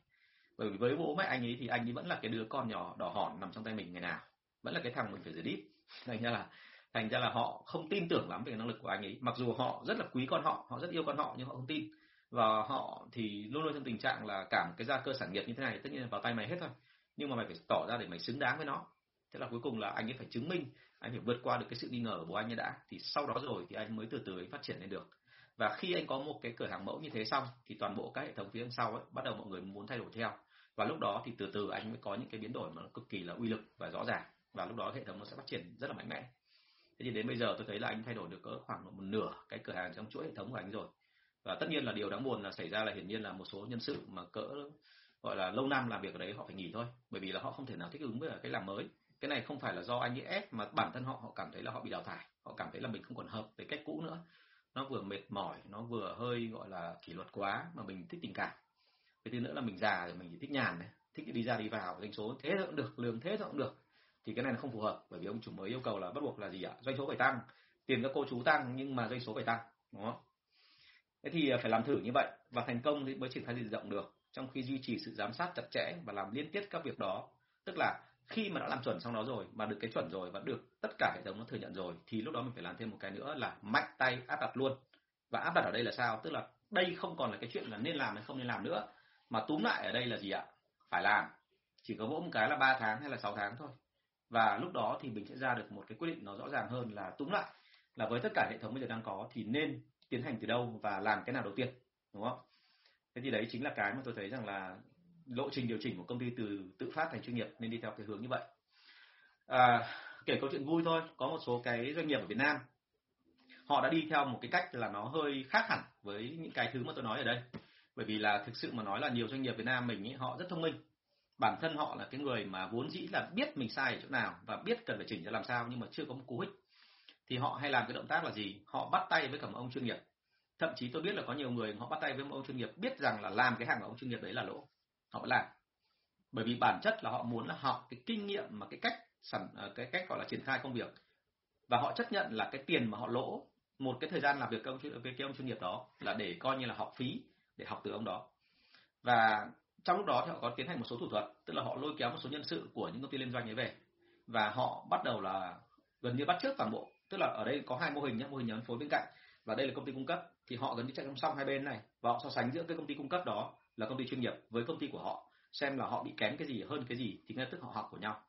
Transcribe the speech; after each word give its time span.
Bởi 0.57 0.69
vì 0.69 0.77
với 0.77 0.95
bố 0.95 1.15
mẹ 1.15 1.25
anh 1.25 1.45
ấy 1.45 1.57
thì 1.59 1.67
anh 1.67 1.87
ấy 1.87 1.93
vẫn 1.93 2.07
là 2.07 2.19
cái 2.21 2.31
đứa 2.31 2.45
con 2.49 2.69
nhỏ 2.69 2.95
đỏ 2.99 3.11
hòn 3.15 3.39
nằm 3.39 3.51
trong 3.51 3.63
tay 3.63 3.73
mình 3.73 3.93
ngày 3.93 4.01
nào, 4.01 4.19
vẫn 4.63 4.73
là 4.73 4.79
cái 4.83 4.91
thằng 4.91 5.11
mình 5.11 5.23
phải 5.23 5.33
giữ 5.33 5.41
đít 5.41 5.59
thành 6.05 6.21
ra 6.21 6.31
là, 6.31 6.47
thành 6.93 7.09
ra 7.09 7.19
là 7.19 7.29
họ 7.29 7.63
không 7.65 7.89
tin 7.89 8.09
tưởng 8.09 8.29
lắm 8.29 8.43
về 8.43 8.55
năng 8.55 8.67
lực 8.67 8.79
của 8.81 8.87
anh 8.87 9.01
ấy. 9.01 9.17
Mặc 9.21 9.33
dù 9.37 9.53
họ 9.53 9.83
rất 9.87 9.97
là 9.97 10.05
quý 10.11 10.25
con 10.25 10.43
họ 10.43 10.65
họ 10.69 10.79
rất 10.79 10.91
yêu 10.91 11.03
con 11.03 11.17
họ 11.17 11.35
nhưng 11.37 11.47
họ 11.47 11.53
không 11.53 11.67
tin. 11.67 11.91
Và 12.29 12.45
họ 12.45 13.07
thì 13.11 13.43
luôn 13.43 13.63
luôn 13.63 13.73
trong 13.73 13.83
tình 13.83 13.97
trạng 13.97 14.25
là 14.25 14.47
cảm 14.49 14.73
cái 14.77 14.85
gia 14.85 14.99
cơ 14.99 15.13
sản 15.13 15.33
nghiệp 15.33 15.43
như 15.47 15.53
thế 15.53 15.63
này, 15.63 15.79
tất 15.83 15.89
nhiên 15.91 16.01
là 16.01 16.07
vào 16.07 16.21
tay 16.21 16.33
mày 16.33 16.47
hết 16.47 16.57
thôi. 16.59 16.69
Nhưng 17.17 17.29
mà 17.29 17.35
mày 17.35 17.45
phải 17.45 17.55
tỏ 17.67 17.85
ra 17.89 17.97
để 17.97 18.07
mày 18.07 18.19
xứng 18.19 18.39
đáng 18.39 18.57
với 18.57 18.65
nó 18.65 18.85
thế 19.33 19.39
là 19.39 19.47
cuối 19.51 19.59
cùng 19.63 19.79
là 19.79 19.89
anh 19.89 20.07
ấy 20.07 20.15
phải 20.17 20.27
chứng 20.31 20.49
minh, 20.49 20.65
anh 20.99 21.11
phải 21.11 21.19
vượt 21.19 21.37
qua 21.43 21.57
được 21.57 21.65
cái 21.69 21.79
sự 21.79 21.89
nghi 21.89 21.99
ngờ 21.99 22.17
của 22.19 22.25
bố 22.25 22.35
anh 22.35 22.49
ấy 22.49 22.55
đã. 22.55 22.77
Thì 22.89 22.99
sau 22.99 23.27
đó 23.27 23.35
rồi 23.43 23.65
thì 23.69 23.75
anh 23.75 23.95
mới 23.95 24.07
từ 24.11 24.21
từ 24.25 24.47
phát 24.51 24.61
triển 24.61 24.79
lên 24.79 24.89
được. 24.89 25.09
Và 25.57 25.75
khi 25.77 25.93
anh 25.93 26.07
có 26.07 26.19
một 26.19 26.39
cái 26.41 26.53
cửa 26.57 26.67
hàng 26.67 26.85
mẫu 26.85 26.99
như 26.99 27.09
thế 27.09 27.25
xong, 27.25 27.47
thì 27.65 27.75
toàn 27.79 27.95
bộ 27.95 28.11
các 28.11 28.21
hệ 28.21 28.33
thống 28.33 28.49
phía 28.51 28.67
sau 28.69 28.95
ấy 28.95 29.03
bắt 29.11 29.25
đầu 29.25 29.35
mọi 29.35 29.47
người 29.47 29.61
muốn 29.61 29.87
thay 29.87 29.97
đổi 29.97 30.09
theo. 30.13 30.31
Và 30.75 30.85
lúc 30.85 30.99
đó 30.99 31.21
thì 31.25 31.31
từ 31.37 31.51
từ 31.53 31.69
anh 31.69 31.89
mới 31.89 31.99
có 32.01 32.15
những 32.15 32.29
cái 32.29 32.39
biến 32.41 32.53
đổi 32.53 32.71
mà 32.71 32.81
nó 32.81 32.87
cực 32.93 33.09
kỳ 33.09 33.23
là 33.23 33.33
uy 33.33 33.47
lực 33.47 33.61
và 33.77 33.89
rõ 33.89 34.05
ràng. 34.05 34.23
Và 34.53 34.65
lúc 34.65 34.77
đó 34.77 34.91
hệ 34.95 35.03
thống 35.03 35.19
nó 35.19 35.25
sẽ 35.25 35.35
phát 35.35 35.47
triển 35.47 35.75
rất 35.79 35.87
là 35.87 35.93
mạnh 35.93 36.09
mẽ. 36.09 36.29
Thế 36.99 37.03
thì 37.05 37.11
đến 37.11 37.27
bây 37.27 37.37
giờ 37.37 37.55
tôi 37.57 37.65
thấy 37.67 37.79
là 37.79 37.87
anh 37.87 38.03
thay 38.03 38.13
đổi 38.13 38.29
được 38.29 38.41
cỡ 38.43 38.59
khoảng 38.59 38.85
một 38.85 38.91
nửa 38.97 39.33
cái 39.49 39.59
cửa 39.63 39.73
hàng 39.73 39.93
trong 39.95 40.09
chuỗi 40.09 40.25
hệ 40.25 40.31
thống 40.35 40.51
của 40.51 40.57
anh 40.57 40.71
rồi. 40.71 40.87
Và 41.43 41.55
tất 41.59 41.69
nhiên 41.69 41.85
là 41.85 41.91
điều 41.91 42.09
đáng 42.09 42.23
buồn 42.23 42.41
là 42.41 42.51
xảy 42.51 42.69
ra 42.69 42.83
là 42.83 42.93
hiển 42.93 43.07
nhiên 43.07 43.21
là 43.21 43.33
một 43.33 43.45
số 43.45 43.65
nhân 43.69 43.79
sự 43.79 43.97
mà 44.07 44.25
cỡ, 44.25 44.47
gọi 45.21 45.35
là, 45.35 45.51
lâu 45.51 45.67
năm 45.67 45.89
làm 45.89 46.01
việc 46.01 46.13
ở 46.13 46.17
đấy 46.17 46.33
họ 46.33 46.45
phải 46.47 46.55
nghỉ 46.55 46.71
thôi. 46.73 46.85
Bởi 47.09 47.21
vì 47.21 47.31
là 47.31 47.41
họ 47.41 47.51
không 47.51 47.65
thể 47.65 47.75
nào 47.75 47.89
thích 47.89 48.01
ứng 48.01 48.19
với 48.19 48.29
cái 48.43 48.51
làm 48.51 48.65
mới 48.65 48.89
cái 49.21 49.29
này 49.29 49.41
không 49.41 49.59
phải 49.59 49.73
là 49.73 49.81
do 49.81 49.97
anh 49.97 50.19
ấy 50.19 50.21
ép 50.21 50.53
mà 50.53 50.65
bản 50.73 50.91
thân 50.93 51.03
họ 51.03 51.13
họ 51.13 51.33
cảm 51.35 51.51
thấy 51.51 51.63
là 51.63 51.71
họ 51.71 51.81
bị 51.81 51.89
đào 51.89 52.03
thải. 52.03 52.25
Họ 52.43 52.53
cảm 52.57 52.69
thấy 52.71 52.81
là 52.81 52.89
mình 52.89 53.03
không 53.03 53.17
còn 53.17 53.27
hợp 53.27 53.47
với 53.57 53.65
cách 53.69 53.79
cũ 53.85 54.01
nữa. 54.01 54.17
Nó 54.73 54.87
vừa 54.89 55.01
mệt 55.01 55.21
mỏi, 55.29 55.57
nó 55.69 55.81
vừa 55.81 56.15
hơi, 56.17 56.47
gọi 56.47 56.69
là, 56.69 56.95
kỷ 57.01 57.13
luật 57.13 57.27
quá 57.31 57.65
mà 57.73 57.83
mình 57.83 58.07
thích 58.09 58.19
tình 58.21 58.33
cảm. 58.33 58.51
Cái 59.23 59.31
thứ 59.31 59.39
nữa 59.39 59.53
là 59.53 59.61
mình 59.61 59.77
già 59.77 60.05
rồi, 60.05 60.15
mình 60.15 60.29
chỉ 60.31 60.37
thích 60.37 60.51
nhàn 60.51 60.79
này, 60.79 60.87
thích 61.13 61.33
đi 61.33 61.43
ra 61.43 61.57
đi 61.57 61.69
vào, 61.69 61.97
doanh 61.99 62.13
số 62.13 62.35
thế 62.39 62.53
thôi 62.57 62.65
cũng 62.65 62.75
được, 62.75 62.99
lương 62.99 63.19
thế 63.19 63.37
thôi 63.37 63.47
cũng 63.47 63.57
được. 63.57 63.77
Thì 64.25 64.33
cái 64.33 64.43
này 64.43 64.53
nó 64.53 64.59
không 64.59 64.71
phù 64.71 64.81
hợp, 64.81 65.05
bởi 65.09 65.19
vì 65.19 65.25
ông 65.25 65.41
chủ 65.41 65.51
mới 65.51 65.69
yêu 65.69 65.79
cầu 65.83 65.99
là 65.99 66.11
bắt 66.11 66.21
buộc 66.21 66.39
là 66.39 66.49
gì 66.49 66.63
ạ? 66.63 66.73
Doanh 66.81 66.97
số 66.97 67.07
phải 67.07 67.17
tăng, 67.17 67.39
tiền 67.85 68.03
các 68.03 68.11
cô 68.15 68.25
chú 68.29 68.43
tăng 68.43 68.75
nhưng 68.75 68.95
mà 68.95 69.07
doanh 69.07 69.19
số 69.19 69.33
phải 69.33 69.43
tăng, 69.43 69.59
đúng 69.91 70.03
không? 70.03 70.19
Thế 71.23 71.29
thì 71.29 71.49
à, 71.49 71.57
phải 71.61 71.71
làm 71.71 71.83
thử 71.83 71.97
như 71.97 72.11
vậy 72.13 72.27
và 72.49 72.63
thành 72.67 72.81
công 72.81 73.05
thì 73.05 73.15
mới 73.15 73.29
triển 73.29 73.45
khai 73.45 73.55
diện 73.55 73.69
rộng 73.69 73.89
được. 73.89 74.15
Trong 74.31 74.47
khi 74.49 74.63
duy 74.63 74.79
trì 74.81 74.99
sự 75.05 75.13
giám 75.13 75.33
sát 75.33 75.51
chặt 75.55 75.63
chẽ 75.71 75.95
và 76.05 76.13
làm 76.13 76.31
liên 76.31 76.51
tiếp 76.51 76.67
các 76.69 76.83
việc 76.83 76.99
đó, 76.99 77.29
tức 77.65 77.77
là 77.77 77.99
khi 78.31 78.49
mà 78.49 78.59
đã 78.59 78.67
làm 78.67 78.83
chuẩn 78.83 78.99
xong 78.99 79.13
đó 79.13 79.23
rồi, 79.23 79.45
mà 79.53 79.65
được 79.65 79.77
cái 79.81 79.91
chuẩn 79.91 80.09
rồi 80.11 80.31
và 80.31 80.39
được 80.39 80.81
tất 80.81 80.89
cả 80.97 81.13
hệ 81.15 81.21
thống 81.25 81.39
nó 81.39 81.45
thừa 81.45 81.57
nhận 81.57 81.73
rồi, 81.73 81.95
thì 82.07 82.21
lúc 82.21 82.33
đó 82.33 82.41
mình 82.41 82.51
phải 82.53 82.63
làm 82.63 82.77
thêm 82.77 82.89
một 82.89 82.97
cái 82.99 83.11
nữa 83.11 83.35
là 83.35 83.55
mạnh 83.61 83.87
tay 83.97 84.21
áp 84.27 84.41
đặt 84.41 84.57
luôn. 84.57 84.77
Và 85.29 85.39
áp 85.39 85.53
đặt 85.55 85.61
ở 85.61 85.71
đây 85.71 85.83
là 85.83 85.91
sao? 85.91 86.21
Tức 86.23 86.33
là 86.33 86.47
đây 86.69 86.95
không 86.95 87.15
còn 87.17 87.31
là 87.31 87.37
cái 87.41 87.49
chuyện 87.53 87.65
là 87.69 87.77
nên 87.77 87.95
làm 87.95 88.15
hay 88.15 88.23
không 88.23 88.37
nên 88.37 88.47
làm 88.47 88.63
nữa, 88.63 88.87
mà 89.29 89.39
túm 89.47 89.63
lại 89.63 89.85
ở 89.85 89.91
đây 89.91 90.05
là 90.05 90.17
gì 90.17 90.31
ạ? 90.31 90.45
Phải 90.89 91.03
làm. 91.03 91.25
Chỉ 91.83 91.95
có 91.95 92.05
mỗi 92.05 92.21
một 92.21 92.29
cái 92.31 92.49
là 92.49 92.55
3 92.55 92.77
tháng 92.79 93.01
hay 93.01 93.09
là 93.09 93.17
6 93.17 93.35
tháng 93.35 93.55
thôi. 93.59 93.69
Và 94.29 94.57
lúc 94.57 94.73
đó 94.73 94.97
thì 95.01 95.09
mình 95.09 95.25
sẽ 95.25 95.35
ra 95.35 95.53
được 95.53 95.71
một 95.71 95.83
cái 95.87 95.97
quyết 95.97 96.07
định 96.07 96.25
nó 96.25 96.37
rõ 96.37 96.49
ràng 96.49 96.69
hơn 96.69 96.93
là 96.93 97.09
túm 97.09 97.29
lại. 97.29 97.45
Là 97.95 98.07
với 98.07 98.19
tất 98.19 98.29
cả 98.35 98.47
hệ 98.51 98.57
thống 98.57 98.73
bây 98.73 98.81
giờ 98.81 98.87
đang 98.87 99.01
có 99.01 99.29
thì 99.33 99.43
nên 99.43 99.81
tiến 100.09 100.23
hành 100.23 100.37
từ 100.41 100.47
đâu 100.47 100.79
và 100.81 100.99
làm 100.99 101.23
cái 101.25 101.33
nào 101.33 101.43
đầu 101.43 101.53
tiên, 101.55 101.67
đúng 102.13 102.23
không? 102.23 102.39
Thế 103.15 103.21
thì 103.21 103.31
đấy 103.31 103.47
chính 103.51 103.63
là 103.63 103.73
cái 103.75 103.93
mà 103.93 104.01
tôi 104.03 104.13
thấy 104.17 104.29
rằng 104.29 104.45
là 104.45 104.77
lộ 105.35 105.49
trình 105.51 105.67
điều 105.67 105.77
chỉnh 105.81 105.97
của 105.97 106.03
công 106.03 106.19
ty 106.19 106.25
từ 106.37 106.59
tự 106.77 106.91
phát 106.95 107.07
thành 107.11 107.21
chuyên 107.21 107.35
nghiệp 107.35 107.47
nên 107.59 107.71
đi 107.71 107.79
theo 107.81 107.91
cái 107.97 108.05
hướng 108.05 108.21
như 108.21 108.27
vậy. 108.27 108.41
À, 109.47 109.87
kể 110.25 110.37
câu 110.41 110.49
chuyện 110.51 110.65
vui 110.65 110.81
thôi 110.85 111.01
có 111.17 111.27
một 111.27 111.39
số 111.45 111.61
cái 111.63 111.93
doanh 111.95 112.07
nghiệp 112.07 112.19
ở 112.19 112.25
Việt 112.25 112.37
Nam 112.37 112.57
họ 113.71 113.81
đã 113.81 113.89
đi 113.89 114.07
theo 114.09 114.25
một 114.25 114.39
cái 114.41 114.51
cách 114.51 114.75
là 114.75 114.89
nó 114.89 115.03
hơi 115.03 115.45
khác 115.49 115.65
hẳn 115.69 115.79
với 116.03 116.37
những 116.39 116.51
cái 116.51 116.69
thứ 116.73 116.83
mà 116.83 116.93
tôi 116.95 117.03
nói 117.03 117.17
ở 117.17 117.23
đây. 117.23 117.41
Bởi 117.95 118.05
vì 118.05 118.17
là 118.17 118.43
thực 118.45 118.57
sự 118.57 118.71
mà 118.73 118.83
nói 118.83 118.99
là 118.99 119.09
nhiều 119.09 119.27
doanh 119.27 119.41
nghiệp 119.41 119.57
Việt 119.57 119.63
Nam 119.63 119.87
mình 119.87 120.03
ý, 120.03 120.11
họ 120.11 120.37
rất 120.39 120.45
thông 120.49 120.61
minh. 120.61 120.75
Bản 121.39 121.57
thân 121.61 121.75
họ 121.75 121.95
là 121.99 122.07
cái 122.11 122.21
người 122.21 122.45
mà 122.45 122.67
vốn 122.67 122.89
dĩ 122.89 123.07
là 123.11 123.29
biết 123.35 123.57
mình 123.57 123.69
sai 123.69 123.95
ở 123.95 123.99
chỗ 124.03 124.09
nào 124.09 124.35
và 124.45 124.57
biết 124.65 124.85
cần 124.85 124.97
phải 124.97 125.05
chỉnh 125.09 125.23
ra 125.23 125.31
làm 125.31 125.43
sao 125.43 125.67
nhưng 125.69 125.79
mà 125.79 125.87
chưa 125.91 126.05
có 126.05 126.13
một 126.13 126.23
cú 126.27 126.39
hích. 126.39 126.49
Thì 127.27 127.37
họ 127.37 127.57
hay 127.61 127.71
làm 127.71 127.83
cái 127.87 127.93
động 127.93 128.07
tác 128.07 128.23
là 128.23 128.31
gì? 128.31 128.61
Họ 128.65 128.89
bắt 128.89 129.07
tay 129.09 129.27
với 129.27 129.39
cả 129.39 129.47
một 129.47 129.57
ông 129.57 129.71
chuyên 129.71 129.85
nghiệp. 129.85 129.97
Thậm 130.59 130.69
chí 130.75 130.89
tôi 130.93 131.01
biết 131.01 131.15
là 131.15 131.23
có 131.27 131.33
nhiều 131.33 131.51
người 131.51 131.75
họ 131.79 131.89
bắt 131.89 131.97
tay 132.01 132.13
với 132.13 132.25
một 132.25 132.35
ông 132.35 132.45
chuyên 132.45 132.57
nghiệp 132.57 132.69
biết 132.77 132.99
rằng 132.99 133.21
là 133.21 133.29
làm 133.29 133.55
cái 133.59 133.67
hàng 133.67 133.77
của 133.81 133.87
ông 133.87 133.97
chuyên 133.97 134.09
nghiệp 134.09 134.21
đấy 134.21 134.33
là 134.33 134.43
lỗ 134.43 134.67
họ 135.11 135.25
làm. 135.25 135.45
Bởi 136.31 136.45
vì 136.45 136.57
bản 136.59 136.79
chất 136.83 137.03
là 137.03 137.09
họ 137.09 137.23
muốn 137.23 137.47
là 137.47 137.55
học 137.59 137.87
cái 137.89 138.01
kinh 138.05 138.27
nghiệm 138.27 138.43
mà 138.49 138.65
cái 138.69 138.79
cách 138.81 138.93
sản 139.21 139.47
ờ, 139.55 139.73
cái 139.75 139.89
cách 139.91 140.05
gọi 140.09 140.19
là 140.19 140.25
triển 140.29 140.43
khai 140.43 140.59
công 140.63 140.73
việc. 140.73 140.93
Và 141.67 141.77
họ 141.77 141.93
chấp 141.95 142.11
nhận 142.11 142.33
là 142.33 142.49
cái 142.51 142.63
tiền 142.67 142.91
mà 142.91 142.97
họ 142.97 143.07
lỗ, 143.07 143.47
một 143.79 143.97
cái 143.99 144.09
thời 144.09 144.19
gian 144.19 144.39
làm 144.39 144.49
việc 144.49 144.63
với 145.03 145.13
cái 145.17 145.27
ông 145.27 145.33
chuyên 145.33 145.47
nghiệp 145.47 145.57
đó 145.61 145.87
là 145.99 146.13
để 146.13 146.35
coi 146.39 146.57
như 146.57 146.65
là 146.65 146.73
học 146.73 146.93
phí, 146.95 147.23
để 147.57 147.65
học 147.65 147.81
từ 147.83 147.91
ông 147.91 148.05
đó. 148.05 148.27
Và 149.01 149.49
trong 149.83 149.97
lúc 149.97 150.05
đó 150.05 150.23
thì 150.25 150.31
họ 150.31 150.39
có 150.41 150.53
tiến 150.57 150.67
hành 150.67 150.79
một 150.79 150.85
số 150.85 150.97
thủ 150.97 151.07
thuật, 151.09 151.23
tức 151.45 151.53
là 151.53 151.63
họ 151.63 151.75
lôi 151.75 151.93
kéo 151.97 152.09
một 152.09 152.17
số 152.19 152.29
nhân 152.29 152.43
sự 152.43 152.69
của 152.73 152.89
những 152.89 153.01
công 153.01 153.11
ty 153.11 153.17
liên 153.17 153.31
doanh 153.31 153.49
ấy 153.49 153.55
về. 153.55 153.75
Và 154.27 154.49
họ 154.49 154.85
bắt 154.89 155.01
đầu 155.03 155.21
là 155.21 155.59
gần 156.01 156.17
như 156.17 156.25
bắt 156.25 156.37
trước 156.41 156.53
toàn 156.57 156.71
bộ. 156.71 156.91
Tức 157.09 157.17
là 157.17 157.27
ở 157.27 157.43
đây 157.43 157.63
có 157.65 157.77
hai 157.77 157.91
mô 157.91 158.01
hình 158.01 158.17
nhé 158.17 158.25
mô 158.31 158.37
hình 158.37 158.47
nhà 158.47 158.55
phân 158.55 158.65
phối 158.65 158.77
bên 158.77 158.89
cạnh 158.91 159.07
và 159.45 159.55
đây 159.55 159.67
là 159.67 159.73
công 159.75 159.85
ty 159.85 159.91
cung 159.91 160.05
cấp. 160.05 160.23
Thì 160.47 160.55
họ 160.55 160.75
gần 160.75 160.87
như 160.87 160.93
chạy 160.95 161.05
song 161.05 161.17
song 161.17 161.35
hai 161.35 161.45
bên 161.45 161.63
này 161.63 161.79
và 162.01 162.11
họ 162.11 162.19
so 162.23 162.29
sánh 162.29 162.51
giữa 162.51 162.63
cái 162.63 162.77
công 162.77 162.85
ty 162.85 162.93
cung 162.93 163.09
cấp 163.09 163.21
đó 163.25 163.53
là 163.81 163.87
công 163.87 163.97
ty 163.97 164.07
chuyên 164.07 164.21
nghiệp 164.21 164.33
với 164.49 164.63
công 164.63 164.79
ty 164.79 164.87
của 164.87 164.99
họ, 164.99 165.27
xem 165.51 165.77
là 165.77 165.85
họ 165.85 166.03
bị 166.03 166.13
kém 166.17 166.37
cái 166.37 166.47
gì 166.47 166.63
hơn 166.69 166.85
cái 166.89 166.97
gì 166.97 167.17
thì 167.27 167.35
ngay 167.35 167.47
tức 167.51 167.61
họ 167.61 167.71
học 167.73 167.87
của 167.91 167.97
nhau. 167.97 168.21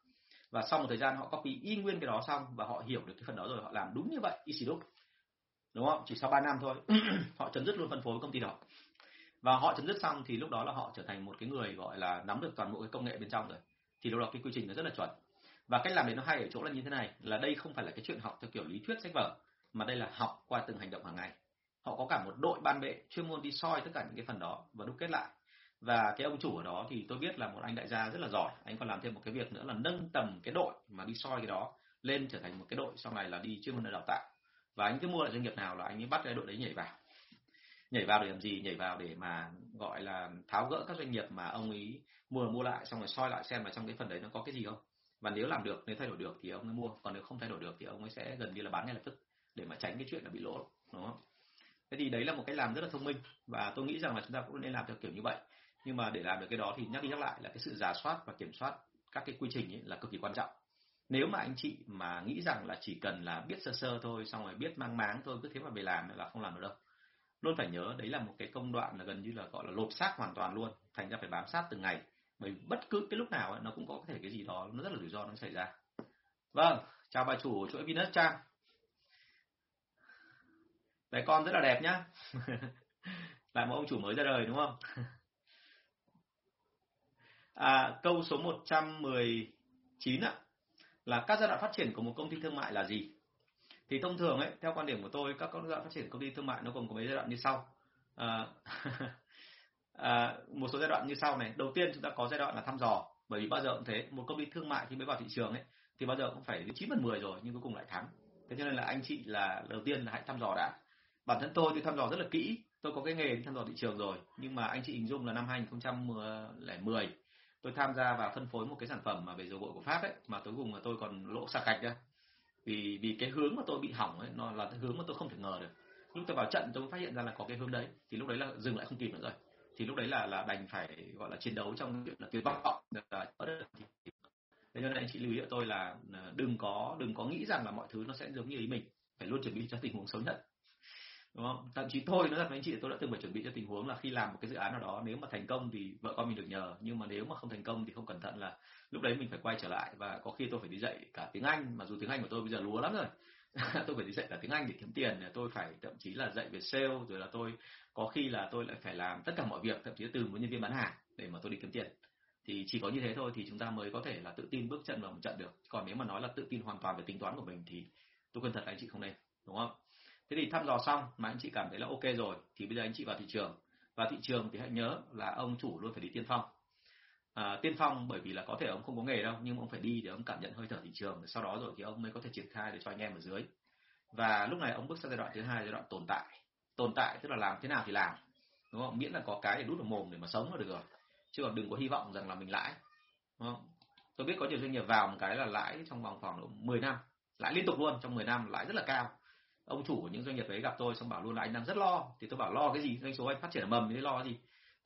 Và 0.50 0.62
sau 0.70 0.78
một 0.78 0.86
thời 0.88 0.96
gian 0.96 1.16
họ 1.16 1.26
copy 1.26 1.60
y 1.62 1.76
nguyên 1.76 2.00
cái 2.00 2.06
đó 2.06 2.22
xong 2.26 2.46
và 2.56 2.64
họ 2.64 2.82
hiểu 2.86 3.00
được 3.06 3.14
cái 3.16 3.24
phần 3.26 3.36
đó 3.36 3.46
rồi, 3.48 3.62
họ 3.62 3.70
làm 3.72 3.94
đúng 3.94 4.10
như 4.10 4.20
vậy 4.22 4.38
y 4.44 4.52
xì 4.52 4.66
đúc 4.66 4.80
đúng 5.74 5.86
không? 5.86 6.02
Chỉ 6.06 6.14
sau 6.14 6.30
3 6.30 6.40
năm 6.40 6.58
thôi, 6.60 6.76
họ 7.38 7.50
chấm 7.52 7.66
dứt 7.66 7.78
luôn 7.78 7.90
phân 7.90 8.02
phối 8.02 8.12
với 8.12 8.20
công 8.20 8.32
ty 8.32 8.40
đó. 8.40 8.58
Và 9.42 9.56
họ 9.56 9.74
chấm 9.76 9.86
dứt 9.86 9.96
xong 10.02 10.22
thì 10.26 10.36
lúc 10.36 10.50
đó 10.50 10.64
là 10.64 10.72
họ 10.72 10.92
trở 10.96 11.02
thành 11.02 11.24
một 11.24 11.36
cái 11.38 11.48
người 11.48 11.72
gọi 11.72 11.98
là 11.98 12.22
nắm 12.26 12.40
được 12.40 12.52
toàn 12.56 12.72
bộ 12.72 12.80
cái 12.80 12.88
công 12.92 13.04
nghệ 13.04 13.18
bên 13.18 13.28
trong 13.28 13.48
rồi. 13.48 13.58
Thì 14.02 14.10
lúc 14.10 14.20
đó 14.20 14.30
cái 14.32 14.42
quy 14.42 14.50
trình 14.54 14.68
nó 14.68 14.74
rất 14.74 14.82
là 14.82 14.90
chuẩn. 14.96 15.10
Và 15.68 15.80
cách 15.84 15.92
làm 15.96 16.06
đấy 16.06 16.14
nó 16.14 16.22
hay 16.26 16.38
ở 16.38 16.48
chỗ 16.50 16.62
là 16.62 16.70
như 16.70 16.82
thế 16.82 16.90
này, 16.90 17.10
là 17.20 17.38
đây 17.38 17.54
không 17.54 17.74
phải 17.74 17.84
là 17.84 17.90
cái 17.90 18.00
chuyện 18.04 18.20
học 18.20 18.38
theo 18.40 18.50
kiểu 18.50 18.64
lý 18.64 18.82
thuyết 18.86 19.00
sách 19.02 19.12
vở, 19.14 19.36
mà 19.72 19.84
đây 19.84 19.96
là 19.96 20.10
học 20.14 20.44
qua 20.48 20.64
từng 20.66 20.78
hành 20.78 20.90
động 20.90 21.04
hàng 21.04 21.16
ngày. 21.16 21.32
Họ 21.82 21.96
có 21.96 22.06
cả 22.10 22.24
một 22.24 22.34
đội 22.38 22.60
ban 22.62 22.80
bệ 22.80 23.02
chuyên 23.10 23.28
môn 23.28 23.42
đi 23.42 23.52
soi 23.52 23.80
tất 23.80 23.90
cả 23.94 24.04
những 24.04 24.16
cái 24.16 24.24
phần 24.26 24.38
đó 24.38 24.64
và 24.72 24.84
đúc 24.84 24.96
kết 24.98 25.10
lại 25.10 25.28
và 25.82 26.14
cái 26.18 26.24
ông 26.24 26.38
chủ 26.38 26.56
ở 26.56 26.62
đó 26.62 26.86
thì 26.90 27.06
tôi 27.08 27.18
biết 27.18 27.38
là 27.38 27.48
một 27.48 27.60
anh 27.62 27.74
đại 27.74 27.88
gia 27.88 28.10
rất 28.10 28.20
là 28.20 28.28
giỏi. 28.28 28.52
Anh 28.64 28.78
còn 28.78 28.88
làm 28.88 29.00
thêm 29.00 29.14
một 29.14 29.20
cái 29.24 29.34
việc 29.34 29.52
nữa 29.52 29.64
là 29.64 29.74
nâng 29.74 30.08
tầm 30.12 30.40
cái 30.42 30.54
đội 30.54 30.74
mà 30.88 31.04
đi 31.04 31.14
soi 31.14 31.40
cái 31.40 31.46
đó 31.46 31.72
lên 32.02 32.28
trở 32.30 32.38
thành 32.38 32.58
một 32.58 32.66
cái 32.68 32.76
đội 32.76 32.92
sau 32.96 33.12
này 33.12 33.30
là 33.30 33.38
đi 33.38 33.60
chuyên 33.62 33.74
môn 33.74 33.92
đào 33.92 34.04
tạo. 34.06 34.28
Và 34.74 34.84
anh 34.84 34.98
cứ 34.98 35.08
mua 35.08 35.22
lại 35.22 35.32
doanh 35.32 35.42
nghiệp 35.42 35.56
nào 35.56 35.76
là 35.76 35.84
anh 35.84 36.02
ấy 36.02 36.06
bắt 36.06 36.20
cái 36.24 36.34
đội 36.34 36.46
đấy 36.46 36.56
nhảy 36.56 36.74
vào. 36.74 36.94
Nhảy 37.90 38.04
vào 38.04 38.22
để 38.22 38.28
làm 38.28 38.40
gì? 38.40 38.60
Nhảy 38.60 38.74
vào 38.74 38.98
để 38.98 39.14
mà 39.14 39.50
gọi 39.78 40.02
là 40.02 40.30
tháo 40.48 40.68
gỡ 40.68 40.84
các 40.88 40.96
doanh 40.96 41.10
nghiệp 41.10 41.24
mà 41.30 41.46
ông 41.46 41.70
ấy 41.70 42.00
mua 42.30 42.48
mua 42.48 42.62
lại, 42.62 42.86
xong 42.86 43.00
rồi 43.00 43.08
soi 43.08 43.30
lại 43.30 43.44
xem 43.44 43.64
là 43.64 43.70
trong 43.70 43.86
cái 43.86 43.96
phần 43.98 44.08
đấy 44.08 44.20
nó 44.20 44.28
có 44.28 44.42
cái 44.42 44.54
gì 44.54 44.64
không. 44.64 44.78
Và 45.20 45.30
nếu 45.30 45.46
làm 45.46 45.64
được, 45.64 45.84
nếu 45.86 45.96
thay 45.98 46.08
đổi 46.08 46.16
được 46.16 46.38
thì 46.42 46.50
ông 46.50 46.62
ấy 46.62 46.72
mua, 46.72 46.88
còn 46.88 47.14
nếu 47.14 47.22
không 47.22 47.38
thay 47.38 47.48
đổi 47.48 47.60
được 47.60 47.76
thì 47.78 47.86
ông 47.86 48.00
ấy 48.00 48.10
sẽ 48.10 48.36
gần 48.36 48.54
như 48.54 48.62
là 48.62 48.70
bán 48.70 48.86
ngay 48.86 48.94
lập 48.94 49.00
tức 49.04 49.20
để 49.54 49.64
mà 49.64 49.76
tránh 49.76 49.94
cái 49.98 50.06
chuyện 50.10 50.24
là 50.24 50.30
bị 50.30 50.38
lỗ, 50.38 50.70
đúng 50.92 51.04
không? 51.04 51.20
Thế 51.90 51.96
thì 51.96 52.10
đấy 52.10 52.24
là 52.24 52.34
một 52.34 52.42
cái 52.46 52.56
làm 52.56 52.74
rất 52.74 52.80
là 52.80 52.88
thông 52.88 53.04
minh 53.04 53.16
và 53.46 53.72
tôi 53.76 53.84
nghĩ 53.84 53.98
rằng 53.98 54.16
là 54.16 54.22
chúng 54.22 54.32
ta 54.32 54.40
cũng 54.40 54.60
nên 54.60 54.72
làm 54.72 54.84
theo 54.88 54.96
kiểu 55.00 55.12
như 55.12 55.22
vậy 55.22 55.36
nhưng 55.84 55.96
mà 55.96 56.10
để 56.10 56.22
làm 56.22 56.40
được 56.40 56.46
cái 56.50 56.58
đó 56.58 56.74
thì 56.76 56.86
nhắc 56.86 57.02
đi 57.02 57.08
nhắc 57.08 57.18
lại 57.18 57.40
là 57.42 57.48
cái 57.48 57.58
sự 57.58 57.74
giả 57.74 57.92
soát 58.02 58.18
và 58.26 58.32
kiểm 58.32 58.52
soát 58.52 58.74
các 59.12 59.22
cái 59.26 59.36
quy 59.38 59.48
trình 59.52 59.72
ấy 59.72 59.82
là 59.84 59.96
cực 59.96 60.10
kỳ 60.10 60.18
quan 60.18 60.34
trọng. 60.34 60.48
Nếu 61.08 61.26
mà 61.26 61.38
anh 61.38 61.54
chị 61.56 61.78
mà 61.86 62.22
nghĩ 62.26 62.42
rằng 62.42 62.66
là 62.66 62.78
chỉ 62.80 62.98
cần 63.02 63.24
là 63.24 63.40
biết 63.40 63.62
sơ 63.62 63.72
sơ 63.72 63.98
thôi 64.02 64.24
xong 64.26 64.44
rồi 64.44 64.54
biết 64.54 64.78
mang 64.78 64.96
máng 64.96 65.20
thôi 65.24 65.38
cứ 65.42 65.50
thế 65.54 65.60
mà 65.60 65.70
về 65.70 65.82
làm 65.82 66.08
là 66.16 66.28
không 66.28 66.42
làm 66.42 66.54
được 66.54 66.60
đâu. 66.60 66.72
Luôn 67.40 67.54
phải 67.56 67.70
nhớ 67.70 67.94
đấy 67.98 68.08
là 68.08 68.18
một 68.18 68.34
cái 68.38 68.50
công 68.54 68.72
đoạn 68.72 68.98
là 68.98 69.04
gần 69.04 69.22
như 69.22 69.32
là 69.32 69.46
gọi 69.52 69.64
là 69.66 69.70
lột 69.70 69.92
xác 69.92 70.14
hoàn 70.16 70.34
toàn 70.34 70.54
luôn 70.54 70.70
thành 70.94 71.08
ra 71.08 71.16
phải 71.20 71.28
bám 71.28 71.44
sát 71.48 71.66
từng 71.70 71.82
ngày. 71.82 72.02
Bởi 72.38 72.54
bất 72.68 72.90
cứ 72.90 73.06
cái 73.10 73.18
lúc 73.18 73.30
nào 73.30 73.52
ấy, 73.52 73.60
nó 73.64 73.72
cũng 73.74 73.86
có 73.88 74.04
thể 74.06 74.18
cái 74.22 74.30
gì 74.30 74.42
đó 74.42 74.68
nó 74.72 74.82
rất 74.82 74.92
là 74.92 74.98
rủi 75.00 75.10
ro 75.10 75.26
nó 75.26 75.34
xảy 75.34 75.50
ra. 75.50 75.72
Vâng 76.52 76.78
chào 77.10 77.24
bà 77.24 77.36
chủ 77.42 77.68
chuỗi 77.72 77.84
Venus 77.84 78.08
Trang. 78.12 78.38
Bé 81.10 81.22
con 81.26 81.44
rất 81.44 81.52
là 81.52 81.60
đẹp 81.60 81.80
nhá. 81.82 82.04
Lại 83.54 83.66
một 83.66 83.74
ông 83.74 83.86
chủ 83.86 83.98
mới 83.98 84.14
ra 84.14 84.24
đời 84.24 84.46
đúng 84.46 84.56
không? 84.56 84.76
à, 87.54 87.98
câu 88.02 88.22
số 88.22 88.36
119 88.36 90.20
ạ 90.20 90.34
là 91.04 91.24
các 91.26 91.38
giai 91.40 91.48
đoạn 91.48 91.60
phát 91.60 91.70
triển 91.72 91.92
của 91.92 92.02
một 92.02 92.14
công 92.16 92.30
ty 92.30 92.36
thương 92.42 92.56
mại 92.56 92.72
là 92.72 92.84
gì? 92.84 93.10
Thì 93.88 93.98
thông 94.02 94.18
thường 94.18 94.40
ấy 94.40 94.50
theo 94.60 94.72
quan 94.74 94.86
điểm 94.86 95.02
của 95.02 95.08
tôi 95.08 95.34
các 95.38 95.50
giai 95.52 95.62
đoạn 95.70 95.82
phát 95.84 95.90
triển 95.92 96.10
công 96.10 96.20
ty 96.20 96.30
thương 96.30 96.46
mại 96.46 96.62
nó 96.62 96.70
gồm 96.70 96.88
có 96.88 96.94
mấy 96.94 97.06
giai 97.06 97.16
đoạn 97.16 97.30
như 97.30 97.36
sau. 97.36 97.68
À, 98.14 98.46
à, 99.92 100.34
một 100.48 100.68
số 100.72 100.78
giai 100.78 100.88
đoạn 100.88 101.06
như 101.06 101.14
sau 101.14 101.36
này. 101.36 101.52
Đầu 101.56 101.72
tiên 101.74 101.90
chúng 101.94 102.02
ta 102.02 102.10
có 102.10 102.28
giai 102.28 102.38
đoạn 102.38 102.54
là 102.56 102.62
thăm 102.62 102.78
dò 102.78 103.04
bởi 103.28 103.40
vì 103.40 103.48
bao 103.48 103.60
giờ 103.60 103.74
cũng 103.74 103.84
thế 103.84 104.08
một 104.10 104.24
công 104.26 104.38
ty 104.38 104.44
thương 104.44 104.68
mại 104.68 104.86
khi 104.88 104.96
mới 104.96 105.06
vào 105.06 105.16
thị 105.20 105.26
trường 105.28 105.52
ấy 105.52 105.62
thì 105.98 106.06
bao 106.06 106.16
giờ 106.16 106.30
cũng 106.34 106.44
phải 106.44 106.58
đến 106.58 106.74
chín 106.74 106.88
phần 106.88 107.02
mười 107.02 107.20
rồi 107.20 107.40
nhưng 107.42 107.54
cuối 107.54 107.62
cùng 107.62 107.74
lại 107.74 107.84
thắng. 107.88 108.06
Thế 108.50 108.56
cho 108.58 108.64
nên 108.64 108.74
là 108.74 108.82
anh 108.82 109.02
chị 109.02 109.24
là 109.24 109.64
đầu 109.68 109.80
tiên 109.84 110.04
là 110.04 110.12
hãy 110.12 110.22
thăm 110.26 110.40
dò 110.40 110.54
đã. 110.56 110.72
Bản 111.26 111.40
thân 111.40 111.50
tôi 111.54 111.72
thì 111.74 111.80
thăm 111.80 111.96
dò 111.96 112.08
rất 112.08 112.18
là 112.18 112.26
kỹ 112.30 112.58
tôi 112.82 112.92
có 112.94 113.02
cái 113.02 113.14
nghề 113.14 113.42
thăm 113.44 113.54
dò 113.54 113.64
thị 113.68 113.72
trường 113.76 113.98
rồi 113.98 114.18
nhưng 114.36 114.54
mà 114.54 114.66
anh 114.66 114.82
chị 114.84 114.92
hình 114.92 115.06
dung 115.06 115.26
là 115.26 115.32
năm 115.32 115.46
2010 115.48 117.08
tôi 117.62 117.72
tham 117.76 117.94
gia 117.94 118.16
và 118.16 118.32
phân 118.34 118.46
phối 118.46 118.66
một 118.66 118.76
cái 118.78 118.88
sản 118.88 119.00
phẩm 119.04 119.24
mà 119.24 119.34
về 119.34 119.48
dầu 119.48 119.58
gội 119.58 119.70
của 119.74 119.80
Pháp 119.80 120.02
ấy, 120.02 120.12
mà 120.28 120.40
cuối 120.44 120.54
cùng 120.56 120.74
là 120.74 120.80
tôi 120.84 120.96
còn 121.00 121.34
lỗ 121.34 121.48
sạc 121.48 121.62
gạch 121.66 121.82
ra. 121.82 121.96
Vì 122.64 122.98
vì 123.02 123.16
cái 123.20 123.30
hướng 123.30 123.56
mà 123.56 123.62
tôi 123.66 123.78
bị 123.80 123.92
hỏng 123.92 124.20
ấy, 124.20 124.30
nó 124.36 124.52
là 124.52 124.64
cái 124.70 124.78
hướng 124.78 124.98
mà 124.98 125.04
tôi 125.06 125.16
không 125.16 125.28
thể 125.28 125.36
ngờ 125.36 125.58
được. 125.60 125.70
Lúc 126.14 126.24
tôi 126.26 126.36
vào 126.36 126.46
trận 126.50 126.70
tôi 126.74 126.90
phát 126.90 127.00
hiện 127.00 127.14
ra 127.14 127.22
là 127.22 127.34
có 127.38 127.44
cái 127.48 127.56
hướng 127.56 127.70
đấy, 127.70 127.86
thì 128.10 128.16
lúc 128.16 128.28
đấy 128.28 128.38
là 128.38 128.52
dừng 128.58 128.76
lại 128.76 128.86
không 128.86 128.98
kịp 128.98 129.10
nữa 129.10 129.20
rồi. 129.22 129.32
Thì 129.76 129.86
lúc 129.86 129.96
đấy 129.96 130.06
là 130.06 130.26
là 130.26 130.44
đành 130.48 130.66
phải, 130.68 131.12
gọi 131.18 131.30
là, 131.30 131.36
chiến 131.36 131.54
đấu 131.54 131.74
trong 131.76 132.02
chuyện 132.04 132.14
là 132.18 132.28
tuyệt 132.32 132.44
vọng, 132.44 132.84
là 133.10 133.32
thế 134.74 134.80
nên 134.80 134.94
anh 134.94 135.06
chị 135.12 135.18
lưu 135.18 135.32
ý 135.32 135.38
cho 135.38 135.46
tôi 135.50 135.66
là 135.66 135.96
ờ, 136.12 136.32
đừng 136.36 136.58
có 136.58 136.96
đừng 137.00 137.14
có 137.14 137.24
nghĩ 137.24 137.44
rằng 137.46 137.64
là 137.64 137.70
mọi 137.70 137.86
thứ 137.90 138.04
nó 138.08 138.14
sẽ 138.14 138.32
giống 138.32 138.48
như 138.48 138.58
ý 138.58 138.66
mình, 138.66 138.90
phải 139.18 139.28
luôn 139.28 139.42
chuẩn 139.42 139.54
bị 139.54 139.66
cho 139.70 139.78
tình 139.82 139.94
huống 139.94 140.06
xấu 140.06 140.22
nhất 140.22 140.46
đúng 141.34 141.46
không? 141.46 141.70
Thậm 141.74 141.88
chí 141.88 142.00
tôi 142.00 142.28
nói 142.28 142.38
thật 142.38 142.46
với 142.48 142.58
anh 142.58 142.64
chị 142.64 142.76
tôi 142.82 142.90
đã 142.90 142.96
từng 143.00 143.10
phải 143.10 143.20
chuẩn 143.20 143.32
bị 143.32 143.42
cho 143.44 143.50
tình 143.54 143.66
huống 143.66 143.88
là 143.88 143.96
khi 144.00 144.10
làm 144.10 144.32
một 144.32 144.38
cái 144.40 144.50
dự 144.50 144.56
án 144.56 144.72
nào 144.72 144.80
đó, 144.80 145.02
nếu 145.06 145.16
mà 145.16 145.28
thành 145.30 145.46
công 145.46 145.70
thì 145.72 145.94
vợ 146.00 146.14
con 146.16 146.28
mình 146.28 146.36
được 146.36 146.46
nhờ, 146.48 146.76
nhưng 146.80 146.98
mà 146.98 147.06
nếu 147.06 147.24
mà 147.24 147.36
không 147.36 147.50
thành 147.50 147.62
công 147.62 147.84
thì 147.86 147.92
không 147.92 148.06
cẩn 148.06 148.20
thận 148.20 148.38
là 148.38 148.58
lúc 148.90 149.02
đấy 149.02 149.16
mình 149.18 149.30
phải 149.30 149.38
quay 149.42 149.56
trở 149.60 149.68
lại. 149.68 149.94
Và 149.98 150.20
có 150.24 150.30
khi 150.30 150.48
tôi 150.50 150.60
phải 150.60 150.68
đi 150.68 150.78
dạy 150.78 150.98
cả 151.14 151.30
tiếng 151.32 151.42
anh, 151.42 151.76
mà 151.78 151.86
dù 151.86 151.96
tiếng 152.00 152.10
anh 152.10 152.22
của 152.22 152.28
tôi 152.30 152.40
bây 152.40 152.50
giờ 152.50 152.60
lúa 152.60 152.80
lắm 152.80 152.94
rồi. 152.94 153.06
Tôi 153.86 153.96
phải 153.96 154.04
đi 154.04 154.12
dạy 154.12 154.26
cả 154.30 154.38
tiếng 154.42 154.50
anh 154.50 154.68
để 154.68 154.74
kiếm 154.80 154.92
tiền, 154.94 155.20
tôi 155.34 155.50
phải 155.54 155.74
thậm 155.82 155.92
chí 155.98 156.14
là 156.14 156.30
dạy 156.30 156.48
về 156.48 156.60
sale, 156.60 156.88
rồi 157.08 157.18
là 157.18 157.28
tôi, 157.32 157.52
có 157.94 158.06
khi 158.06 158.28
là 158.28 158.48
tôi 158.52 158.64
lại 158.64 158.76
phải 158.82 158.94
làm 158.94 159.22
tất 159.24 159.32
cả 159.36 159.46
mọi 159.46 159.60
việc, 159.62 159.80
thậm 159.84 159.94
chí 159.96 160.06
từ 160.12 160.26
một 160.26 160.38
nhân 160.40 160.50
viên 160.50 160.60
bán 160.60 160.72
hàng 160.72 160.92
để 161.16 161.28
mà 161.28 161.38
tôi 161.42 161.52
đi 161.52 161.58
kiếm 161.62 161.70
tiền. 161.72 161.86
Thì 162.44 162.64
chỉ 162.66 162.78
có 162.80 162.88
như 162.88 163.00
thế 163.00 163.14
thôi, 163.14 163.32
thì 163.34 163.46
chúng 163.48 163.58
ta 163.58 163.70
mới 163.70 163.90
có 163.90 164.02
thể 164.04 164.20
là 164.20 164.30
tự 164.36 164.48
tin 164.50 164.68
bước 164.68 164.82
chân 164.84 165.02
vào 165.02 165.12
một 165.12 165.18
trận 165.22 165.38
được. 165.38 165.58
Còn 165.68 165.86
nếu 165.86 165.96
mà 165.96 166.04
nói 166.04 166.20
là 166.20 166.28
tự 166.36 166.46
tin 166.50 166.62
hoàn 166.62 166.78
toàn 166.82 166.96
về 166.96 167.02
tính 167.06 167.18
toán 167.18 167.36
của 167.36 167.44
mình 167.44 167.64
thì 167.66 167.86
tôi 168.32 168.40
khuyên 168.40 168.52
thật 168.52 168.62
anh 168.66 168.76
chị 168.80 168.86
không 168.86 169.00
nên, 169.00 169.14
đúng 169.46 169.56
không? 169.56 169.70
Thế 170.30 170.36
thì 170.36 170.50
thăm 170.50 170.66
dò 170.66 170.78
xong 170.86 171.04
mà 171.16 171.28
anh 171.28 171.36
chị 171.40 171.50
cảm 171.54 171.66
thấy 171.70 171.78
là 171.78 171.86
ok 171.86 172.02
rồi 172.16 172.36
thì 172.56 172.66
bây 172.66 172.76
giờ 172.76 172.82
anh 172.82 172.92
chị 172.94 173.04
vào 173.04 173.16
thị 173.18 173.24
trường. 173.28 173.58
Và 173.94 174.08
thị 174.10 174.16
trường 174.22 174.48
thì 174.52 174.58
hãy 174.58 174.70
nhớ 174.70 174.98
là 175.12 175.34
ông 175.36 175.56
chủ 175.58 175.78
luôn 175.80 175.92
phải 175.92 176.02
đi 176.02 176.08
tiên 176.14 176.24
phong. 176.28 176.42
À, 177.34 177.58
tiên 177.62 177.74
phong 177.78 178.08
bởi 178.08 178.20
vì 178.20 178.32
là 178.32 178.44
có 178.46 178.56
thể 178.60 178.66
ông 178.66 178.82
không 178.82 178.96
có 178.96 179.02
nghề 179.02 179.22
đâu 179.22 179.34
nhưng 179.42 179.58
ông 179.58 179.68
phải 179.68 179.80
đi 179.80 180.00
để 180.00 180.10
ông 180.10 180.24
cảm 180.24 180.40
nhận 180.40 180.52
hơi 180.52 180.66
thở 180.70 180.76
thị 180.84 180.90
trường 180.94 181.26
sau 181.26 181.42
đó 181.42 181.58
rồi 181.60 181.72
thì 181.76 181.82
ông 181.82 182.02
mới 182.02 182.12
có 182.12 182.20
thể 182.20 182.30
triển 182.32 182.50
khai 182.50 182.72
để 182.72 182.78
cho 182.82 182.90
anh 182.90 182.98
em 182.98 183.14
ở 183.14 183.20
dưới. 183.20 183.44
Và 184.12 184.46
lúc 184.46 184.58
này 184.58 184.72
ông 184.72 184.88
bước 184.88 184.98
sang 184.98 185.10
giai 185.10 185.18
đoạn 185.18 185.30
thứ 185.34 185.42
hai 185.42 185.62
giai 185.62 185.72
đoạn 185.72 185.84
tồn 185.90 186.04
tại. 186.08 186.40
Tồn 186.76 186.92
tại 186.94 187.18
tức 187.22 187.28
là 187.28 187.36
làm 187.36 187.56
thế 187.62 187.68
nào 187.68 187.82
thì 187.86 187.92
làm 187.92 188.14
đúng 188.72 188.82
không? 188.82 188.98
Miễn 188.98 189.12
là 189.12 189.20
có 189.20 189.38
cái 189.42 189.56
để 189.58 189.64
đút 189.64 189.78
vào 189.78 189.86
mồm 189.86 190.10
để 190.10 190.18
mà 190.18 190.26
sống 190.26 190.52
là 190.52 190.58
được 190.58 190.68
rồi. 190.68 190.82
Chứ 191.30 191.42
còn 191.42 191.54
đừng 191.54 191.70
có 191.70 191.76
hy 191.76 191.88
vọng 191.88 192.12
rằng 192.12 192.28
là 192.28 192.34
mình 192.34 192.50
lãi 192.50 192.72
đúng 193.38 193.54
không? 193.54 193.72
tôi 194.16 194.26
biết 194.26 194.36
có 194.40 194.46
nhiều 194.46 194.58
doanh 194.60 194.72
nghiệp 194.72 194.86
vào 194.86 195.08
một 195.08 195.16
cái 195.20 195.36
là 195.36 195.46
lãi 195.46 195.78
trong 195.90 196.02
vòng 196.02 196.18
khoảng 196.20 196.40
độ 196.40 196.50
10 196.54 196.80
năm 196.80 196.96
lãi 197.38 197.54
liên 197.54 197.66
tục 197.66 197.78
luôn 197.78 197.98
trong 198.02 198.14
10 198.14 198.24
năm 198.24 198.50
lãi 198.50 198.66
rất 198.66 198.76
là 198.76 198.82
cao 198.86 199.10
ông 199.72 199.84
chủ 199.84 200.00
của 200.02 200.08
những 200.08 200.22
doanh 200.22 200.36
nghiệp 200.36 200.48
đấy 200.48 200.60
gặp 200.60 200.74
tôi 200.78 200.94
xong 200.94 201.08
bảo 201.08 201.22
luôn 201.22 201.34
là 201.34 201.42
anh 201.42 201.52
đang 201.52 201.64
rất 201.64 201.76
lo. 201.76 202.04
Thì 202.20 202.26
tôi 202.26 202.36
bảo 202.36 202.52
lo 202.52 202.72
cái 202.72 202.82
gì? 202.82 202.98
Doanh 203.02 203.14
số 203.14 203.24
anh 203.24 203.40
phát 203.40 203.50
triển 203.50 203.70
mầm 203.70 203.88
thì 203.88 203.96
lo 203.96 204.24
gì? 204.24 204.36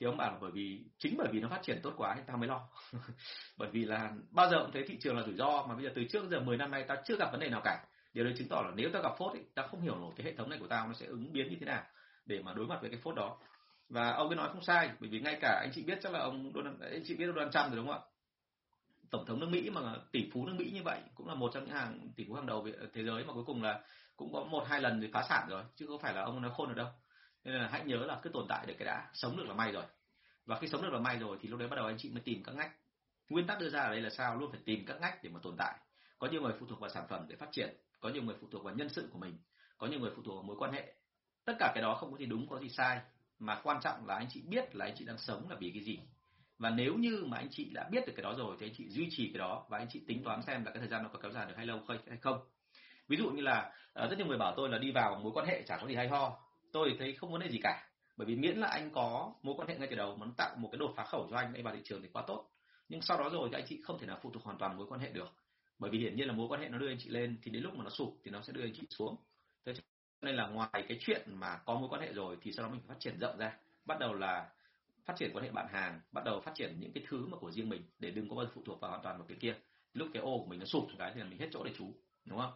Thì 0.00 0.06
ông 0.06 0.16
bảo 0.16 0.32
là 0.32 0.38
bởi 0.40 0.50
vì 0.50 0.84
chính 0.98 1.14
bởi 1.18 1.28
vì 1.32 1.40
nó 1.40 1.48
phát 1.48 1.62
triển 1.62 1.80
tốt 1.82 1.92
quá 1.96 2.14
thì 2.16 2.22
tao 2.26 2.36
mới 2.36 2.48
lo. 2.48 2.68
Bởi 3.58 3.68
vì 3.72 3.84
là 3.84 4.12
bao 4.30 4.50
giờ 4.50 4.56
cũng 4.62 4.72
thấy 4.72 4.84
thị 4.88 4.96
trường 5.00 5.16
là 5.16 5.22
rủi 5.22 5.34
ro 5.34 5.66
mà 5.68 5.74
bây 5.74 5.84
giờ 5.84 5.90
từ 5.94 6.04
trước 6.04 6.24
giờ 6.30 6.40
10 6.40 6.56
năm 6.56 6.70
nay 6.70 6.84
ta 6.88 6.96
chưa 7.04 7.16
gặp 7.16 7.28
vấn 7.32 7.40
đề 7.40 7.48
nào 7.48 7.60
cả. 7.64 7.84
Điều 8.12 8.24
đấy 8.24 8.34
chứng 8.38 8.48
tỏ 8.48 8.62
là 8.62 8.72
nếu 8.76 8.90
tao 8.92 9.02
gặp 9.02 9.12
phốt 9.18 9.32
thì 9.34 9.40
tao 9.54 9.68
không 9.68 9.80
hiểu 9.80 9.96
nổi 9.96 10.12
cái 10.16 10.26
hệ 10.26 10.34
thống 10.34 10.50
này 10.50 10.58
của 10.58 10.66
tao 10.66 10.86
nó 10.86 10.92
sẽ 10.94 11.06
ứng 11.06 11.32
biến 11.32 11.48
như 11.50 11.56
thế 11.60 11.66
nào 11.66 11.82
để 12.26 12.42
mà 12.42 12.52
đối 12.54 12.66
mặt 12.66 12.78
với 12.80 12.90
cái 12.90 13.00
phốt 13.02 13.14
đó. 13.14 13.38
Và 13.88 14.12
ông 14.12 14.28
ấy 14.28 14.36
nói 14.36 14.48
không 14.52 14.62
sai 14.62 14.90
bởi 15.00 15.08
vì 15.10 15.20
ngay 15.20 15.38
cả 15.40 15.60
anh 15.62 15.70
chị 15.74 15.82
biết 15.82 15.98
chắc 16.02 16.12
là 16.12 16.20
ông 16.20 16.52
Donald, 16.54 16.80
anh 16.80 17.02
chị 17.04 17.14
biết 17.14 17.26
Donald 17.26 17.52
Trump 17.52 17.66
rồi 17.66 17.76
đúng 17.76 17.86
không 17.86 17.96
ạ? 17.96 18.06
Tổng 19.10 19.26
thống 19.26 19.40
nước 19.40 19.48
Mỹ 19.50 19.70
mà 19.70 19.80
tỷ 20.12 20.30
phú 20.32 20.46
nước 20.46 20.54
Mỹ 20.58 20.70
như 20.74 20.82
vậy 20.84 21.00
cũng 21.14 21.28
là 21.28 21.34
một 21.34 21.50
trong 21.54 21.64
những 21.64 21.74
hàng 21.74 22.10
tỷ 22.16 22.24
phú 22.28 22.34
hàng 22.34 22.46
đầu 22.46 22.68
thế 22.94 23.04
giới 23.04 23.24
mà 23.24 23.32
cuối 23.32 23.44
cùng 23.46 23.62
là 23.62 23.80
cũng 24.16 24.32
có 24.32 24.44
một 24.44 24.64
hai 24.68 24.80
lần 24.80 25.00
thì 25.00 25.10
phá 25.12 25.26
sản 25.28 25.46
rồi, 25.48 25.64
chứ 25.76 25.86
không 25.86 26.00
phải 26.00 26.14
là 26.14 26.22
ông 26.22 26.42
nói 26.42 26.50
khôn 26.54 26.68
được 26.68 26.74
đâu. 26.74 26.88
Nên 27.44 27.54
là 27.54 27.68
hãy 27.72 27.84
nhớ 27.84 27.96
là 27.96 28.20
cứ 28.22 28.30
tồn 28.30 28.46
tại 28.48 28.66
được 28.66 28.74
cái 28.78 28.86
đã, 28.86 29.10
sống 29.14 29.36
được 29.36 29.44
là 29.46 29.54
may 29.54 29.72
rồi. 29.72 29.84
Và 30.46 30.58
khi 30.58 30.68
sống 30.68 30.82
được 30.82 30.92
là 30.92 30.98
may 30.98 31.18
rồi 31.18 31.38
thì 31.42 31.48
lúc 31.48 31.58
đấy 31.58 31.68
bắt 31.68 31.76
đầu 31.76 31.86
anh 31.86 31.96
chị 31.98 32.10
mới 32.10 32.20
tìm 32.20 32.42
các 32.44 32.54
ngách. 32.54 32.72
Nguyên 33.28 33.46
tắc 33.46 33.60
đưa 33.60 33.70
ra 33.70 33.80
ở 33.80 33.90
đây 33.90 34.00
là 34.00 34.10
sao? 34.10 34.36
Luôn 34.36 34.50
phải 34.50 34.60
tìm 34.64 34.84
các 34.86 35.00
ngách 35.00 35.22
để 35.22 35.30
mà 35.30 35.40
tồn 35.42 35.54
tại. 35.58 35.78
Có 36.18 36.28
nhiều 36.28 36.42
người 36.42 36.52
phụ 36.60 36.66
thuộc 36.66 36.80
vào 36.80 36.90
sản 36.90 37.06
phẩm 37.08 37.26
để 37.28 37.36
phát 37.36 37.48
triển, 37.52 37.76
có 38.00 38.08
nhiều 38.08 38.22
người 38.22 38.36
phụ 38.40 38.48
thuộc 38.52 38.64
vào 38.64 38.74
nhân 38.74 38.88
sự 38.88 39.08
của 39.12 39.18
mình, 39.18 39.38
có 39.78 39.86
nhiều 39.86 40.00
người 40.00 40.10
phụ 40.16 40.22
thuộc 40.22 40.34
vào 40.34 40.42
mối 40.42 40.56
quan 40.58 40.72
hệ. 40.72 40.94
Tất 41.44 41.52
cả 41.58 41.72
cái 41.74 41.82
đó 41.82 41.94
không 41.94 42.12
có 42.12 42.18
gì 42.18 42.26
đúng 42.26 42.48
có 42.48 42.58
gì 42.58 42.68
sai. 42.68 43.00
Mà 43.38 43.60
quan 43.62 43.80
trọng 43.82 44.06
là 44.06 44.14
anh 44.14 44.26
chị 44.30 44.42
biết 44.48 44.76
là 44.76 44.84
anh 44.84 44.94
chị 44.98 45.04
đang 45.04 45.18
sống 45.18 45.50
là 45.50 45.56
vì 45.60 45.70
cái 45.70 45.82
gì. 45.82 45.98
Và 46.58 46.70
nếu 46.70 46.94
như 46.94 47.24
mà 47.26 47.36
anh 47.36 47.48
chị 47.50 47.70
đã 47.74 47.88
biết 47.90 48.06
được 48.06 48.12
cái 48.16 48.22
đó 48.22 48.34
rồi 48.38 48.56
thì 48.60 48.66
anh 48.66 48.74
chị 48.76 48.88
duy 48.88 49.08
trì 49.10 49.30
cái 49.32 49.38
đó 49.38 49.66
và 49.68 49.78
anh 49.78 49.86
chị 49.90 50.04
tính 50.08 50.24
toán 50.24 50.42
xem 50.42 50.64
là 50.64 50.70
cái 50.70 50.80
thời 50.80 50.88
gian 50.88 51.02
nó 51.02 51.08
có 51.08 51.18
kéo 51.22 51.32
dài 51.32 51.46
được 51.46 51.54
hay 51.56 51.66
lâu 51.66 51.80
hay 51.88 52.18
không 52.20 52.38
ví 53.08 53.16
dụ 53.16 53.30
như 53.30 53.42
là 53.42 53.72
ờ, 53.92 54.08
rất 54.08 54.18
nhiều 54.18 54.26
người 54.26 54.38
bảo 54.38 54.54
tôi 54.56 54.68
là 54.68 54.78
đi 54.78 54.92
vào 54.92 55.20
mối 55.22 55.32
quan 55.32 55.46
hệ 55.46 55.62
chả 55.66 55.76
có 55.76 55.88
gì 55.88 55.94
hay 55.94 56.08
ho. 56.08 56.38
Tôi 56.72 56.96
thấy 56.98 57.14
không 57.14 57.32
vấn 57.32 57.40
đề 57.40 57.48
gì 57.48 57.58
cả, 57.62 57.88
bởi 58.16 58.26
vì 58.26 58.36
miễn 58.36 58.56
là 58.56 58.66
anh 58.66 58.90
có 58.90 59.32
mối 59.42 59.54
quan 59.58 59.68
hệ 59.68 59.78
ngay 59.78 59.88
từ 59.90 59.96
đầu 59.96 60.16
nó 60.20 60.26
tạo 60.36 60.56
một 60.56 60.68
cái 60.72 60.78
đột 60.78 60.92
phá 60.96 61.04
khẩu 61.04 61.28
cho 61.30 61.36
anh 61.36 61.54
anh 61.54 61.64
vào 61.64 61.74
thị 61.74 61.80
trường 61.84 62.02
thì 62.02 62.08
quá 62.12 62.24
tốt. 62.26 62.50
Nhưng 62.88 63.02
sau 63.02 63.18
đó 63.18 63.28
rồi 63.32 63.48
thì 63.52 63.58
anh 63.58 63.66
chị 63.68 63.80
không 63.84 63.98
thể 63.98 64.06
nào 64.06 64.18
phụ 64.22 64.30
thuộc 64.30 64.42
hoàn 64.42 64.58
toàn 64.58 64.76
mối 64.76 64.86
quan 64.88 65.00
hệ 65.00 65.10
được, 65.10 65.28
bởi 65.78 65.90
vì 65.90 65.98
hiển 65.98 66.16
nhiên 66.16 66.28
là 66.28 66.32
mối 66.32 66.48
quan 66.48 66.60
hệ 66.60 66.68
nó 66.68 66.78
đưa 66.78 66.88
anh 66.88 66.98
chị 66.98 67.10
lên 67.10 67.38
thì 67.42 67.50
đến 67.50 67.62
lúc 67.62 67.74
mà 67.74 67.84
nó 67.84 67.90
sụp 67.90 68.18
thì 68.24 68.30
nó 68.30 68.42
sẽ 68.42 68.52
đưa 68.52 68.62
anh 68.62 68.72
chị 68.74 68.86
xuống. 68.90 69.16
Thế 69.66 69.72
nên 70.22 70.36
là 70.36 70.46
ngoài 70.46 70.84
cái 70.88 70.98
chuyện 71.00 71.22
mà 71.28 71.58
có 71.66 71.74
mối 71.74 71.88
quan 71.88 72.00
hệ 72.02 72.12
rồi 72.12 72.36
thì 72.42 72.52
sau 72.52 72.64
đó 72.64 72.72
mình 72.72 72.80
phải 72.80 72.88
phát 72.88 73.00
triển 73.00 73.18
rộng 73.18 73.38
ra. 73.38 73.56
Bắt 73.84 73.98
đầu 73.98 74.14
là 74.14 74.50
phát 75.04 75.14
triển 75.16 75.30
quan 75.34 75.44
hệ 75.44 75.50
bạn 75.50 75.66
hàng, 75.72 76.00
bắt 76.12 76.24
đầu 76.24 76.40
phát 76.40 76.52
triển 76.54 76.80
những 76.80 76.92
cái 76.92 77.04
thứ 77.08 77.26
mà 77.26 77.38
của 77.38 77.50
riêng 77.50 77.68
mình 77.68 77.82
để 77.98 78.10
đừng 78.10 78.28
có 78.28 78.36
bao 78.36 78.44
giờ 78.44 78.50
phụ 78.54 78.62
thuộc 78.66 78.80
vào 78.80 78.90
hoàn 78.90 79.02
toàn 79.02 79.18
vào 79.18 79.26
cái 79.26 79.36
kia. 79.40 79.54
Lúc 79.92 80.08
cái 80.14 80.22
ô 80.22 80.38
của 80.38 80.46
mình 80.46 80.58
nó 80.58 80.66
sụp 80.66 80.86
cái 80.98 81.12
thì 81.14 81.20
là 81.20 81.26
mình 81.26 81.38
hết 81.38 81.48
chỗ 81.52 81.64
để 81.64 81.72
trú, 81.78 81.94
đúng 82.24 82.38
không? 82.38 82.52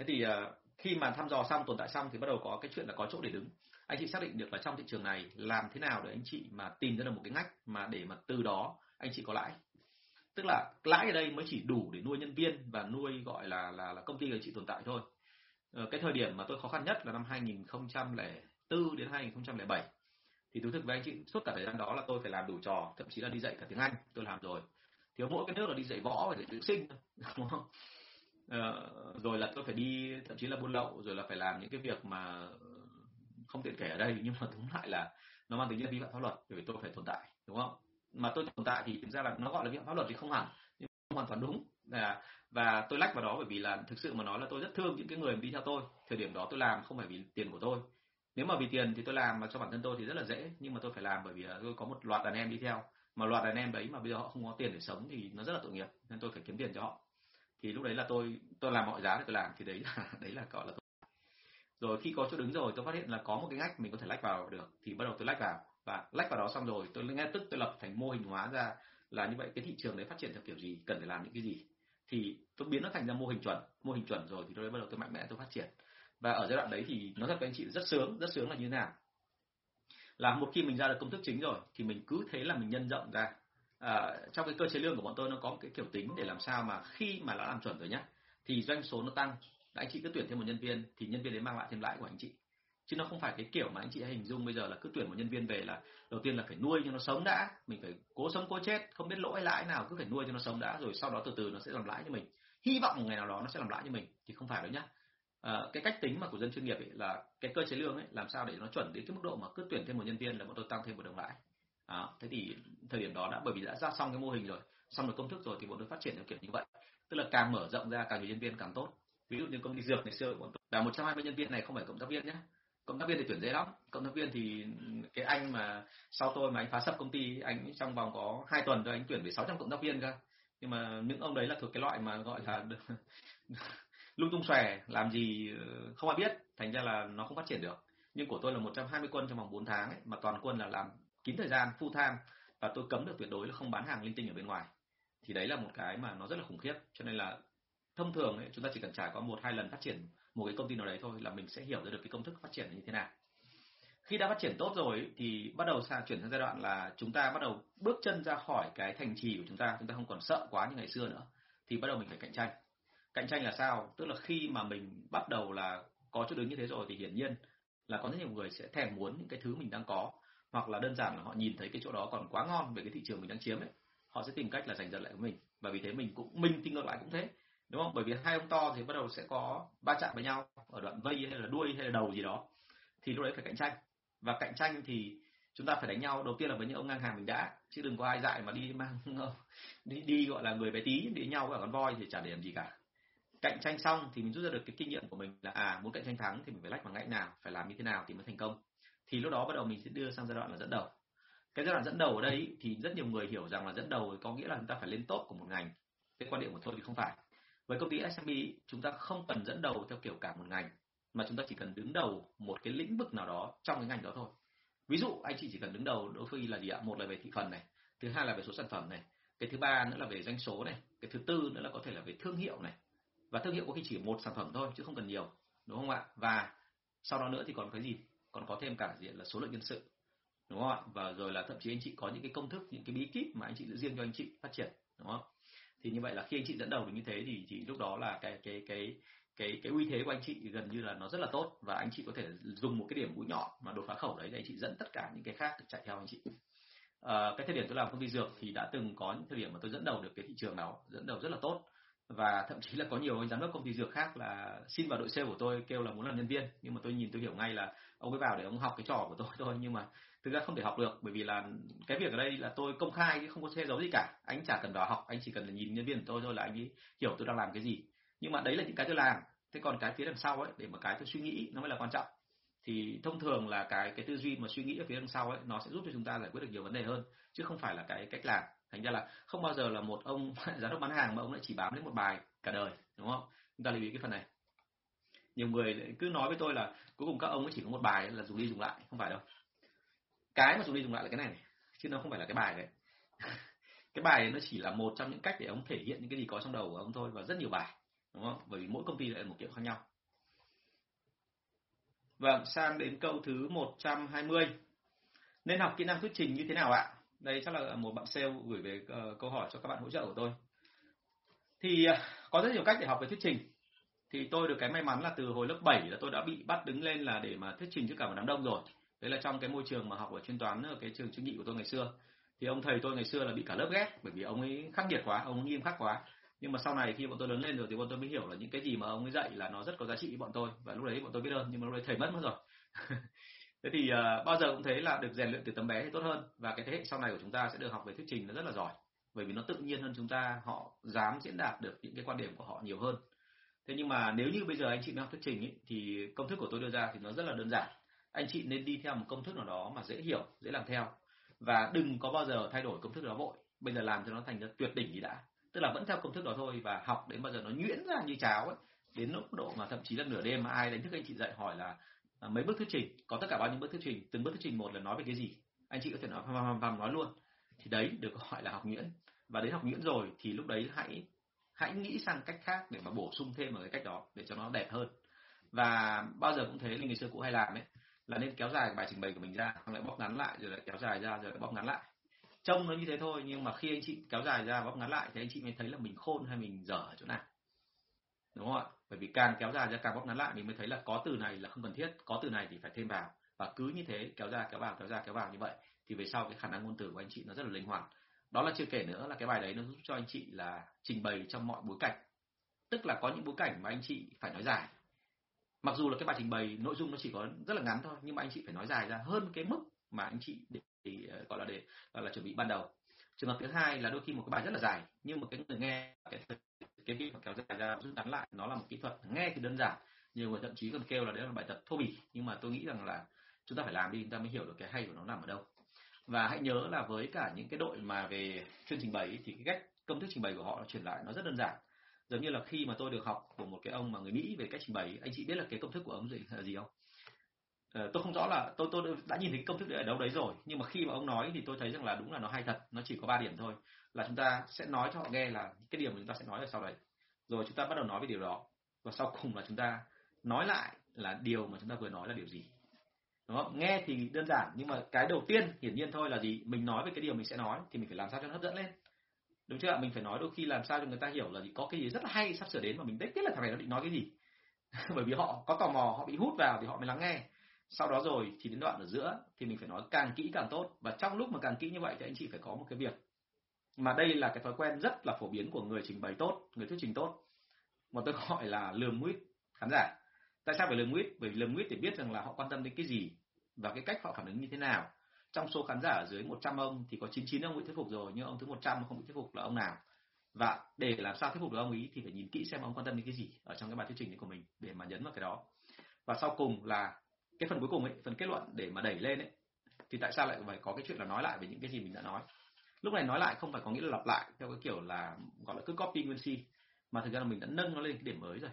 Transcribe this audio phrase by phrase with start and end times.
[0.00, 2.58] Thế thì ờ, khi mà thăm dò xong tồn tại xong thì bắt đầu có
[2.62, 3.48] cái chuyện là có chỗ để đứng.
[3.86, 6.22] Anh chị xác định được là trong thị trường này làm thế nào để anh
[6.24, 9.22] chị mà tìm ra được một cái ngách mà để mà từ đó anh chị
[9.26, 9.52] có lãi?
[10.34, 13.48] Tức là lãi ở đây mới chỉ đủ để nuôi nhân viên và nuôi gọi
[13.48, 15.00] là là, là công ty của anh chị tồn tại thôi.
[15.72, 19.82] Ờ, cái thời điểm mà tôi khó khăn nhất là năm 2004 đến 2007
[20.54, 22.46] thì thú thực với anh chị suốt cả thời gian đó là tôi phải làm
[22.46, 24.60] đủ trò thậm chí là đi dạy cả tiếng Anh tôi làm rồi.
[25.18, 26.86] Thiếu mỗi cái nước là đi dạy võ và dạy dưỡng sinh
[27.36, 27.62] đúng không?
[28.50, 28.90] Ờ,
[29.22, 31.70] rồi là tôi phải đi, thậm chí là buôn lậu, rồi là phải làm những
[31.70, 32.48] cái việc mà
[33.46, 34.16] không tiện kể ở đây.
[34.24, 35.12] Nhưng mà đúng lại là
[35.48, 37.56] nó mang tính chất vi phạm pháp luật, bởi vì tôi phải tồn tại, đúng
[37.56, 37.74] không?
[38.12, 40.06] Mà tôi tồn tại thì thực ra là nó gọi là vi phạm pháp luật
[40.08, 40.46] thì không hẳn,
[40.78, 41.64] nhưng không hoàn toàn đúng.
[41.84, 44.60] Là và tôi lách vào đó bởi vì là thực sự mà nói là tôi
[44.60, 45.82] rất thương những cái người đi theo tôi.
[46.08, 47.78] Thời điểm đó tôi làm không phải vì tiền của tôi.
[48.36, 50.24] Nếu mà vì tiền thì tôi làm mà cho bản thân tôi thì rất là
[50.24, 52.58] dễ, nhưng mà tôi phải làm bởi vì tôi có một loạt đàn em đi
[52.58, 52.82] theo.
[53.16, 55.30] Mà loạt đàn em đấy mà bây giờ họ không có tiền để sống thì
[55.34, 57.00] nó rất là tội nghiệp, nên tôi phải kiếm tiền cho họ
[57.62, 60.12] thì lúc đấy là tôi tôi làm mọi giá để tôi làm, thì đấy là
[60.20, 60.80] đấy là, gọi là tôi
[61.80, 63.92] rồi khi có chỗ đứng rồi, tôi phát hiện là có một cái ngách mình
[63.92, 65.64] có thể lách vào được, thì bắt đầu tôi lách vào.
[65.84, 68.48] Và lách vào đó xong rồi, tôi ngay tức tôi lập thành mô hình hóa
[68.52, 68.74] ra
[69.10, 71.24] là như vậy, cái thị trường đấy phát triển theo kiểu gì, cần phải làm
[71.24, 71.66] những cái gì.
[72.08, 74.70] Thì tôi biến nó thành ra mô hình chuẩn, mô hình chuẩn rồi thì tôi
[74.70, 75.68] bắt đầu tôi mạnh mẽ, tôi phát triển.
[76.20, 78.50] Và ở giai đoạn đấy thì nó thật với anh chị, rất sướng rất sướng
[78.50, 78.92] là như thế nào?
[80.16, 82.56] Là một khi mình ra được công thức chính rồi, thì mình cứ thế là
[82.56, 83.32] mình nhân rộng ra
[83.80, 86.08] à, trong cái cơ chế lương của bọn tôi nó có một cái kiểu tính
[86.16, 88.02] để làm sao mà khi mà đã làm chuẩn rồi nhá
[88.44, 89.36] thì doanh số nó tăng.
[89.74, 91.80] Anh chị cứ tuyển thêm một nhân viên thì nhân viên đấy mang lại thêm
[91.80, 92.32] lãi của anh chị.
[92.86, 94.90] Chứ nó không phải cái kiểu mà anh chị hình dung bây giờ là cứ
[94.94, 97.50] tuyển một nhân viên về là đầu tiên là phải nuôi cho nó sống đã
[97.66, 100.32] mình phải cố sống cố chết không biết lỗi lãi nào cứ phải nuôi cho
[100.32, 102.26] nó sống đã rồi sau đó từ từ nó sẽ làm lãi cho mình.
[102.62, 104.62] Hy vọng một ngày nào đó nó sẽ làm lãi cho mình thì không phải
[104.62, 104.86] đâu nhá.
[105.40, 107.96] À, cái cách tính mà của dân chuyên nghiệp ấy là cái cơ chế lương
[107.96, 110.06] ấy làm sao để nó chuẩn đến cái mức độ mà cứ tuyển thêm một
[110.06, 111.30] nhân viên là bọn tôi tăng thêm một đồng lãi
[111.90, 112.56] đó, thế thì
[112.90, 114.58] thời điểm đó đã bởi vì đã ra xong cái mô hình rồi
[114.90, 116.64] xong được công thức rồi thì bọn tôi phát triển theo kiểu như vậy.
[117.08, 118.88] Tức là càng mở rộng ra càng nhiều nhân viên càng tốt.
[119.28, 121.60] Ví dụ như công ty dược ngày xưa bọn tôi là 120 nhân viên này
[121.60, 122.34] không phải cộng tác viên nhé
[122.86, 123.66] cộng tác viên thì tuyển dễ lắm.
[123.90, 124.64] Cộng tác viên thì
[125.14, 128.44] cái anh mà sau tôi mà anh phá sập công ty anh trong vòng có
[128.48, 130.12] hai tuần rồi anh tuyển về 600 cộng tác viên cơ.
[130.60, 132.64] Nhưng mà những ông đấy là thuộc cái loại mà gọi là
[134.16, 136.32] lung tung xòe làm gì ờ, không ai biết.
[136.56, 137.84] Thành ra là nó không phát triển được.
[138.14, 140.66] Nhưng của tôi là 120 quân trong vòng 4 tháng ấy, mà toàn quân là
[140.66, 140.86] làm
[141.24, 142.16] kín thời gian full time
[142.60, 144.64] và tôi cấm được tuyệt đối là không bán hàng linh tinh ở bên ngoài.
[145.22, 146.74] Thì đấy là một cái mà nó rất là khủng khiếp.
[146.92, 147.38] Cho nên là
[147.96, 150.46] thông thường ấy, chúng ta chỉ cần trải qua một hai lần phát triển một
[150.46, 152.48] cái công ty nào đấy thôi là mình sẽ hiểu được cái công thức phát
[152.52, 153.08] triển như thế nào.
[154.02, 156.92] Khi đã phát triển tốt rồi thì bắt đầu sang chuyển sang giai đoạn là
[156.96, 159.88] chúng ta bắt đầu bước chân ra khỏi cái thành trì của chúng ta chúng
[159.88, 161.22] ta không còn sợ quá như ngày xưa nữa
[161.68, 162.50] thì bắt đầu mình phải cạnh tranh.
[163.14, 163.94] Cạnh tranh là sao?
[163.96, 166.96] Tức là khi mà mình bắt đầu là có chỗ đứng như thế rồi thì
[166.96, 167.34] hiển nhiên
[167.86, 170.12] là có rất nhiều người sẽ thèm muốn những cái thứ mình đang có
[170.52, 172.82] hoặc là đơn giản là họ nhìn thấy cái chỗ đó còn quá ngon về
[172.82, 173.68] cái thị trường mình đang chiếm ấy,
[174.10, 175.38] họ sẽ tìm cách là giành giật lại của mình.
[175.60, 177.28] Và vì thế mình cũng, mình thì ngược lại cũng thế,
[177.68, 177.92] đúng không?
[177.94, 180.80] Bởi vì hai ông to thì bắt đầu sẽ có va chạm với nhau ở
[180.80, 182.48] đoạn vây hay là đuôi hay là đầu gì đó,
[183.02, 183.72] thì lúc đấy phải cạnh tranh.
[184.20, 185.20] Và cạnh tranh thì
[185.54, 186.22] chúng ta phải đánh nhau.
[186.22, 188.42] Đầu tiên là với những ông ngang hàng mình đã, chứ đừng có ai dại
[188.42, 188.98] mà đi mang
[189.84, 192.30] đi đi gọi là người bé tí đi nhau với con voi thì chả để
[192.30, 192.78] làm gì cả.
[193.42, 195.80] Cạnh tranh xong thì mình rút ra được cái kinh nghiệm của mình là à
[195.82, 197.84] muốn cạnh tranh thắng thì mình phải lách bằng ngãy nào, phải làm như thế
[197.84, 198.62] nào thì mới thành công
[199.10, 200.88] thì lúc đó bắt đầu mình sẽ đưa sang giai đoạn là dẫn đầu.
[201.54, 203.88] Cái giai đoạn dẫn đầu ở đây thì rất nhiều người hiểu rằng là dẫn
[203.88, 205.70] đầu có nghĩa là chúng ta phải lên tốt của một ngành.
[206.18, 207.16] Cái quan điểm của tôi thì không phải.
[207.66, 208.30] Với công ty SMB
[208.66, 210.70] chúng ta không cần dẫn đầu theo kiểu cả một ngành,
[211.14, 213.86] mà chúng ta chỉ cần đứng đầu một cái lĩnh vực nào đó trong cái
[213.86, 214.28] ngành đó thôi.
[214.88, 216.80] Ví dụ, anh chị chỉ cần đứng đầu đối với là gì ạ?
[216.82, 217.62] Một là về thị phần này,
[218.00, 219.02] thứ hai là về số sản phẩm này,
[219.38, 221.80] cái thứ ba nữa là về doanh số này, cái thứ tư nữa là có
[221.84, 222.72] thể là về thương hiệu này.
[223.30, 225.30] Và thương hiệu có khi chỉ một sản phẩm thôi, chứ không cần nhiều,
[225.66, 226.06] đúng không ạ?
[226.16, 226.52] Và
[227.02, 227.98] sau đó nữa thì còn cái gì?
[228.32, 229.90] Còn có thêm cả diện là số lượng nhân sự
[230.50, 230.78] đúng không ạ?
[230.94, 233.06] Và rồi là thậm chí anh chị có những cái công thức những cái bí
[233.06, 235.22] kíp mà anh chị giữ riêng cho anh chị phát triển đúng không?
[235.82, 237.78] Thì như vậy là khi anh chị dẫn đầu được như thế thì thì lúc
[237.78, 239.00] đó là cái cái cái
[239.36, 241.74] cái cái uy thế của anh chị gần như là nó rất là tốt và
[241.74, 244.28] anh chị có thể dùng một cái điểm mũi nhọn mà đột phá khẩu đấy
[244.30, 246.22] để anh chị dẫn tất cả những cái khác được chạy theo anh chị.
[247.00, 249.38] À, cái thời điểm tôi làm công ty dược thì đã từng có những thời
[249.38, 251.66] điểm mà tôi dẫn đầu được cái thị trường đó dẫn đầu rất là tốt.
[252.08, 254.98] Và thậm chí là có nhiều giám đốc công ty dược khác là xin vào
[254.98, 257.22] đội sale của tôi kêu là muốn làm nhân viên nhưng mà tôi nhìn tôi
[257.22, 259.72] hiểu ngay là ông ấy vào để ông học cái trò của tôi thôi, nhưng
[259.72, 259.86] mà
[260.24, 261.44] thực ra không thể học được, bởi vì là
[261.86, 264.18] cái việc ở đây là tôi công khai chứ không có che giấu gì cả.
[264.26, 266.34] Anh chả cần vào học, anh chỉ cần là nhìn nhân viên của tôi thôi
[266.34, 266.70] là anh ấy
[267.00, 267.84] hiểu tôi đang làm cái gì.
[268.20, 269.22] Nhưng mà đấy là những cái tôi làm.
[269.52, 271.70] Thế còn cái phía đằng sau ấy, để mà cái tôi suy nghĩ, nó mới
[271.70, 272.06] là quan trọng.
[272.64, 275.30] Thì thông thường là cái cái tư duy mà suy nghĩ ở phía đằng sau
[275.30, 277.44] ấy, nó sẽ giúp cho chúng ta giải quyết được nhiều vấn đề hơn, chứ
[277.44, 278.42] không phải là cái cách làm.
[278.70, 281.32] Thành ra là không bao giờ là một ông giám đốc bán hàng mà ông
[281.32, 283.22] lại chỉ bám đến một bài cả đời, đúng không?
[283.56, 284.24] Chúng ta lưu ý cái phần này
[285.36, 287.82] nhiều người cứ nói với tôi là cuối cùng các ông ấy chỉ có một
[287.82, 289.20] bài là dùng đi dùng lại không phải đâu.
[290.34, 291.38] Cái mà dùng đi dùng lại là cái này, này
[291.78, 292.68] chứ nó không phải là cái bài đấy.
[293.94, 296.18] Cái bài nó chỉ là một trong những cách để ông thể hiện những cái
[296.18, 297.74] gì có trong đầu của ông thôi và rất nhiều bài
[298.14, 298.40] đúng không?
[298.46, 299.78] Bởi vì mỗi công ty lại một kiểu khác nhau.
[302.18, 304.48] Vâng sang đến câu thứ 120
[305.44, 306.94] nên học kỹ năng thuyết trình như thế nào ạ?
[307.20, 309.90] Đây chắc là một bạn sale gửi về uh, câu hỏi cho các bạn hỗ
[309.90, 310.32] trợ của tôi.
[311.60, 311.98] Thì uh,
[312.30, 313.50] có rất nhiều cách để học về thuyết trình
[314.12, 316.42] thì tôi được cái may mắn là từ hồi lớp 7 là tôi đã bị
[316.46, 318.60] bắt đứng lên là để mà thuyết trình trước cả một đám đông rồi.
[319.00, 321.24] Đấy là trong cái môi trường mà học ở chuyên toán ở cái trường chuyên
[321.24, 321.92] nghị của tôi ngày xưa.
[322.40, 324.70] Thì ông thầy tôi ngày xưa là bị cả lớp ghét bởi vì ông ấy
[324.74, 326.00] khắc nghiệt quá ông ấy nghiêm khắc quá.
[326.40, 328.26] Nhưng mà sau này khi bọn tôi lớn lên rồi thì bọn tôi mới hiểu
[328.26, 330.18] là những cái gì mà ông ấy dạy là nó rất có giá trị với
[330.18, 332.10] bọn tôi và lúc đấy bọn tôi biết ơn nhưng mà lúc đấy thầy mất
[332.12, 332.34] mất rồi.
[333.62, 335.90] Thế thì uh, bao giờ cũng thấy là được rèn luyện từ tấm bé thì
[335.92, 337.94] tốt hơn và cái thế hệ sau này của chúng ta sẽ được học về
[337.96, 338.72] thuyết trình nó rất là giỏi
[339.14, 342.04] bởi vì nó tự nhiên hơn chúng ta họ dám diễn đạt được những cái
[342.04, 342.96] quan điểm của họ nhiều hơn
[343.66, 346.06] thế nhưng mà nếu như bây giờ anh chị mới học thuyết trình ấy, thì
[346.16, 347.68] công thức của tôi đưa ra thì nó rất là đơn giản.
[348.12, 350.64] Anh chị nên đi theo một công thức nào đó mà dễ hiểu dễ làm
[350.66, 350.88] theo.
[351.40, 353.36] Và đừng có bao giờ thay đổi công thức đó vội.
[353.60, 355.22] Bây giờ làm cho nó thành ra tuyệt đỉnh gì đã.
[355.52, 357.86] Tức là vẫn theo công thức đó thôi và học đến bao giờ nó nhuyễn
[357.86, 358.56] ra như cháo ấy.
[358.94, 361.14] Đến mức độ mà thậm chí là nửa đêm mà ai đánh thức anh chị
[361.14, 361.76] dậy hỏi là
[362.20, 362.96] à, mấy bước thuyết trình?
[363.06, 364.08] Có tất cả bao nhiêu bước thuyết trình?
[364.10, 365.36] Từng bước thuyết trình một là nói về cái gì?
[365.68, 367.06] Anh chị có thể nói phàm phàm phàm nói luôn.
[367.58, 368.92] Thì đấy được gọi là học nhuyễn.
[369.28, 371.04] Và đến học nhuyễn rồi thì lúc đấy hãy
[371.60, 374.24] hãy nghĩ sang cách khác để mà bổ sung thêm vào cái cách đó để
[374.26, 374.88] cho nó đẹp hơn.
[375.52, 377.62] Và bao giờ cũng thế là người xưa cũ hay làm ấy,
[378.06, 380.36] là nên kéo dài bài trình bày của mình ra, xong lại bóp ngắn lại,
[380.40, 381.80] rồi lại kéo dài ra, rồi lại bóp ngắn lại.
[382.42, 384.90] Trông nó như thế thôi, nhưng mà khi anh chị kéo dài ra, bóp ngắn
[384.90, 387.20] lại thì anh chị mới thấy là mình khôn hay mình dở ở chỗ nào.
[388.34, 388.64] Đúng không ạ?
[388.90, 391.02] Bởi vì càng kéo dài ra, càng bóp ngắn lại, mình mới thấy là có
[391.04, 393.10] từ này là không cần thiết, có từ này thì phải thêm vào.
[393.36, 395.54] Và cứ như thế, kéo ra kéo vào, kéo ra kéo vào như vậy,
[395.88, 397.64] thì về sau cái khả năng ngôn từ của anh chị nó rất là linh
[397.64, 397.82] hoạt
[398.30, 400.66] đó là chưa kể nữa là cái bài đấy nó giúp cho anh chị là
[400.82, 401.98] trình bày trong mọi bối cảnh.
[402.70, 404.68] Tức là có những bối cảnh mà anh chị phải nói dài.
[405.62, 407.80] Mặc dù là cái bài trình bày nội dung nó chỉ có rất là ngắn
[407.84, 409.60] thôi nhưng mà anh chị phải nói dài ra hơn cái mức
[409.90, 411.62] mà anh chị để, để ờ, gọi là để
[411.92, 412.70] gọi là chuẩn bị ban đầu.
[413.16, 415.26] Trường hợp thứ hai là đôi khi một cái bài rất là dài nhưng mà
[415.30, 416.20] cái người nghe cái
[416.86, 419.40] cái việc kéo dài ra rút ngắn lại nó là một kỹ thuật nghe thì
[419.40, 419.78] đơn giản
[420.14, 421.96] nhiều người thậm chí còn kêu là đấy là bài tập thô bỉ.
[422.12, 423.04] Nhưng mà tôi nghĩ rằng là
[423.46, 425.20] chúng ta phải làm đi chúng ta mới hiểu được cái hay của nó nằm
[425.20, 425.44] ở đâu
[426.10, 429.32] và hãy nhớ là với cả những cái đội mà về chuyên trình bày thì
[429.32, 431.56] cái cách công thức trình bày của họ truyền lại nó rất đơn giản.
[432.08, 434.36] Giống như là khi mà tôi được học của một cái ông mà người Mỹ
[434.38, 436.42] về cách trình bày anh chị biết là cái công thức của ông gì là
[436.42, 436.66] gì không?
[437.72, 440.10] Ờ, tôi không rõ là tôi tôi đã nhìn thấy công thức ở đâu đấy
[440.10, 442.28] rồi nhưng mà khi mà ông nói thì tôi thấy rằng là đúng là nó
[442.28, 443.54] hay thật nó chỉ có 3 điểm thôi.
[443.94, 446.24] Là chúng ta sẽ nói cho họ nghe là cái điểm mà chúng ta sẽ
[446.26, 446.74] nói ở sau đấy.
[447.28, 448.44] Rồi chúng ta bắt đầu nói về điều đó.
[448.82, 449.80] Và sau cùng là chúng ta
[450.22, 452.44] nói lại là điều mà chúng ta vừa nói là điều gì
[453.30, 453.58] đúng không?
[453.58, 456.42] Nghe thì đơn giản, nhưng mà cái đầu tiên hiển nhiên thôi là gì?
[456.46, 458.32] Mình nói về cái điều mình sẽ nói thì mình phải làm sao cho nó
[458.32, 458.66] hấp dẫn lên.
[459.48, 461.50] Đúng chưa mình phải nói đôi khi làm sao cho người ta hiểu là gì?
[461.54, 463.42] Có cái gì rất là hay sắp sửa đến mà mình biết biết là thằng
[463.42, 464.12] này nó định nói cái gì.
[464.94, 467.20] Bởi vì họ có tò mò, họ bị hút vào thì họ mới lắng nghe.
[467.68, 470.48] Sau đó rồi thì đến đoạn ở giữa thì mình phải nói càng kỹ càng
[470.50, 470.76] tốt.
[470.80, 472.78] Và trong lúc mà càng kỹ như vậy thì anh chị phải có một cái
[472.78, 472.94] việc.
[473.76, 476.48] Mà đây là cái thói quen rất là phổ biến của người trình bày tốt,
[476.54, 477.24] người thuyết trình tốt.
[477.92, 479.16] Mà tôi gọi là lườm nguyết
[479.54, 479.96] khán giả.
[480.44, 481.06] Tại sao phải lườm nguyết?
[481.18, 483.10] Bởi vì lườm nguyết để biết rằng là họ quan tâm đến cái gì
[483.60, 484.90] và cái cách họ phản ứng như thế nào?
[485.32, 488.12] Trong số khán giả dưới 100 ông thì có 99 ông bị thuyết phục rồi,
[488.14, 489.76] nhưng ông thứ 100 không bị thuyết phục là ông nào?
[490.34, 492.74] Và để làm sao thuyết phục được ông ý thì phải nhìn kỹ xem ông
[492.74, 494.84] quan tâm đến cái gì ở trong cái bài thuyết trình của mình để mà
[494.84, 495.44] nhấn vào cái đó.
[496.06, 497.00] Và sau cùng là
[497.38, 499.30] cái phần cuối cùng ấy, phần kết luận để mà đẩy lên ấy,
[499.90, 501.80] thì tại sao lại phải có cái chuyện là nói lại về những cái gì
[501.80, 502.22] mình đã nói?
[502.82, 505.16] Lúc này nói lại không phải có nghĩa là lặp lại theo cái kiểu là,
[505.46, 506.44] gọi là cứ copy nguyên si,
[506.92, 508.50] mà thực ra là mình đã nâng nó lên cái điểm mới rồi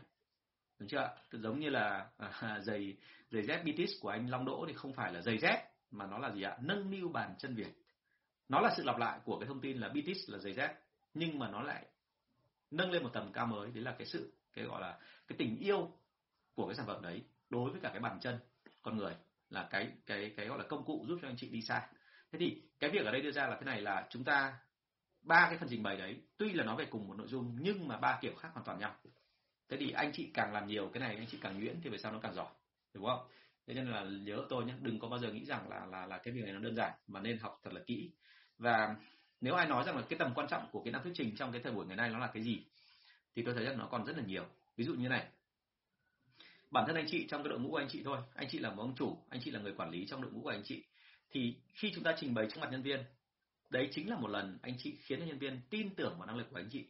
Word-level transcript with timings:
đúng 0.80 0.89
chưa 0.89 1.15
Tự 1.32 1.39
giống 1.41 1.59
như 1.59 1.69
là 1.69 2.09
à, 2.17 2.59
giày 2.63 2.97
giày 3.32 3.43
dép 3.43 3.63
Bitis 3.63 3.89
của 4.01 4.09
anh 4.09 4.30
Long 4.30 4.45
Đỗ 4.45 4.65
thì 4.67 4.73
không 4.73 4.93
phải 4.93 5.13
là 5.13 5.21
giày 5.21 5.38
dép 5.38 5.71
mà 5.91 6.05
nó 6.05 6.17
là 6.17 6.32
gì 6.32 6.41
ạ? 6.41 6.57
Nâng 6.61 6.89
niu 6.89 7.09
bàn 7.09 7.36
chân 7.39 7.55
Việt. 7.55 7.71
Nó 8.49 8.59
là 8.61 8.73
sự 8.78 8.84
lặp 8.84 8.97
lại 8.97 9.19
của 9.23 9.39
cái 9.39 9.47
thông 9.47 9.61
tin 9.61 9.78
là 9.78 9.89
Bitis 9.89 10.30
là 10.30 10.38
giày 10.38 10.53
dép 10.53 10.71
nhưng 11.13 11.39
mà 11.39 11.49
nó 11.49 11.61
lại 11.61 11.86
nâng 12.71 12.91
lên 12.91 13.03
một 13.03 13.09
tầm 13.13 13.32
cao 13.34 13.45
mới. 13.45 13.71
Đấy 13.71 13.84
là 13.84 13.95
cái 13.97 14.07
sự 14.07 14.34
cái 14.53 14.65
gọi 14.65 14.82
là 14.82 14.99
cái 15.28 15.36
tình 15.38 15.57
yêu 15.57 15.91
của 16.55 16.67
cái 16.67 16.75
sản 16.75 16.88
phẩm 16.88 17.01
đấy 17.01 17.23
đối 17.49 17.71
với 17.71 17.80
cả 17.82 17.89
cái 17.89 17.99
bàn 17.99 18.19
chân 18.21 18.39
con 18.82 18.97
người 18.97 19.15
là 19.49 19.67
cái 19.71 19.91
cái 20.05 20.34
cái 20.38 20.47
gọi 20.47 20.57
là 20.57 20.65
công 20.69 20.86
cụ 20.86 21.05
giúp 21.07 21.19
cho 21.21 21.28
anh 21.28 21.38
chị 21.38 21.49
đi 21.49 21.61
xa. 21.61 21.88
Thế 22.32 22.39
thì 22.39 22.61
cái 22.80 22.89
việc 22.89 23.05
ở 23.05 23.11
đây 23.11 23.21
đưa 23.21 23.32
ra 23.32 23.47
là 23.47 23.55
thế 23.59 23.65
này 23.65 23.82
là 23.82 24.07
chúng 24.09 24.23
ta 24.23 24.57
ba 25.21 25.47
cái 25.49 25.57
phần 25.57 25.69
trình 25.69 25.84
bày 25.84 25.97
đấy 25.97 26.21
tuy 26.38 26.53
là 26.53 26.63
nói 26.63 26.75
về 26.75 26.86
cùng 26.86 27.07
một 27.07 27.17
nội 27.17 27.28
dung 27.28 27.57
nhưng 27.59 27.88
mà 27.88 27.97
ba 27.97 28.19
kiểu 28.21 28.36
khác 28.36 28.49
hoàn 28.53 28.65
toàn 28.65 28.80
nhau 28.80 28.95
thế 29.70 29.78
thì 29.78 29.91
anh 29.91 30.11
chị 30.13 30.30
càng 30.34 30.53
làm 30.53 30.68
nhiều 30.68 30.89
cái 30.93 30.99
này, 30.99 31.15
anh 31.15 31.28
chị 31.32 31.38
càng 31.41 31.59
nhuyễn 31.59 31.82
thì 31.82 31.89
về 31.89 31.97
sau 31.97 32.11
nó 32.11 32.20
càng 32.20 32.34
giỏi, 32.34 32.51
đúng 32.93 33.05
không? 33.05 33.28
Thế 33.68 33.74
nên 33.74 33.91
là 33.91 34.03
nhớ 34.03 34.45
tôi 34.49 34.65
nhé, 34.65 34.74
đừng 34.82 34.99
có 34.99 35.07
bao 35.07 35.20
giờ 35.20 35.32
nghĩ 35.32 35.45
rằng 35.45 35.70
là 35.70 35.86
là 35.86 36.05
là 36.05 36.18
cái 36.18 36.34
việc 36.34 36.41
này 36.43 36.53
nó 36.53 36.59
đơn 36.59 36.76
giản 36.76 36.93
mà 37.07 37.20
nên 37.20 37.38
học 37.38 37.59
thật 37.63 37.74
là 37.74 37.82
kỹ. 37.88 38.11
Và 38.57 38.95
nếu 39.41 39.53
ai 39.53 39.68
nói 39.68 39.84
rằng 39.86 39.95
là 39.95 40.01
cái 40.09 40.20
tầm 40.20 40.32
quan 40.36 40.47
trọng 40.47 40.68
của 40.72 40.84
kỹ 40.84 40.91
năng 40.91 41.03
thuyết 41.03 41.11
trình 41.15 41.36
trong 41.36 41.51
cái 41.51 41.61
thời 41.61 41.74
buổi 41.74 41.86
ngày 41.86 41.97
nay 41.97 42.09
nó 42.09 42.20
là 42.20 42.28
cái 42.28 42.43
gì, 42.43 42.61
thì 43.36 43.43
tôi 43.43 43.53
thấy 43.53 43.65
rằng 43.65 43.78
nó 43.78 43.88
còn 43.91 44.05
rất 44.05 44.18
là 44.18 44.24
nhiều. 44.24 44.45
Ví 44.78 44.86
dụ 44.86 44.93
như 44.93 45.09
này, 45.09 45.28
bản 46.72 46.84
thân 46.88 46.95
anh 46.95 47.05
chị 47.07 47.28
trong 47.30 47.43
cái 47.43 47.49
đội 47.49 47.59
ngũ 47.59 47.72
của 47.72 47.78
anh 47.78 47.88
chị 47.89 48.01
thôi, 48.05 48.18
anh 48.36 48.47
chị 48.49 48.59
là 48.59 48.70
một 48.70 48.82
ông 48.82 48.95
chủ, 48.95 49.18
anh 49.30 49.41
chị 49.43 49.51
là 49.51 49.59
người 49.59 49.74
quản 49.74 49.89
lý 49.89 50.05
trong 50.05 50.22
đội 50.22 50.32
ngũ 50.32 50.41
của 50.41 50.49
anh 50.49 50.63
chị, 50.63 50.84
thì 51.30 51.55
khi 51.74 51.91
chúng 51.95 52.03
ta 52.03 52.15
trình 52.20 52.34
bày 52.34 52.47
trước 52.49 52.59
mặt 52.61 52.70
nhân 52.72 52.82
viên, 52.82 53.03
đấy 53.70 53.89
chính 53.91 54.09
là 54.09 54.18
một 54.18 54.28
lần 54.28 54.57
anh 54.61 54.74
chị 54.78 54.95
khiến 55.01 55.20
cho 55.20 55.26
nhân 55.26 55.39
viên 55.39 55.61
tin 55.70 55.95
tưởng 55.95 56.15
vào 56.18 56.28
năng 56.28 56.38
lực 56.38 56.47
của 56.51 56.57
anh 56.57 56.70
chị 56.72 56.86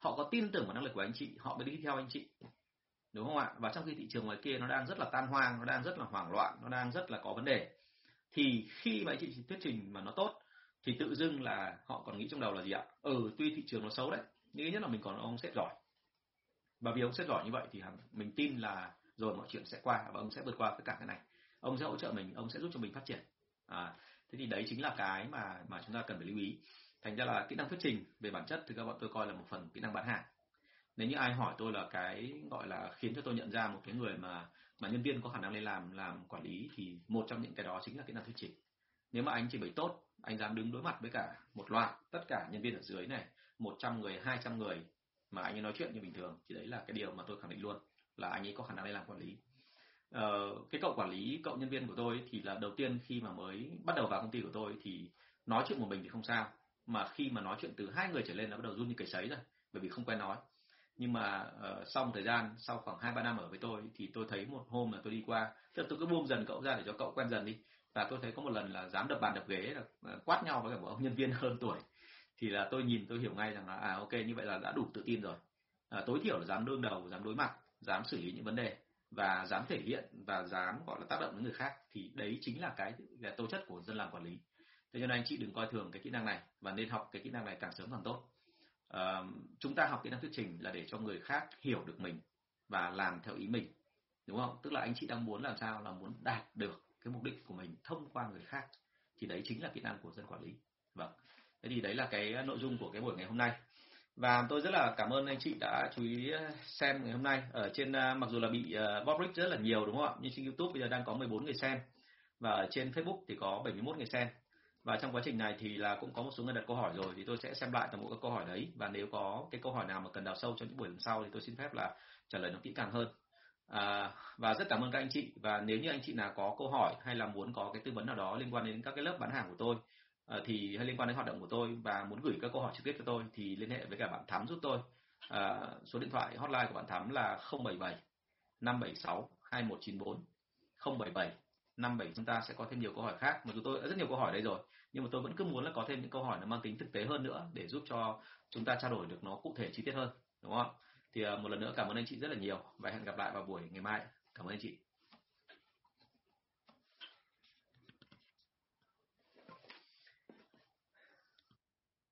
họ 0.00 0.16
có 0.16 0.28
tin 0.30 0.52
tưởng 0.52 0.64
vào 0.64 0.74
năng 0.74 0.84
lực 0.84 0.92
của 0.94 1.00
anh 1.00 1.12
chị 1.14 1.36
họ 1.38 1.56
mới 1.56 1.64
đi 1.64 1.80
theo 1.82 1.96
anh 1.96 2.06
chị. 2.08 2.28
Đúng 3.12 3.26
không 3.26 3.36
ạ? 3.36 3.52
Và 3.58 3.72
trong 3.74 3.86
khi 3.86 3.94
thị 3.94 4.06
trường 4.10 4.26
ngoài 4.26 4.38
kia 4.42 4.58
nó 4.58 4.66
đang 4.66 4.86
rất 4.86 4.98
là 4.98 5.10
tan 5.12 5.26
hoang 5.26 5.58
nó 5.58 5.64
đang 5.64 5.82
rất 5.82 5.98
là 5.98 6.04
hoảng 6.04 6.32
loạn 6.32 6.58
nó 6.62 6.68
đang 6.68 6.92
rất 6.92 7.10
là 7.10 7.20
có 7.22 7.34
vấn 7.34 7.44
đề 7.44 7.70
thì 8.32 8.68
khi 8.70 9.04
mà 9.04 9.12
anh 9.12 9.18
chị 9.20 9.34
thuyết 9.48 9.58
trình 9.62 9.92
mà 9.92 10.00
nó 10.00 10.12
tốt 10.16 10.40
thì 10.82 10.96
tự 10.98 11.14
dưng 11.14 11.42
là 11.42 11.78
họ 11.86 12.02
còn 12.06 12.18
nghĩ 12.18 12.28
trong 12.30 12.40
đầu 12.40 12.52
là 12.52 12.62
gì 12.62 12.70
ạ? 12.70 12.84
Ừ 13.02 13.32
tuy 13.38 13.54
thị 13.56 13.64
trường 13.66 13.82
nó 13.82 13.90
xấu 13.90 14.10
đấy 14.10 14.20
nhưng 14.52 14.72
nhất 14.72 14.82
là 14.82 14.88
mình 14.88 15.00
còn 15.00 15.18
ông 15.18 15.38
sếp 15.38 15.54
giỏi. 15.54 15.74
Và 16.80 16.92
vì 16.92 17.02
ông 17.02 17.12
sếp 17.12 17.28
giỏi 17.28 17.44
như 17.44 17.50
vậy 17.50 17.66
thì 17.72 17.82
mình 18.12 18.32
tin 18.36 18.58
là 18.58 18.94
rồi 19.16 19.36
mọi 19.36 19.46
chuyện 19.50 19.66
sẽ 19.66 19.80
qua 19.82 20.04
và 20.12 20.20
ông 20.20 20.30
sẽ 20.30 20.42
vượt 20.42 20.54
qua 20.58 20.70
tất 20.70 20.84
cả 20.84 20.96
cái 20.98 21.06
này. 21.06 21.18
Ông 21.60 21.78
sẽ 21.78 21.84
hỗ 21.84 21.96
trợ 21.96 22.12
mình 22.12 22.34
ông 22.34 22.50
sẽ 22.50 22.60
giúp 22.60 22.70
cho 22.74 22.80
mình 22.80 22.92
phát 22.92 23.04
triển. 23.04 23.24
À, 23.66 23.94
thế 24.32 24.38
thì 24.38 24.46
đấy 24.46 24.64
chính 24.68 24.82
là 24.82 24.94
cái 24.96 25.28
mà 25.28 25.60
mà 25.68 25.82
chúng 25.86 25.94
ta 25.94 26.02
cần 26.06 26.18
phải 26.18 26.26
lưu 26.26 26.38
ý 26.38 26.58
thành 27.02 27.16
ra 27.16 27.24
là 27.24 27.46
kỹ 27.48 27.56
năng 27.56 27.68
thuyết 27.68 27.78
trình 27.80 28.04
về 28.20 28.30
bản 28.30 28.46
chất 28.46 28.64
thì 28.68 28.74
các 28.74 28.84
bạn 28.84 28.96
tôi 29.00 29.10
coi 29.12 29.26
là 29.26 29.32
một 29.32 29.44
phần 29.48 29.68
kỹ 29.74 29.80
năng 29.80 29.92
bán 29.92 30.06
hàng. 30.06 30.22
Nếu 30.96 31.08
như 31.08 31.16
ai 31.16 31.32
hỏi 31.32 31.54
tôi 31.58 31.72
là 31.72 31.88
cái 31.90 32.32
gọi 32.50 32.66
là 32.66 32.92
khiến 32.96 33.14
cho 33.14 33.22
tôi 33.22 33.34
nhận 33.34 33.50
ra 33.50 33.68
một 33.68 33.80
cái 33.84 33.94
người 33.94 34.16
mà 34.16 34.46
mà 34.80 34.88
nhân 34.88 35.02
viên 35.02 35.20
có 35.20 35.30
khả 35.30 35.40
năng 35.40 35.52
lên 35.52 35.64
làm 35.64 35.92
làm 35.92 36.24
quản 36.28 36.42
lý 36.42 36.70
thì 36.74 36.98
một 37.08 37.26
trong 37.28 37.42
những 37.42 37.54
cái 37.54 37.66
đó 37.66 37.80
chính 37.84 37.96
là 37.96 38.04
kỹ 38.06 38.12
năng 38.12 38.24
thuyết 38.24 38.34
trình. 38.36 38.50
Nếu 39.12 39.22
mà 39.22 39.32
anh 39.32 39.48
chỉ 39.50 39.58
bày 39.58 39.70
tốt 39.76 40.06
anh 40.22 40.38
dám 40.38 40.54
đứng 40.54 40.72
đối 40.72 40.82
mặt 40.82 41.00
với 41.00 41.10
cả 41.10 41.34
một 41.54 41.70
loạt 41.70 41.90
tất 42.10 42.24
cả 42.28 42.48
nhân 42.52 42.62
viên 42.62 42.76
ở 42.76 42.82
dưới 42.82 43.06
này 43.06 43.24
100 43.58 44.00
người 44.00 44.20
200 44.24 44.58
người 44.58 44.80
mà 45.30 45.42
anh 45.42 45.54
ấy 45.54 45.62
nói 45.62 45.72
chuyện 45.76 45.94
như 45.94 46.00
bình 46.00 46.12
thường 46.12 46.38
thì 46.48 46.54
đấy 46.54 46.66
là 46.66 46.84
cái 46.86 46.94
điều 46.94 47.12
mà 47.12 47.24
tôi 47.26 47.40
khẳng 47.40 47.50
định 47.50 47.62
luôn 47.62 47.76
là 48.16 48.28
anh 48.28 48.46
ấy 48.46 48.54
có 48.56 48.64
khả 48.64 48.74
năng 48.74 48.84
lên 48.84 48.94
làm 48.94 49.06
quản 49.06 49.18
lý. 49.18 49.36
Ờ, 50.10 50.56
cái 50.70 50.80
cậu 50.80 50.94
quản 50.96 51.10
lý 51.10 51.40
cậu 51.44 51.56
nhân 51.56 51.68
viên 51.68 51.86
của 51.86 51.94
tôi 51.96 52.22
thì 52.30 52.42
là 52.42 52.58
đầu 52.58 52.70
tiên 52.76 52.98
khi 53.04 53.20
mà 53.20 53.32
mới 53.32 53.70
bắt 53.84 53.96
đầu 53.96 54.06
vào 54.06 54.20
công 54.20 54.30
ty 54.30 54.40
của 54.40 54.50
tôi 54.52 54.74
thì 54.82 55.10
nói 55.46 55.64
chuyện 55.68 55.80
một 55.80 55.88
mình 55.88 56.02
thì 56.02 56.08
không 56.08 56.22
sao 56.22 56.52
mà 56.86 57.08
khi 57.14 57.30
mà 57.30 57.40
nói 57.40 57.56
chuyện 57.60 57.74
từ 57.76 57.90
hai 57.90 58.08
người 58.12 58.22
trở 58.26 58.34
lên 58.34 58.50
là 58.50 58.56
bắt 58.56 58.62
đầu 58.62 58.74
run 58.74 58.88
như 58.88 58.94
cầy 58.96 59.06
sấy 59.06 59.28
rồi 59.28 59.38
bởi 59.72 59.82
vì 59.82 59.88
không 59.88 60.04
quen 60.04 60.18
nói. 60.18 60.36
Nhưng 60.96 61.12
mà 61.12 61.42
uh, 61.42 61.88
sau 61.88 62.04
một 62.04 62.10
thời 62.14 62.22
gian 62.22 62.54
sau 62.58 62.78
khoảng 62.78 62.98
hai 62.98 63.12
ba 63.12 63.22
năm 63.22 63.36
ở 63.36 63.48
với 63.48 63.58
tôi 63.58 63.82
thì 63.94 64.10
tôi 64.14 64.26
thấy 64.28 64.46
một 64.46 64.64
hôm 64.68 64.92
là 64.92 65.00
tôi 65.04 65.12
đi 65.12 65.22
qua 65.26 65.52
tức 65.74 65.82
là 65.82 65.86
tôi 65.90 65.98
cứ 65.98 66.06
buông 66.06 66.26
dần 66.26 66.44
cậu 66.46 66.62
ra 66.62 66.74
để 66.76 66.82
cho 66.86 66.92
cậu 66.92 67.12
quen 67.14 67.28
dần 67.28 67.44
đi. 67.44 67.56
Và 67.94 68.06
tôi 68.10 68.18
thấy 68.22 68.32
có 68.32 68.42
một 68.42 68.50
lần 68.50 68.72
là 68.72 68.88
dám 68.88 69.08
đập 69.08 69.18
bàn 69.20 69.34
đập 69.34 69.48
ghế 69.48 69.60
là 69.60 69.82
ờ, 70.02 70.20
quát 70.24 70.42
nhau 70.44 70.60
với 70.62 70.74
cả 70.74 70.80
một 70.80 70.88
ông 70.88 71.02
nhân 71.02 71.14
viên 71.14 71.32
hơn 71.40 71.58
tuổi. 71.60 71.78
Thì 72.38 72.48
là 72.48 72.68
tôi 72.70 72.82
nhìn 72.82 73.06
tôi 73.08 73.18
hiểu 73.18 73.34
ngay 73.34 73.50
rằng 73.50 73.68
là 73.68 73.74
à 73.74 73.94
ok 73.94 74.12
như 74.12 74.34
vậy 74.34 74.46
là 74.46 74.58
đã 74.58 74.72
đủ 74.72 74.90
tự 74.94 75.02
tin 75.06 75.20
rồi. 75.20 75.36
À, 75.88 76.02
tối 76.06 76.20
thiểu 76.22 76.38
là 76.38 76.44
dám 76.44 76.64
đương 76.64 76.82
đầu 76.82 77.08
dám 77.08 77.24
đối 77.24 77.34
mặt 77.34 77.50
dám 77.80 78.02
xử 78.04 78.16
lý 78.16 78.32
những 78.32 78.44
vấn 78.44 78.56
đề 78.56 78.76
và 79.10 79.46
dám 79.46 79.64
thể 79.68 79.78
hiện 79.78 80.04
và 80.26 80.42
dám 80.42 80.74
gọi 80.86 81.00
là 81.00 81.06
tác 81.08 81.20
động 81.20 81.34
đến 81.34 81.44
người 81.44 81.52
khác 81.52 81.72
thì 81.90 82.12
đấy 82.14 82.38
chính 82.42 82.60
là 82.60 82.74
cái 82.76 82.94
là 83.20 83.34
tố 83.36 83.46
chất 83.46 83.64
của 83.66 83.82
dân 83.82 83.96
làm 83.96 84.10
quản 84.10 84.24
lý 84.24 84.38
thế 84.92 85.00
cho 85.00 85.06
nên 85.06 85.10
anh 85.10 85.24
chị 85.26 85.36
đừng 85.36 85.52
coi 85.52 85.66
thường 85.70 85.90
cái 85.92 86.02
kỹ 86.02 86.10
năng 86.10 86.24
này 86.24 86.40
và 86.60 86.72
nên 86.72 86.88
học 86.88 87.08
cái 87.12 87.22
kỹ 87.22 87.30
năng 87.30 87.44
này 87.44 87.56
càng 87.60 87.72
sớm 87.72 87.90
càng 87.90 88.02
tốt. 88.04 88.28
À, 88.88 89.22
chúng 89.58 89.74
ta 89.74 89.86
học 89.86 90.00
kỹ 90.04 90.10
năng 90.10 90.20
thuyết 90.20 90.30
trình 90.32 90.58
là 90.60 90.70
để 90.70 90.86
cho 90.88 90.98
người 90.98 91.20
khác 91.20 91.48
hiểu 91.60 91.84
được 91.84 92.00
mình 92.00 92.20
và 92.68 92.90
làm 92.90 93.20
theo 93.22 93.34
ý 93.34 93.46
mình 93.46 93.72
đúng 94.26 94.38
không? 94.38 94.56
Tức 94.62 94.72
là 94.72 94.80
anh 94.80 94.94
chị 94.94 95.06
đang 95.06 95.24
muốn 95.24 95.42
làm 95.42 95.56
sao 95.56 95.82
là 95.82 95.90
muốn 95.90 96.12
đạt 96.22 96.56
được 96.56 96.82
cái 97.04 97.12
mục 97.12 97.22
đích 97.22 97.44
của 97.44 97.54
mình 97.54 97.76
thông 97.84 98.08
qua 98.12 98.28
người 98.28 98.42
khác 98.44 98.66
thì 99.18 99.26
đấy 99.26 99.42
chính 99.44 99.62
là 99.62 99.70
kỹ 99.74 99.80
năng 99.80 99.98
của 100.02 100.10
dân 100.10 100.26
quản 100.26 100.42
lý. 100.42 100.54
Vâng. 100.94 101.12
Thế 101.62 101.68
thì 101.68 101.80
đấy 101.80 101.94
là 101.94 102.08
cái 102.10 102.34
nội 102.44 102.58
dung 102.60 102.78
của 102.78 102.90
cái 102.90 103.02
buổi 103.02 103.16
ngày 103.16 103.26
hôm 103.26 103.38
nay. 103.38 103.52
Và 104.16 104.46
tôi 104.48 104.60
rất 104.60 104.70
là 104.70 104.94
cảm 104.96 105.10
ơn 105.10 105.26
anh 105.26 105.38
chị 105.38 105.54
đã 105.60 105.90
chú 105.96 106.02
ý 106.02 106.30
ờ, 106.30 106.50
xem 106.64 107.02
ngày 107.02 107.12
hôm 107.12 107.22
nay. 107.22 107.42
Ở 107.52 107.70
trên 107.74 107.92
ờ, 107.92 108.14
mặc 108.14 108.30
dù 108.30 108.38
là 108.38 108.48
bị 108.48 108.76
bóp 109.06 109.18
bot 109.18 109.34
rất 109.34 109.48
là 109.48 109.56
nhiều 109.56 109.86
đúng 109.86 109.96
không 109.96 110.04
ạ? 110.04 110.14
Nhưng 110.20 110.32
trên 110.36 110.44
YouTube 110.44 110.72
bây 110.72 110.82
giờ 110.82 110.88
đang 110.88 111.04
có 111.04 111.14
14 111.14 111.44
người 111.44 111.54
xem 111.54 111.78
và 112.40 112.50
ở 112.50 112.68
trên 112.70 112.90
Facebook 112.90 113.24
thì 113.28 113.36
có 113.40 113.62
71 113.64 113.96
người 113.96 114.06
xem 114.06 114.28
và 114.84 114.96
trong 114.96 115.12
quá 115.14 115.22
trình 115.24 115.38
này 115.38 115.54
thì 115.58 115.76
là 115.76 115.96
cũng 116.00 116.12
có 116.12 116.22
một 116.22 116.30
số 116.36 116.44
người 116.44 116.54
đặt 116.54 116.64
câu 116.66 116.76
hỏi 116.76 116.92
rồi 116.94 117.06
thì 117.16 117.24
tôi 117.24 117.36
sẽ 117.36 117.54
xem 117.54 117.72
lại 117.72 117.88
toàn 117.92 118.04
bộ 118.04 118.10
các 118.10 118.18
câu 118.22 118.30
hỏi 118.30 118.44
đấy. 118.46 118.72
Và 118.76 118.88
nếu 118.88 119.06
có 119.12 119.46
cái 119.50 119.60
câu 119.60 119.72
hỏi 119.72 119.86
nào 119.86 120.00
mà 120.00 120.10
cần 120.12 120.24
đào 120.24 120.36
sâu 120.36 120.54
trong 120.56 120.68
những 120.68 120.76
buổi 120.76 120.88
lần 120.88 121.00
sau 121.00 121.24
thì 121.24 121.30
tôi 121.32 121.42
xin 121.42 121.56
phép 121.56 121.74
là 121.74 121.94
trả 122.28 122.38
lời 122.38 122.50
nó 122.50 122.58
kỹ 122.62 122.72
càng 122.76 122.90
hơn. 122.90 123.08
À, 123.66 124.12
và 124.36 124.54
rất 124.54 124.68
cảm 124.68 124.84
ơn 124.84 124.90
các 124.90 124.98
anh 124.98 125.08
chị. 125.10 125.32
Và 125.42 125.60
nếu 125.60 125.78
như 125.78 125.90
anh 125.90 126.00
chị 126.02 126.12
nào 126.12 126.32
có 126.36 126.54
câu 126.58 126.70
hỏi 126.70 126.94
hay 127.00 127.14
là 127.14 127.26
muốn 127.26 127.52
có 127.52 127.70
cái 127.72 127.82
tư 127.84 127.92
vấn 127.92 128.06
nào 128.06 128.16
đó 128.16 128.36
liên 128.36 128.54
quan 128.54 128.66
đến 128.66 128.82
các 128.82 128.92
cái 128.94 129.04
lớp 129.04 129.16
bán 129.20 129.30
hàng 129.30 129.46
của 129.48 129.56
tôi 129.58 129.76
à, 130.26 130.38
thì 130.44 130.76
hay 130.76 130.86
liên 130.86 130.96
quan 130.96 131.08
đến 131.08 131.14
hoạt 131.14 131.26
động 131.26 131.40
của 131.40 131.46
tôi 131.50 131.78
và 131.82 132.04
muốn 132.04 132.20
gửi 132.22 132.34
các 132.42 132.50
câu 132.52 132.62
hỏi 132.62 132.72
trực 132.76 132.84
tiếp 132.84 132.94
cho 132.98 133.04
tôi 133.06 133.24
thì 133.34 133.56
liên 133.56 133.70
hệ 133.70 133.84
với 133.84 133.98
cả 133.98 134.08
bạn 134.08 134.24
Thắm 134.28 134.46
giúp 134.48 134.58
tôi. 134.62 134.78
À, 135.28 135.60
số 135.84 135.98
điện 135.98 136.10
thoại 136.10 136.36
hotline 136.36 136.66
của 136.68 136.74
bạn 136.74 136.86
Thắm 136.86 137.10
là 137.10 137.38
077 137.52 137.96
576 138.60 139.30
2194 139.42 140.98
077 140.98 141.30
57 141.76 142.12
chúng 142.16 142.24
ta 142.24 142.40
sẽ 142.40 142.54
có 142.54 142.66
thêm 142.70 142.80
nhiều 142.80 142.92
câu 142.94 143.02
hỏi 143.04 143.14
khác. 143.18 143.46
Mà 143.46 143.52
chúng 143.54 143.64
tôi 143.64 143.80
đã 143.80 143.88
rất 143.88 143.96
nhiều 143.98 144.06
câu 144.06 144.16
hỏi 144.16 144.32
đây 144.32 144.42
rồi, 144.42 144.60
nhưng 144.92 145.04
mà 145.04 145.10
tôi 145.12 145.22
vẫn 145.22 145.36
cứ 145.36 145.44
muốn 145.44 145.64
là 145.64 145.70
có 145.74 145.84
thêm 145.88 146.00
những 146.00 146.10
câu 146.10 146.24
hỏi 146.24 146.38
nó 146.40 146.46
mang 146.46 146.60
tính 146.62 146.78
thực 146.78 146.92
tế 146.92 147.04
hơn 147.04 147.22
nữa 147.22 147.50
để 147.54 147.68
giúp 147.68 147.82
cho 147.86 148.22
chúng 148.50 148.64
ta 148.64 148.78
trao 148.80 148.90
đổi 148.90 149.06
được 149.06 149.24
nó 149.24 149.36
cụ 149.36 149.54
thể, 149.58 149.70
chi 149.72 149.82
tiết 149.82 149.92
hơn, 149.92 150.10
đúng 150.42 150.52
không 150.52 150.70
thì 151.12 151.22
ờ, 151.22 151.38
một 151.38 151.48
lần 151.48 151.60
nữa 151.60 151.72
cảm 151.76 151.88
ơn 151.88 151.96
anh 151.96 152.06
chị 152.06 152.18
rất 152.20 152.28
là 152.28 152.36
nhiều 152.36 152.58
và 152.78 152.90
hẹn 152.90 153.04
gặp 153.04 153.18
lại 153.18 153.30
vào 153.34 153.42
buổi 153.42 153.62
ngày 153.70 153.82
mai. 153.82 154.00
Cảm 154.34 154.46
ơn 154.46 154.54
anh 154.54 154.60
chị. 154.60 154.78